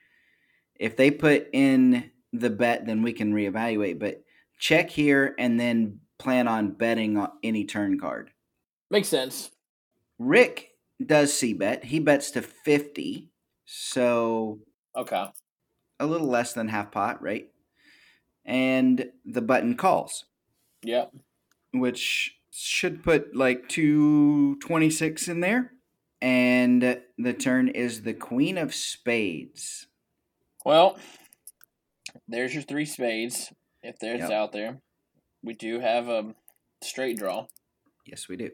If 0.75 0.97
they 0.97 1.13
put 1.13 1.47
in 1.53 2.11
the 2.33 2.51
bet, 2.51 2.87
then 2.87 3.03
we 3.03 3.13
can 3.13 3.33
reevaluate. 3.33 4.01
But 4.01 4.25
check 4.59 4.91
here 4.91 5.37
and 5.39 5.61
then 5.61 6.01
plan 6.19 6.49
on 6.49 6.73
betting 6.73 7.17
on 7.17 7.31
any 7.45 7.67
turn 7.67 8.01
card. 8.01 8.33
Makes 8.91 9.07
sense. 9.07 9.53
Rick 10.19 10.71
does 11.07 11.33
C 11.33 11.53
bet. 11.53 11.85
He 11.85 12.01
bets 12.01 12.33
to 12.33 12.43
50. 12.43 13.29
So 13.73 14.59
Okay. 14.97 15.27
a 16.01 16.07
little 16.07 16.27
less 16.27 16.53
than 16.55 16.67
half 16.67 16.91
pot, 16.91 17.23
right? 17.23 17.49
And 18.45 19.13
the 19.25 19.41
button 19.41 19.77
calls, 19.77 20.25
Yep. 20.83 21.15
which 21.73 22.37
should 22.51 23.05
put 23.05 23.37
like 23.37 23.69
226 23.69 25.29
in 25.29 25.39
there. 25.39 25.73
And 26.21 27.01
the 27.17 27.33
turn 27.33 27.69
is 27.69 28.03
the 28.03 28.13
Queen 28.13 28.59
of 28.59 28.75
Spades. 28.75 29.87
Well, 30.65 30.99
there's 32.27 32.53
your 32.53 32.65
three 32.65 32.85
spades. 32.85 33.53
If 33.85 33.99
there's 34.01 34.21
Yep. 34.21 34.31
out 34.33 34.53
there, 34.53 34.83
we 35.43 35.55
do 35.55 35.79
have 35.79 36.09
a 36.09 36.35
straight 36.83 37.17
draw. 37.19 37.47
Yes, 38.05 38.29
we 38.29 38.37
do. 38.37 38.51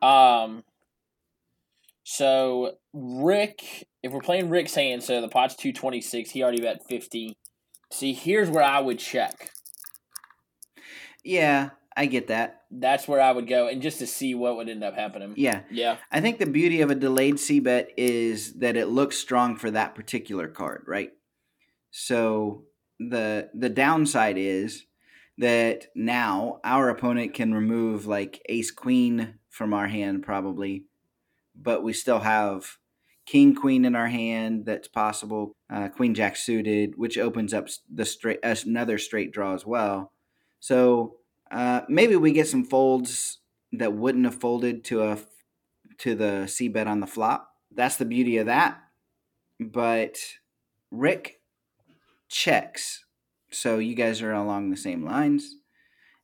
Um. 0.00 0.64
So 2.10 2.78
Rick, 2.94 3.86
if 4.02 4.12
we're 4.12 4.20
playing 4.20 4.48
Rick's 4.48 4.74
hand, 4.74 5.02
so 5.02 5.20
the 5.20 5.28
pot's 5.28 5.54
two 5.54 5.74
twenty 5.74 6.00
six. 6.00 6.30
He 6.30 6.42
already 6.42 6.62
bet 6.62 6.80
fifty. 6.88 7.36
See, 7.92 8.14
here's 8.14 8.48
where 8.48 8.64
I 8.64 8.80
would 8.80 8.98
check. 8.98 9.50
Yeah, 11.22 11.70
I 11.94 12.06
get 12.06 12.28
that. 12.28 12.62
That's 12.70 13.06
where 13.06 13.20
I 13.20 13.30
would 13.30 13.46
go, 13.46 13.68
and 13.68 13.82
just 13.82 13.98
to 13.98 14.06
see 14.06 14.34
what 14.34 14.56
would 14.56 14.70
end 14.70 14.82
up 14.82 14.94
happening. 14.94 15.34
Yeah. 15.36 15.60
Yeah. 15.70 15.98
I 16.10 16.22
think 16.22 16.38
the 16.38 16.46
beauty 16.46 16.80
of 16.80 16.90
a 16.90 16.94
delayed 16.94 17.38
C 17.38 17.60
bet 17.60 17.90
is 17.98 18.54
that 18.54 18.78
it 18.78 18.88
looks 18.88 19.18
strong 19.18 19.56
for 19.56 19.70
that 19.70 19.94
particular 19.94 20.48
card, 20.48 20.84
right? 20.86 21.10
So 21.90 22.64
the 22.98 23.50
the 23.52 23.68
downside 23.68 24.38
is 24.38 24.86
that 25.36 25.88
now 25.94 26.60
our 26.64 26.88
opponent 26.88 27.34
can 27.34 27.52
remove 27.52 28.06
like 28.06 28.40
ace 28.48 28.70
queen 28.70 29.34
from 29.50 29.74
our 29.74 29.88
hand 29.88 30.22
probably, 30.22 30.86
but 31.60 31.82
we 31.82 31.92
still 31.92 32.20
have 32.20 32.78
king 33.26 33.54
queen 33.54 33.84
in 33.84 33.94
our 33.94 34.08
hand 34.08 34.64
that's 34.64 34.88
possible, 34.88 35.52
uh, 35.70 35.88
queen 35.88 36.14
jack 36.14 36.36
suited, 36.36 36.94
which 36.96 37.18
opens 37.18 37.52
up 37.52 37.68
the 37.92 38.04
straight 38.04 38.42
us 38.44 38.64
another 38.64 38.96
straight 38.96 39.32
draw 39.32 39.54
as 39.54 39.66
well. 39.66 40.12
So 40.60 41.16
uh, 41.50 41.82
maybe 41.88 42.16
we 42.16 42.32
get 42.32 42.48
some 42.48 42.64
folds 42.64 43.38
that 43.72 43.92
wouldn't 43.92 44.24
have 44.24 44.40
folded 44.40 44.84
to 44.84 45.02
a 45.02 45.18
to 45.98 46.14
the 46.14 46.46
C 46.46 46.68
bet 46.68 46.86
on 46.86 47.00
the 47.00 47.06
flop. 47.06 47.50
That's 47.74 47.96
the 47.96 48.04
beauty 48.04 48.38
of 48.38 48.46
that. 48.46 48.80
But 49.60 50.18
Rick 50.90 51.40
checks. 52.28 53.04
So 53.50 53.78
you 53.78 53.94
guys 53.94 54.22
are 54.22 54.32
along 54.32 54.70
the 54.70 54.76
same 54.76 55.04
lines. 55.04 55.56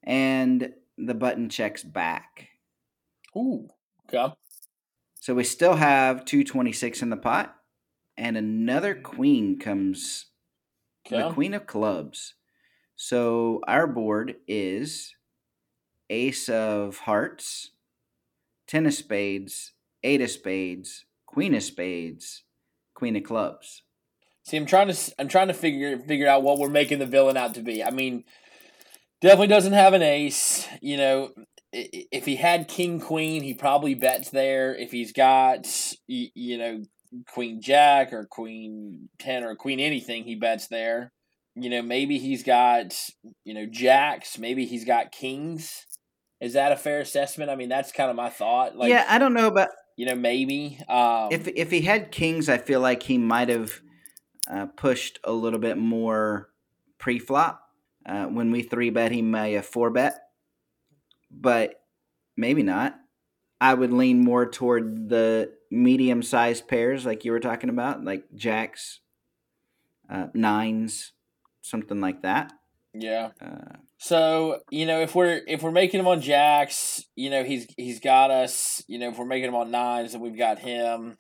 And 0.03 0.73
the 0.97 1.15
button 1.15 1.49
checks 1.49 1.83
back. 1.83 2.49
Ooh. 3.37 3.69
Okay. 4.09 4.33
So 5.25 5.35
we 5.35 5.45
still 5.45 5.77
have 5.77 6.27
226 6.27 7.01
in 7.01 7.09
the 7.09 7.17
pot. 7.17 7.57
And 8.15 8.37
another 8.37 8.95
queen 8.95 9.59
comes 9.59 10.27
the 11.09 11.31
queen 11.31 11.55
of 11.55 11.67
clubs. 11.67 12.35
So 12.95 13.63
our 13.67 13.87
board 13.87 14.35
is 14.47 15.15
ace 16.11 16.51
of 16.51 16.99
hearts, 16.99 17.71
ten 18.67 18.85
of 18.85 18.93
spades, 18.93 19.73
eight 20.03 20.21
of 20.21 20.31
spades, 20.31 21.07
queen 21.25 21.55
of 21.55 21.63
spades, 21.63 22.43
queen 22.93 23.17
of 23.17 23.25
clubs. 23.25 23.81
See, 24.43 24.59
I'm 24.59 24.67
trying 24.67 24.93
to 24.93 25.15
I'm 25.19 25.29
trying 25.29 25.49
to 25.49 25.55
figure 25.55 25.99
figure 26.01 26.29
out 26.29 26.43
what 26.43 26.59
we're 26.59 26.69
making 26.69 26.99
the 26.99 27.07
villain 27.07 27.39
out 27.39 27.55
to 27.55 27.63
be. 27.63 27.83
I 27.83 27.91
mean, 27.91 28.25
definitely 29.23 29.47
doesn't 29.47 29.73
have 29.73 29.95
an 29.95 30.03
ace. 30.03 30.69
You 30.83 30.99
know, 30.99 31.31
if 31.75 32.25
he 32.25 32.37
had 32.37 32.69
king 32.69 33.01
queen, 33.01 33.43
he 33.43 33.55
probably 33.55 33.95
bets 33.95 34.31
there. 34.31 34.75
If 34.75 34.93
he's 34.93 35.13
got 35.13 35.67
you 36.07 36.59
know 36.59 36.83
queen 37.29 37.61
jack 37.61 38.13
or 38.13 38.27
queen 38.31 39.09
ten 39.19 39.45
or 39.45 39.57
queen 39.57 39.81
anything, 39.81 40.25
he 40.25 40.37
bets 40.37 40.69
there. 40.69 41.13
You 41.57 41.71
know, 41.71 41.83
maybe 41.83 42.19
he's 42.19 42.43
got 42.43 42.95
you 43.45 43.55
know 43.55 43.67
jacks. 43.67 44.39
Maybe 44.39 44.67
he's 44.67 44.85
got 44.85 45.13
kings. 45.13 45.87
Is 46.41 46.55
that 46.55 46.73
a 46.73 46.77
fair 46.77 47.01
assessment? 47.01 47.51
I 47.51 47.57
mean, 47.57 47.69
that's 47.69 47.93
kind 47.93 48.11
of 48.11 48.17
my 48.17 48.29
thought. 48.29 48.77
Like, 48.77 48.91
yeah, 48.91 49.07
I 49.09 49.19
don't 49.19 49.35
know 49.35 49.49
about 49.49 49.69
you 49.97 50.07
know 50.07 50.15
maybe 50.15 50.79
um, 50.89 51.29
if 51.31 51.49
if 51.49 51.71
he 51.71 51.83
had 51.83 52.13
kings, 52.13 52.49
I 52.49 52.59
feel 52.59 52.81
like 52.81 53.03
he 53.03 53.19
might 53.19 53.49
have 53.49 53.81
uh, 54.51 54.67
pushed 54.77 55.19
a 55.25 55.33
little 55.33 55.61
bit 55.61 55.77
more 55.77 56.51
pre-flop. 56.99 57.61
Uh, 58.07 58.27
when 58.27 58.51
we 58.51 58.63
three 58.63 58.91
bet, 58.91 59.13
he 59.13 59.23
may 59.23 59.55
have 59.55 59.65
four 59.65 59.91
bet, 59.91 60.24
but 61.41 61.83
maybe 62.37 62.63
not. 62.63 62.97
I 63.61 63.75
would 63.75 63.93
lean 63.93 64.25
more 64.25 64.47
toward 64.51 65.09
the 65.09 65.53
medium-sized 65.71 66.69
pairs, 66.69 67.07
like 67.07 67.25
you 67.25 67.33
were 67.33 67.41
talking 67.41 67.71
about, 67.71 68.05
like 68.05 68.25
jacks, 68.35 69.01
uh, 70.11 70.27
nines, 70.35 71.13
something 71.63 72.01
like 72.01 72.23
that. 72.23 72.53
Yeah. 72.93 73.31
Uh, 73.41 73.79
so 73.99 74.61
you 74.71 74.87
know, 74.87 75.01
if 75.01 75.15
we're 75.15 75.41
if 75.47 75.63
we're 75.63 75.73
making 75.73 76.01
him 76.01 76.07
on 76.07 76.21
jacks, 76.21 77.05
you 77.17 77.31
know, 77.31 77.43
he's 77.43 77.67
he's 77.77 78.01
got 78.01 78.31
us. 78.31 78.85
You 78.87 78.99
know, 78.99 79.09
if 79.09 79.19
we're 79.19 79.25
making 79.25 79.49
him 79.49 79.57
on 79.57 79.71
nines, 79.71 80.15
and 80.15 80.23
we've 80.23 80.39
got 80.39 80.59
him 80.59 81.17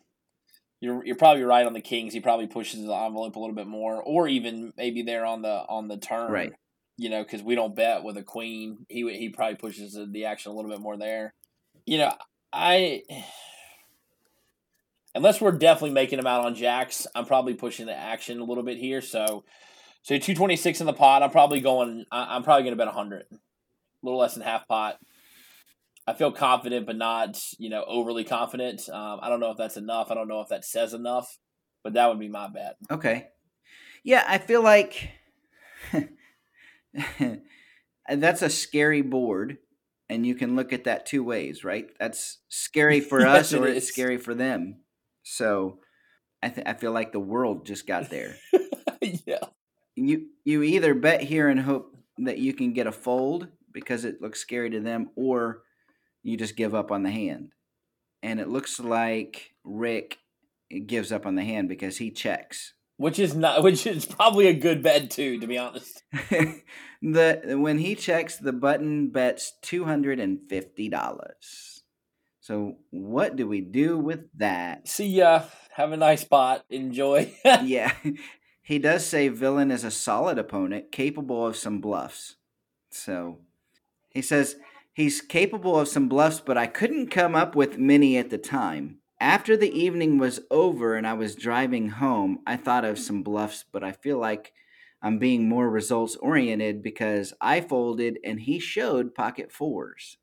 you're 0.85 1.05
you're 1.05 1.17
probably 1.17 1.43
right 1.43 1.67
on 1.67 1.73
the 1.73 1.81
Kings. 1.81 2.13
He 2.13 2.21
probably 2.21 2.47
pushes 2.47 2.85
the 2.85 2.95
envelope 2.95 3.35
a 3.37 3.41
little 3.41 3.55
bit 3.55 3.67
more, 3.67 4.03
or 4.03 4.29
even 4.29 4.73
maybe 4.77 5.03
there 5.03 5.25
on 5.25 5.43
the 5.43 5.65
on 5.69 5.89
the 5.89 5.97
turn, 5.97 6.31
right? 6.31 6.53
You 6.97 7.11
know, 7.11 7.25
because 7.25 7.43
we 7.43 7.55
don't 7.55 7.75
bet 7.75 8.05
with 8.05 8.17
a 8.17 8.23
queen. 8.23 8.87
He 8.89 9.03
he 9.17 9.29
probably 9.29 9.57
pushes 9.57 9.99
the 10.13 10.25
action 10.27 10.53
a 10.53 10.55
little 10.55 10.71
bit 10.71 10.81
more 10.81 10.97
there. 10.97 11.35
You 11.87 11.99
know, 11.99 12.13
I 12.53 13.03
unless 15.15 15.41
we're 15.41 15.53
definitely 15.53 15.91
making 15.91 16.19
him 16.19 16.27
out 16.27 16.45
on 16.45 16.55
jacks, 16.55 17.07
I'm 17.15 17.27
probably 17.27 17.55
pushing 17.55 17.87
the 17.87 17.97
action 17.97 18.41
a 18.41 18.45
little 18.45 18.65
bit 18.65 18.79
here. 18.79 19.01
So, 19.01 19.45
so 20.03 20.17
226 20.17 20.81
in 20.81 20.87
the 20.87 20.93
pot. 20.93 21.23
I'm 21.23 21.31
probably 21.31 21.61
going. 21.61 22.05
I'm 22.11 22.43
probably 22.43 22.65
going 22.65 22.73
to 22.73 22.79
bet 22.79 22.87
100, 22.87 23.23
a 23.31 23.37
little 24.03 24.19
less 24.19 24.35
than 24.35 24.43
half 24.43 24.67
pot. 24.67 24.99
I 26.07 26.13
feel 26.13 26.33
confident, 26.33 26.87
but 26.87 26.97
not 26.97 27.41
you 27.59 27.71
know 27.71 27.85
overly 27.87 28.25
confident. 28.25 28.89
Um, 28.89 29.21
I 29.23 29.29
don't 29.29 29.41
know 29.41 29.51
if 29.51 29.57
that's 29.57 29.77
enough. 29.77 30.11
I 30.11 30.15
don't 30.15 30.29
know 30.29 30.41
if 30.41 30.49
that 30.49 30.65
says 30.65 30.93
enough, 30.93 31.39
but 31.83 31.95
that 31.95 32.09
would 32.09 32.19
be 32.19 32.29
my 32.29 32.49
bet. 32.49 32.77
Okay, 32.91 33.29
yeah, 34.03 34.25
I 34.27 34.39
feel 34.39 34.63
like 34.63 35.11
that's 38.09 38.43
a 38.43 38.51
scary 38.51 39.03
board, 39.03 39.59
and 40.09 40.27
you 40.27 40.35
can 40.35 40.57
look 40.57 40.73
at 40.73 40.85
that 40.85 41.07
two 41.07 41.25
ways, 41.25 41.65
right? 41.65 41.89
That's 41.99 42.39
scary 42.49 43.01
for 43.01 43.21
yes, 43.23 43.53
us, 43.53 43.55
or 43.55 43.67
it 43.67 43.77
it's 43.77 43.89
scary 43.89 44.19
for 44.19 44.35
them. 44.35 44.81
So, 45.23 45.79
I 46.43 46.49
th- 46.51 46.67
I 46.67 46.75
feel 46.75 46.93
like 46.93 47.13
the 47.13 47.21
world 47.21 47.67
just 47.67 47.87
got 47.87 48.11
there. 48.11 48.37
yeah. 49.01 49.39
You 49.97 50.27
you 50.45 50.63
either 50.63 50.95
bet 50.95 51.23
here 51.23 51.49
and 51.49 51.61
hope 51.61 51.97
that 52.19 52.39
you 52.39 52.53
can 52.53 52.73
get 52.73 52.87
a 52.87 52.93
fold 52.93 53.49
because 53.73 54.05
it 54.05 54.21
looks 54.21 54.41
scary 54.41 54.71
to 54.71 54.81
them, 54.81 55.11
or 55.17 55.63
you 56.23 56.37
just 56.37 56.57
give 56.57 56.75
up 56.75 56.91
on 56.91 57.03
the 57.03 57.11
hand. 57.11 57.51
And 58.23 58.41
it 58.41 58.49
looks 58.49 58.81
like 58.81 59.53
Rick 59.65 60.19
gives 60.87 61.13
up 61.13 61.27
on 61.27 61.35
the 61.35 61.45
hand 61.45 61.69
because 61.69 61.99
he 61.99 62.11
checks. 62.11 62.73
Which 63.05 63.19
is 63.19 63.35
not 63.35 63.63
which 63.63 63.87
is 63.87 64.07
probably 64.07 64.47
a 64.47 64.55
good 64.55 64.83
bet 64.83 65.11
too, 65.11 65.39
to 65.39 65.47
be 65.47 65.59
honest. 65.59 66.03
the 67.03 67.55
when 67.59 67.77
he 67.77 67.95
checks 67.95 68.39
the 68.39 68.51
button 68.51 69.11
bets 69.11 69.53
two 69.61 69.85
hundred 69.85 70.19
and 70.19 70.41
fifty 70.49 70.89
dollars. 70.89 71.83
So 72.41 72.79
what 72.89 73.37
do 73.37 73.47
we 73.47 73.61
do 73.61 73.99
with 73.99 74.21
that? 74.39 74.89
See 74.89 75.09
ya. 75.09 75.43
Have 75.73 75.93
a 75.93 75.99
nice 75.99 76.23
spot. 76.23 76.65
Enjoy. 76.71 77.31
yeah. 77.45 77.93
He 78.63 78.79
does 78.79 79.05
say 79.05 79.29
villain 79.29 79.71
is 79.71 79.85
a 79.85 79.91
solid 79.91 80.39
opponent, 80.39 80.91
capable 80.91 81.47
of 81.47 81.57
some 81.57 81.83
bluffs. 81.83 82.37
So 82.89 83.41
he 84.09 84.23
says 84.23 84.57
He's 84.95 85.21
capable 85.21 85.79
of 85.79 85.89
some 85.89 86.09
bluffs, 86.09 86.41
but 86.41 86.57
I 86.57 86.69
couldn't 86.69 87.09
come 87.09 87.35
up 87.35 87.55
with 87.55 87.77
many 87.77 88.17
at 88.17 88.31
the 88.31 88.39
time. 88.39 89.01
After 89.25 89.57
the 89.57 89.73
evening 89.73 90.19
was 90.19 90.41
over 90.51 90.97
and 90.97 91.07
I 91.07 91.15
was 91.15 91.35
driving 91.35 91.89
home, 91.89 92.41
I 92.47 92.59
thought 92.59 92.85
of 92.85 92.99
some 92.99 93.23
bluffs, 93.23 93.65
but 93.73 93.83
I 93.83 93.93
feel 93.93 94.19
like 94.19 94.53
I'm 95.01 95.19
being 95.19 95.49
more 95.49 95.71
results 95.71 96.15
oriented 96.17 96.83
because 96.83 97.33
I 97.41 97.63
folded 97.63 98.19
and 98.23 98.39
he 98.39 98.59
showed 98.59 99.15
pocket 99.15 99.51
fours. 99.51 100.19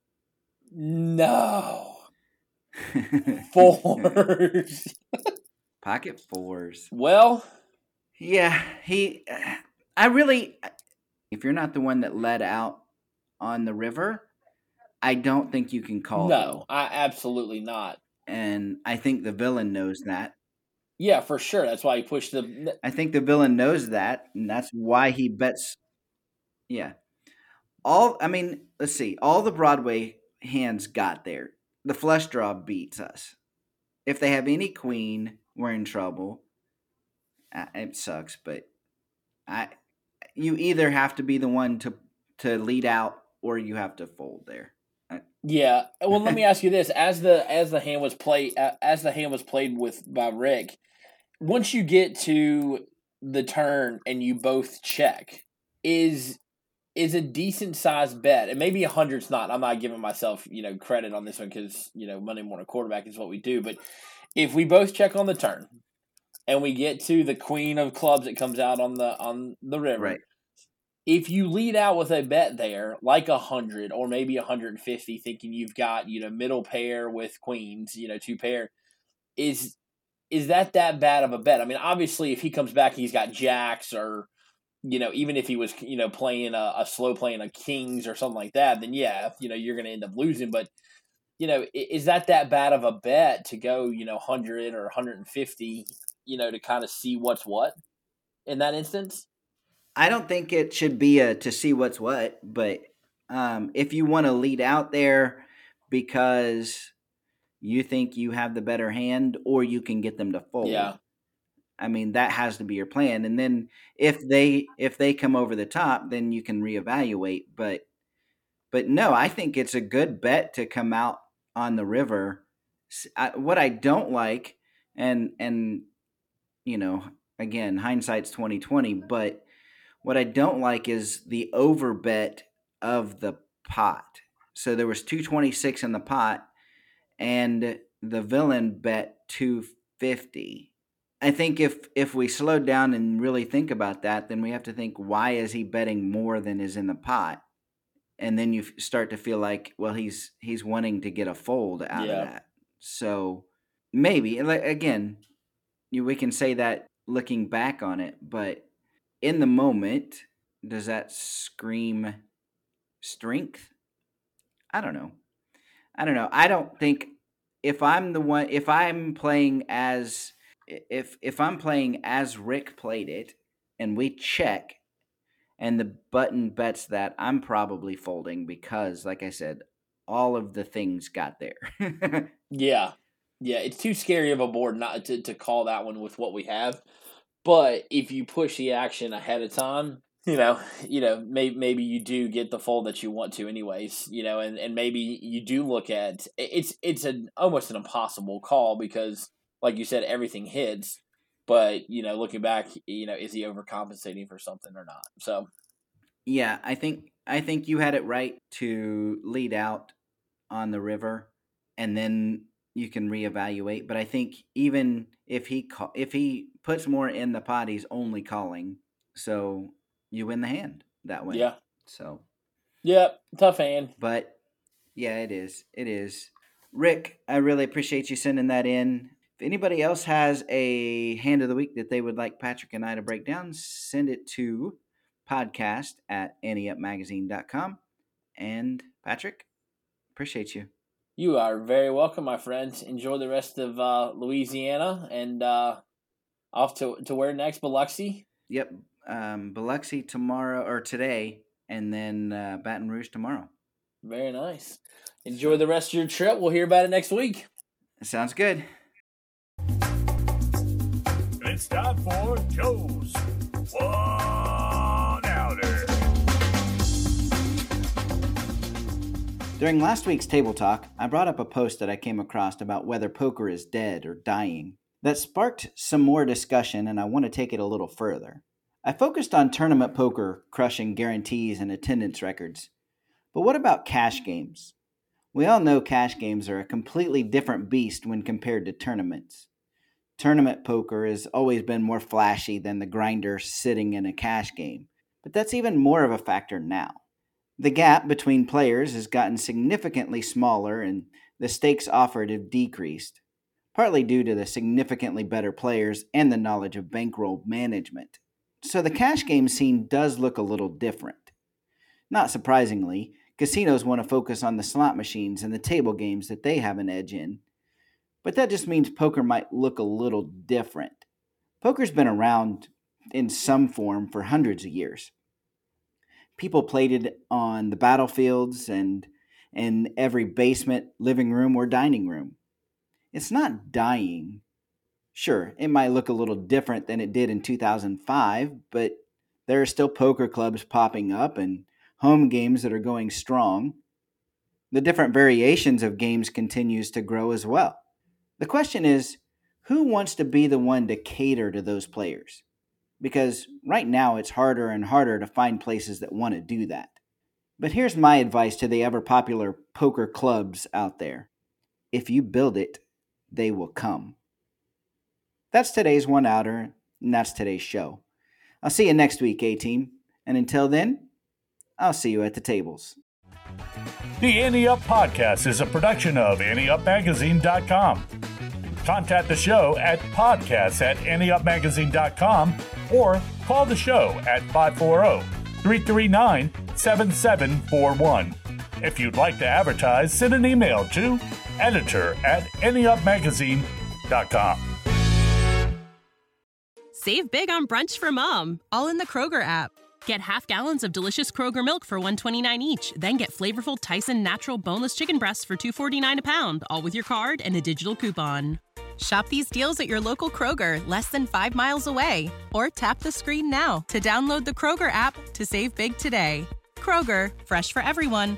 No. 0.71 1.95
fours. 3.51 4.93
pocket 5.81 6.19
fours. 6.29 6.87
Well, 6.91 7.43
yeah, 8.19 8.61
he 8.83 9.25
I 9.97 10.05
really 10.05 10.59
if 11.31 11.43
you're 11.43 11.53
not 11.53 11.73
the 11.73 11.81
one 11.81 12.01
that 12.01 12.15
led 12.15 12.43
out 12.43 12.83
on 13.39 13.65
the 13.65 13.73
river, 13.73 14.27
I 15.01 15.15
don't 15.15 15.51
think 15.51 15.73
you 15.73 15.81
can 15.81 16.03
call. 16.03 16.27
No, 16.27 16.65
I 16.69 16.87
absolutely 16.91 17.61
not. 17.61 17.97
And 18.27 18.77
I 18.85 18.97
think 18.97 19.23
the 19.23 19.31
villain 19.31 19.73
knows 19.73 20.01
that. 20.05 20.33
Yeah, 20.97 21.21
for 21.21 21.39
sure. 21.39 21.65
That's 21.65 21.83
why 21.83 21.97
he 21.97 22.03
pushed 22.03 22.31
the. 22.31 22.77
I 22.83 22.91
think 22.91 23.11
the 23.11 23.21
villain 23.21 23.55
knows 23.55 23.89
that, 23.89 24.27
and 24.35 24.47
that's 24.47 24.69
why 24.71 25.09
he 25.09 25.29
bets. 25.29 25.75
Yeah, 26.69 26.93
all. 27.83 28.17
I 28.21 28.27
mean, 28.27 28.67
let's 28.79 28.95
see. 28.95 29.17
All 29.19 29.41
the 29.41 29.51
Broadway 29.51 30.17
hands 30.43 30.85
got 30.85 31.25
there. 31.25 31.51
The 31.85 31.95
flush 31.95 32.27
draw 32.27 32.53
beats 32.53 32.99
us. 32.99 33.35
If 34.05 34.19
they 34.19 34.29
have 34.31 34.47
any 34.47 34.69
queen, 34.69 35.39
we're 35.55 35.71
in 35.71 35.85
trouble. 35.85 36.43
Uh, 37.53 37.65
it 37.73 37.95
sucks, 37.95 38.37
but 38.43 38.69
I. 39.47 39.69
You 40.35 40.55
either 40.55 40.91
have 40.91 41.15
to 41.15 41.23
be 41.23 41.39
the 41.39 41.47
one 41.47 41.79
to 41.79 41.95
to 42.39 42.59
lead 42.59 42.85
out, 42.85 43.15
or 43.41 43.57
you 43.57 43.75
have 43.75 43.95
to 43.95 44.05
fold 44.05 44.43
there. 44.45 44.73
Yeah. 45.43 45.85
Well, 46.01 46.21
let 46.21 46.35
me 46.35 46.43
ask 46.45 46.63
you 46.63 46.69
this: 46.69 46.89
as 46.91 47.21
the 47.21 47.49
as 47.49 47.71
the 47.71 47.79
hand 47.79 48.01
was 48.01 48.13
played 48.13 48.53
as 48.81 49.03
the 49.03 49.11
hand 49.11 49.31
was 49.31 49.43
played 49.43 49.77
with 49.77 50.03
by 50.11 50.29
Rick, 50.29 50.77
once 51.39 51.73
you 51.73 51.83
get 51.83 52.17
to 52.21 52.85
the 53.21 53.43
turn 53.43 53.99
and 54.05 54.23
you 54.23 54.35
both 54.35 54.81
check, 54.81 55.43
is 55.83 56.37
is 56.93 57.15
a 57.15 57.21
decent 57.21 57.75
sized 57.75 58.21
bet, 58.21 58.49
and 58.49 58.59
maybe 58.59 58.83
a 58.83 58.89
hundred's 58.89 59.29
not. 59.29 59.49
I'm 59.49 59.61
not 59.61 59.79
giving 59.79 60.01
myself 60.01 60.47
you 60.49 60.61
know 60.61 60.75
credit 60.75 61.13
on 61.13 61.25
this 61.25 61.39
one 61.39 61.49
because 61.49 61.89
you 61.93 62.07
know 62.07 62.19
Monday 62.19 62.43
morning 62.43 62.65
quarterback 62.65 63.07
is 63.07 63.17
what 63.17 63.29
we 63.29 63.39
do. 63.39 63.61
But 63.61 63.77
if 64.35 64.53
we 64.53 64.65
both 64.65 64.93
check 64.93 65.15
on 65.15 65.25
the 65.25 65.33
turn, 65.33 65.67
and 66.47 66.61
we 66.61 66.73
get 66.73 66.99
to 67.01 67.23
the 67.23 67.35
queen 67.35 67.77
of 67.77 67.93
clubs 67.93 68.25
that 68.25 68.37
comes 68.37 68.59
out 68.59 68.79
on 68.79 68.95
the 68.95 69.17
on 69.19 69.55
the 69.61 69.79
river, 69.79 70.03
right 70.03 70.19
if 71.05 71.29
you 71.29 71.49
lead 71.49 71.75
out 71.75 71.97
with 71.97 72.11
a 72.11 72.21
bet 72.21 72.57
there, 72.57 72.97
like 73.01 73.27
a 73.27 73.37
hundred 73.37 73.91
or 73.91 74.07
maybe 74.07 74.35
hundred 74.37 74.69
and 74.69 74.79
fifty, 74.79 75.17
thinking 75.17 75.53
you've 75.53 75.75
got 75.75 76.09
you 76.09 76.21
know 76.21 76.29
middle 76.29 76.63
pair 76.63 77.09
with 77.09 77.41
queens, 77.41 77.95
you 77.95 78.07
know 78.07 78.17
two 78.17 78.37
pair, 78.37 78.69
is 79.37 79.75
is 80.29 80.47
that 80.47 80.73
that 80.73 80.99
bad 80.99 81.23
of 81.23 81.33
a 81.33 81.37
bet? 81.39 81.61
I 81.61 81.65
mean, 81.65 81.77
obviously, 81.77 82.31
if 82.31 82.41
he 82.41 82.49
comes 82.49 82.71
back, 82.71 82.93
he's 82.93 83.11
got 83.11 83.31
jacks 83.33 83.93
or 83.93 84.27
you 84.83 84.99
know 84.99 85.11
even 85.13 85.37
if 85.37 85.47
he 85.47 85.55
was 85.55 85.73
you 85.81 85.97
know 85.97 86.09
playing 86.09 86.53
a, 86.53 86.73
a 86.77 86.85
slow 86.85 87.15
playing 87.15 87.41
a 87.41 87.49
kings 87.49 88.07
or 88.07 88.15
something 88.15 88.35
like 88.35 88.53
that, 88.53 88.81
then 88.81 88.93
yeah, 88.93 89.31
you 89.39 89.49
know 89.49 89.55
you're 89.55 89.75
going 89.75 89.85
to 89.85 89.91
end 89.91 90.03
up 90.03 90.11
losing. 90.15 90.51
But 90.51 90.69
you 91.39 91.47
know, 91.47 91.65
is 91.73 92.05
that 92.05 92.27
that 92.27 92.51
bad 92.51 92.73
of 92.73 92.83
a 92.83 92.91
bet 92.91 93.45
to 93.45 93.57
go 93.57 93.89
you 93.89 94.05
know 94.05 94.19
hundred 94.19 94.75
or 94.75 94.89
hundred 94.89 95.17
and 95.17 95.27
fifty, 95.27 95.85
you 96.25 96.37
know, 96.37 96.51
to 96.51 96.59
kind 96.59 96.83
of 96.83 96.91
see 96.91 97.17
what's 97.17 97.45
what 97.45 97.73
in 98.45 98.59
that 98.59 98.75
instance? 98.75 99.27
I 99.95 100.09
don't 100.09 100.27
think 100.27 100.53
it 100.53 100.73
should 100.73 100.97
be 100.97 101.19
a 101.19 101.35
to 101.35 101.51
see 101.51 101.73
what's 101.73 101.99
what, 101.99 102.39
but 102.43 102.81
um, 103.29 103.71
if 103.73 103.93
you 103.93 104.05
want 104.05 104.25
to 104.25 104.31
lead 104.31 104.61
out 104.61 104.91
there 104.91 105.45
because 105.89 106.91
you 107.59 107.83
think 107.83 108.17
you 108.17 108.31
have 108.31 108.55
the 108.55 108.61
better 108.61 108.89
hand, 108.89 109.37
or 109.45 109.63
you 109.63 109.81
can 109.81 110.01
get 110.01 110.17
them 110.17 110.33
to 110.33 110.41
fold. 110.51 110.69
Yeah. 110.69 110.95
I 111.77 111.87
mean 111.87 112.13
that 112.13 112.31
has 112.31 112.57
to 112.57 112.63
be 112.63 112.75
your 112.75 112.85
plan, 112.85 113.25
and 113.25 113.37
then 113.39 113.69
if 113.97 114.27
they 114.27 114.67
if 114.77 114.97
they 114.97 115.13
come 115.13 115.35
over 115.35 115.55
the 115.55 115.65
top, 115.65 116.09
then 116.09 116.31
you 116.31 116.43
can 116.43 116.61
reevaluate. 116.61 117.45
But 117.55 117.81
but 118.71 118.87
no, 118.87 119.13
I 119.13 119.27
think 119.27 119.57
it's 119.57 119.75
a 119.75 119.81
good 119.81 120.21
bet 120.21 120.53
to 120.55 120.65
come 120.65 120.93
out 120.93 121.19
on 121.55 121.75
the 121.75 121.85
river. 121.85 122.45
I, 123.15 123.31
what 123.35 123.57
I 123.57 123.69
don't 123.69 124.11
like, 124.11 124.55
and 124.95 125.31
and 125.39 125.81
you 126.65 126.77
know, 126.77 127.03
again, 127.39 127.77
hindsight's 127.77 128.31
twenty 128.31 128.59
twenty, 128.59 128.93
but 128.93 129.43
what 130.03 130.17
I 130.17 130.23
don't 130.23 130.59
like 130.59 130.87
is 130.87 131.23
the 131.25 131.49
over 131.53 131.93
bet 131.93 132.43
of 132.81 133.19
the 133.19 133.37
pot. 133.67 134.21
So 134.53 134.75
there 134.75 134.87
was 134.87 135.03
226 135.03 135.83
in 135.83 135.91
the 135.91 135.99
pot 135.99 136.47
and 137.19 137.79
the 138.01 138.21
villain 138.21 138.79
bet 138.79 139.17
250. 139.29 140.71
I 141.23 141.29
think 141.31 141.59
if 141.59 141.87
if 141.95 142.15
we 142.15 142.27
slow 142.27 142.57
down 142.57 142.93
and 142.95 143.21
really 143.21 143.45
think 143.45 143.69
about 143.69 144.01
that, 144.01 144.27
then 144.27 144.41
we 144.41 144.49
have 144.51 144.63
to 144.63 144.73
think 144.73 144.97
why 144.97 145.31
is 145.31 145.51
he 145.51 145.63
betting 145.63 146.09
more 146.09 146.39
than 146.39 146.59
is 146.59 146.77
in 146.77 146.87
the 146.87 146.95
pot? 146.95 147.43
And 148.17 148.37
then 148.37 148.53
you 148.53 148.63
start 148.79 149.11
to 149.11 149.17
feel 149.17 149.37
like, 149.37 149.73
well, 149.77 149.93
he's 149.93 150.31
he's 150.39 150.63
wanting 150.63 151.01
to 151.01 151.11
get 151.11 151.27
a 151.27 151.35
fold 151.35 151.83
out 151.83 152.07
Yeah. 152.07 152.23
of 152.23 152.27
that. 152.31 152.45
So 152.79 153.45
maybe 153.93 154.41
like 154.41 154.63
again, 154.63 155.17
you, 155.91 156.03
we 156.03 156.15
can 156.15 156.31
say 156.31 156.55
that 156.55 156.87
looking 157.07 157.49
back 157.49 157.83
on 157.83 157.99
it, 157.99 158.17
but 158.21 158.65
in 159.21 159.39
the 159.39 159.45
moment, 159.45 160.23
does 160.67 160.85
that 160.87 161.11
scream 161.11 162.15
strength? 163.01 163.69
I 164.73 164.81
don't 164.81 164.93
know. 164.93 165.11
I 165.95 166.05
don't 166.05 166.15
know. 166.15 166.29
I 166.31 166.47
don't 166.47 166.77
think 166.77 167.07
if 167.63 167.83
I'm 167.83 168.13
the 168.13 168.21
one 168.21 168.47
if 168.49 168.69
I'm 168.69 169.13
playing 169.13 169.63
as 169.69 170.33
if 170.67 171.17
if 171.21 171.39
I'm 171.39 171.57
playing 171.57 172.01
as 172.03 172.37
Rick 172.37 172.77
played 172.77 173.09
it 173.09 173.33
and 173.79 173.97
we 173.97 174.15
check 174.15 174.75
and 175.59 175.79
the 175.79 175.95
button 176.11 176.49
bets 176.49 176.85
that 176.87 177.13
I'm 177.19 177.41
probably 177.41 177.95
folding 177.95 178.45
because 178.45 179.05
like 179.05 179.21
I 179.21 179.29
said 179.29 179.59
all 180.07 180.35
of 180.35 180.53
the 180.53 180.63
things 180.63 181.09
got 181.09 181.39
there. 181.39 182.31
Yeah. 182.51 182.91
Yeah, 183.39 183.59
it's 183.59 183.77
too 183.77 183.95
scary 183.95 184.31
of 184.31 184.39
a 184.39 184.47
board 184.47 184.77
not 184.77 185.05
to, 185.05 185.21
to 185.23 185.33
call 185.33 185.63
that 185.63 185.83
one 185.83 185.99
with 185.99 186.19
what 186.19 186.33
we 186.33 186.43
have. 186.43 186.79
But 187.43 187.85
if 187.89 188.11
you 188.11 188.25
push 188.25 188.57
the 188.57 188.73
action 188.73 189.13
ahead 189.13 189.41
of 189.41 189.53
time, 189.53 190.03
you 190.25 190.37
know, 190.37 190.59
you 190.87 191.01
know, 191.01 191.23
maybe 191.27 191.55
maybe 191.55 191.83
you 191.83 191.99
do 192.03 192.27
get 192.29 192.51
the 192.51 192.59
fold 192.59 192.85
that 192.85 193.01
you 193.01 193.11
want 193.11 193.33
to 193.33 193.47
anyways, 193.47 194.07
you 194.11 194.23
know, 194.23 194.39
and, 194.39 194.59
and 194.59 194.75
maybe 194.75 194.99
you 194.99 195.41
do 195.43 195.65
look 195.65 195.89
at 195.89 196.27
it's 196.37 196.75
it's 196.81 197.05
an 197.05 197.29
almost 197.37 197.69
an 197.71 197.75
impossible 197.75 198.39
call 198.41 198.77
because 198.77 199.29
like 199.61 199.77
you 199.77 199.85
said, 199.85 200.03
everything 200.03 200.45
hits. 200.45 200.99
But, 201.47 201.89
you 201.89 202.03
know, 202.03 202.15
looking 202.17 202.41
back, 202.41 202.67
you 202.85 203.05
know, 203.07 203.15
is 203.15 203.33
he 203.33 203.43
overcompensating 203.43 204.27
for 204.29 204.39
something 204.39 204.73
or 204.75 204.85
not? 204.85 205.03
So 205.19 205.47
Yeah, 206.25 206.59
I 206.63 206.75
think 206.75 207.11
I 207.25 207.41
think 207.41 207.67
you 207.67 207.79
had 207.79 207.95
it 207.95 208.05
right 208.05 208.37
to 208.53 209.19
lead 209.23 209.53
out 209.53 209.91
on 210.51 210.71
the 210.71 210.81
river, 210.81 211.31
and 211.77 211.97
then 211.97 212.45
you 212.75 212.89
can 212.89 213.09
reevaluate. 213.09 213.87
But 213.87 213.97
I 213.97 214.05
think 214.05 214.35
even 214.55 215.07
if 215.27 215.47
he 215.47 215.63
call, 215.63 215.91
if 215.95 216.13
he 216.13 216.49
puts 216.63 216.87
more 216.87 217.09
in 217.09 217.31
the 217.31 217.41
pot, 217.41 217.67
he's 217.67 217.85
only 217.91 218.21
calling, 218.21 218.77
so 219.15 219.73
you 220.09 220.27
win 220.27 220.41
the 220.41 220.47
hand 220.47 220.83
that 221.05 221.25
way. 221.25 221.37
Yeah. 221.37 221.55
So, 221.85 222.21
Yeah, 222.83 223.09
tough 223.37 223.57
hand. 223.57 223.93
but 223.99 224.37
yeah, 224.95 225.17
it 225.19 225.31
is. 225.31 225.63
It 225.73 225.87
is. 225.87 226.29
Rick, 226.71 227.19
I 227.27 227.37
really 227.37 227.63
appreciate 227.63 228.09
you 228.09 228.15
sending 228.15 228.47
that 228.47 228.65
in. 228.65 229.09
If 229.39 229.45
anybody 229.45 229.81
else 229.81 230.03
has 230.03 230.43
a 230.49 231.15
hand 231.17 231.41
of 231.41 231.49
the 231.49 231.55
week 231.55 231.75
that 231.75 231.89
they 231.89 232.01
would 232.01 232.17
like 232.17 232.39
Patrick 232.39 232.73
and 232.73 232.85
I 232.85 232.95
to 232.95 233.01
break 233.01 233.25
down, 233.25 233.53
send 233.53 234.09
it 234.09 234.27
to 234.31 234.77
podcast 235.29 235.95
at 236.09 236.41
anteupmagazine.com. 236.43 237.77
And 238.37 238.83
Patrick, 239.03 239.45
appreciate 240.13 240.55
you. 240.55 240.67
You 241.17 241.37
are 241.37 241.59
very 241.59 241.89
welcome, 241.91 242.23
my 242.23 242.37
friends. 242.37 242.81
Enjoy 242.83 243.17
the 243.17 243.27
rest 243.29 243.57
of 243.57 243.79
uh, 243.79 244.11
Louisiana 244.15 245.07
and 245.11 245.43
uh, 245.43 245.77
off 246.53 246.75
to 246.75 246.97
to 247.05 247.15
where 247.15 247.33
next, 247.33 247.59
Biloxi. 247.59 248.25
Yep. 248.49 248.73
Um, 249.07 249.53
Biloxi 249.53 250.03
tomorrow 250.03 250.65
or 250.65 250.81
today, 250.81 251.41
and 251.67 251.93
then 251.93 252.31
uh, 252.31 252.57
Baton 252.63 252.89
Rouge 252.89 253.09
tomorrow. 253.09 253.49
Very 254.03 254.31
nice. 254.31 254.79
Enjoy 255.25 255.57
the 255.57 255.67
rest 255.67 255.89
of 255.89 255.99
your 255.99 256.07
trip. 256.07 256.39
We'll 256.39 256.51
hear 256.51 256.65
about 256.65 256.85
it 256.85 256.89
next 256.89 257.11
week. 257.11 257.47
Sounds 258.03 258.33
good. 258.33 258.63
It's 261.43 261.67
time 261.67 261.97
for 261.97 262.37
Joe's 262.49 263.13
One 263.71 265.25
Outer. 265.25 265.85
During 269.59 269.79
last 269.79 270.07
week's 270.07 270.25
table 270.25 270.55
talk, 270.55 270.87
I 270.97 271.05
brought 271.05 271.27
up 271.27 271.39
a 271.39 271.45
post 271.45 271.79
that 271.79 271.89
I 271.89 271.95
came 271.95 272.19
across 272.19 272.61
about 272.61 272.87
whether 272.87 273.09
poker 273.09 273.47
is 273.47 273.65
dead 273.65 274.07
or 274.07 274.15
dying. 274.15 274.77
That 275.03 275.17
sparked 275.17 275.69
some 275.75 276.01
more 276.01 276.25
discussion, 276.25 276.87
and 276.87 276.99
I 276.99 277.05
want 277.05 277.25
to 277.25 277.29
take 277.29 277.53
it 277.53 277.59
a 277.59 277.65
little 277.65 277.87
further. 277.87 278.43
I 278.83 278.93
focused 278.93 279.33
on 279.33 279.51
tournament 279.51 279.95
poker 279.95 280.45
crushing 280.51 280.95
guarantees 280.95 281.59
and 281.59 281.71
attendance 281.71 282.21
records. 282.21 282.69
But 283.33 283.41
what 283.41 283.55
about 283.55 283.85
cash 283.85 284.23
games? 284.23 284.73
We 285.33 285.45
all 285.45 285.59
know 285.59 285.81
cash 285.81 286.17
games 286.17 286.49
are 286.49 286.59
a 286.59 286.65
completely 286.65 287.23
different 287.23 287.69
beast 287.69 288.05
when 288.05 288.21
compared 288.21 288.65
to 288.65 288.73
tournaments. 288.73 289.47
Tournament 290.17 290.63
poker 290.63 291.05
has 291.05 291.25
always 291.27 291.63
been 291.63 291.81
more 291.81 291.99
flashy 291.99 292.59
than 292.59 292.79
the 292.79 292.85
grinder 292.85 293.39
sitting 293.39 293.93
in 293.93 294.05
a 294.05 294.13
cash 294.13 294.53
game, 294.55 294.87
but 295.23 295.33
that's 295.33 295.53
even 295.53 295.77
more 295.77 296.03
of 296.03 296.11
a 296.11 296.17
factor 296.17 296.59
now. 296.59 296.91
The 297.57 297.71
gap 297.71 298.07
between 298.07 298.45
players 298.45 298.93
has 298.93 299.07
gotten 299.07 299.37
significantly 299.37 300.21
smaller 300.21 300.81
and 300.81 301.05
the 301.39 301.47
stakes 301.47 301.87
offered 301.87 302.29
have 302.29 302.51
decreased, 302.51 303.21
partly 303.75 304.03
due 304.03 304.23
to 304.23 304.35
the 304.35 304.45
significantly 304.45 305.23
better 305.23 305.51
players 305.51 306.05
and 306.13 306.31
the 306.31 306.37
knowledge 306.37 306.75
of 306.75 306.91
bankroll 306.91 307.43
management. 307.45 308.19
So 308.63 308.81
the 308.81 308.89
cash 308.89 309.25
game 309.25 309.47
scene 309.47 309.87
does 309.87 310.19
look 310.19 310.37
a 310.37 310.43
little 310.43 310.69
different. 310.69 311.31
Not 312.09 312.29
surprisingly, 312.29 313.13
casinos 313.37 313.85
want 313.85 314.01
to 314.01 314.07
focus 314.07 314.43
on 314.43 314.57
the 314.57 314.63
slot 314.63 314.97
machines 314.97 315.43
and 315.43 315.53
the 315.53 315.59
table 315.59 315.93
games 315.93 316.27
that 316.27 316.43
they 316.43 316.57
have 316.57 316.77
an 316.77 316.89
edge 316.89 317.13
in. 317.13 317.39
But 318.23 318.35
that 318.35 318.49
just 318.49 318.67
means 318.67 318.89
poker 318.89 319.23
might 319.23 319.51
look 319.51 319.79
a 319.79 319.83
little 319.83 320.23
different. 320.23 320.93
Poker's 321.63 321.91
been 321.91 322.07
around 322.07 322.67
in 323.11 323.29
some 323.29 323.67
form 323.67 324.07
for 324.07 324.23
hundreds 324.23 324.63
of 324.63 324.71
years 324.71 325.11
people 326.41 326.63
played 326.63 326.91
it 326.91 327.19
on 327.29 327.69
the 327.69 327.75
battlefields 327.75 328.67
and 328.67 329.05
in 329.53 329.93
every 329.95 330.25
basement, 330.25 330.87
living 330.97 331.31
room, 331.31 331.55
or 331.55 331.67
dining 331.67 332.07
room. 332.07 332.35
It's 333.13 333.31
not 333.31 333.71
dying. 333.71 334.41
Sure, 335.13 335.53
it 335.57 335.67
might 335.67 335.89
look 335.89 336.09
a 336.09 336.13
little 336.13 336.35
different 336.35 336.87
than 336.87 337.01
it 337.01 337.11
did 337.11 337.29
in 337.29 337.41
2005, 337.41 338.51
but 338.71 338.93
there 339.47 339.61
are 339.61 339.65
still 339.65 339.89
poker 339.89 340.27
clubs 340.27 340.63
popping 340.63 341.11
up 341.11 341.37
and 341.37 341.65
home 341.97 342.29
games 342.29 342.63
that 342.63 342.73
are 342.73 342.79
going 342.79 343.09
strong. 343.09 343.73
The 344.71 344.81
different 344.81 345.13
variations 345.13 345.83
of 345.83 345.97
games 345.97 346.29
continues 346.29 346.91
to 346.91 347.01
grow 347.01 347.31
as 347.31 347.45
well. 347.45 347.77
The 348.39 348.45
question 348.45 348.85
is, 348.85 349.17
who 349.63 349.83
wants 349.83 350.15
to 350.15 350.25
be 350.25 350.47
the 350.47 350.57
one 350.57 350.87
to 350.87 350.95
cater 350.95 351.51
to 351.51 351.61
those 351.61 351.85
players? 351.85 352.43
because 353.01 353.47
right 353.67 353.87
now 353.87 354.17
it's 354.17 354.29
harder 354.29 354.69
and 354.69 354.85
harder 354.85 355.19
to 355.19 355.27
find 355.27 355.59
places 355.59 355.99
that 355.99 356.13
want 356.13 356.35
to 356.35 356.41
do 356.41 356.67
that. 356.67 356.89
But 357.59 357.71
here's 357.71 357.97
my 357.97 358.17
advice 358.17 358.55
to 358.57 358.67
the 358.67 358.83
ever 358.83 359.01
popular 359.01 359.55
poker 359.73 360.07
clubs 360.07 360.67
out 360.73 360.99
there 360.99 361.29
if 361.91 362.09
you 362.09 362.21
build 362.21 362.55
it, 362.55 362.79
they 363.31 363.51
will 363.51 363.67
come. 363.67 364.15
That's 365.51 365.71
today's 365.71 366.07
one 366.07 366.25
outer, 366.25 366.71
and 367.01 367.13
that's 367.13 367.33
today's 367.33 367.61
show. 367.61 367.99
I'll 368.63 368.69
see 368.69 368.87
you 368.87 368.93
next 368.93 369.21
week, 369.21 369.41
A 369.43 369.55
Team. 369.55 369.91
And 370.25 370.37
until 370.37 370.67
then, 370.67 371.09
I'll 371.79 371.93
see 371.93 372.11
you 372.11 372.23
at 372.23 372.35
the 372.35 372.41
tables. 372.41 372.95
The 374.19 374.39
Ante 374.39 374.67
Up 374.67 374.79
Podcast 374.81 375.47
is 375.47 375.61
a 375.61 375.65
production 375.65 376.17
of 376.17 376.39
AnteUpMagazine.com. 376.39 378.07
Contact 378.85 379.27
the 379.27 379.35
show 379.35 379.77
at 379.77 379.99
podcasts 380.13 380.81
at 380.81 380.97
AnteUpMagazine.com 380.97 382.55
or 382.91 383.21
call 383.45 383.65
the 383.65 383.75
show 383.75 384.19
at 384.27 384.41
540 384.51 385.21
339 385.61 386.51
7741. 386.75 388.35
If 388.83 388.99
you'd 388.99 389.15
like 389.15 389.37
to 389.37 389.45
advertise, 389.45 390.11
send 390.11 390.33
an 390.33 390.43
email 390.45 390.87
to 390.89 391.19
editor 391.59 392.17
at 392.25 392.43
AnteUpMagazine.com. 392.61 394.59
Save 396.93 397.31
big 397.31 397.49
on 397.49 397.67
brunch 397.67 397.97
for 397.99 398.11
mom, 398.11 398.59
all 398.71 398.87
in 398.87 398.97
the 398.97 399.07
Kroger 399.07 399.43
app. 399.43 399.71
Get 400.05 400.21
half 400.21 400.47
gallons 400.47 400.83
of 400.83 400.91
delicious 400.91 401.31
Kroger 401.31 401.63
milk 401.63 401.85
for 401.85 401.99
129 401.99 402.61
each, 402.61 402.93
then 402.95 403.17
get 403.17 403.31
flavorful 403.31 403.77
Tyson 403.79 404.23
natural 404.23 404.57
boneless 404.57 404.95
chicken 404.95 405.19
breasts 405.19 405.45
for 405.45 405.55
249 405.55 406.19
a 406.19 406.21
pound, 406.23 406.63
all 406.69 406.81
with 406.81 406.95
your 406.95 407.03
card 407.03 407.41
and 407.41 407.55
a 407.55 407.61
digital 407.61 407.95
coupon. 407.95 408.59
Shop 408.97 409.29
these 409.29 409.49
deals 409.49 409.79
at 409.79 409.87
your 409.87 409.99
local 409.99 410.29
Kroger, 410.29 410.85
less 410.87 411.07
than 411.09 411.27
5 411.27 411.55
miles 411.55 411.87
away, 411.87 412.31
or 412.53 412.69
tap 412.69 412.99
the 412.99 413.11
screen 413.11 413.49
now 413.49 413.85
to 413.87 413.99
download 413.99 414.45
the 414.45 414.51
Kroger 414.51 414.91
app 414.91 415.15
to 415.33 415.45
save 415.45 415.73
big 415.75 415.97
today. 415.97 416.47
Kroger, 416.77 417.31
fresh 417.45 417.71
for 417.71 417.81
everyone. 417.83 418.37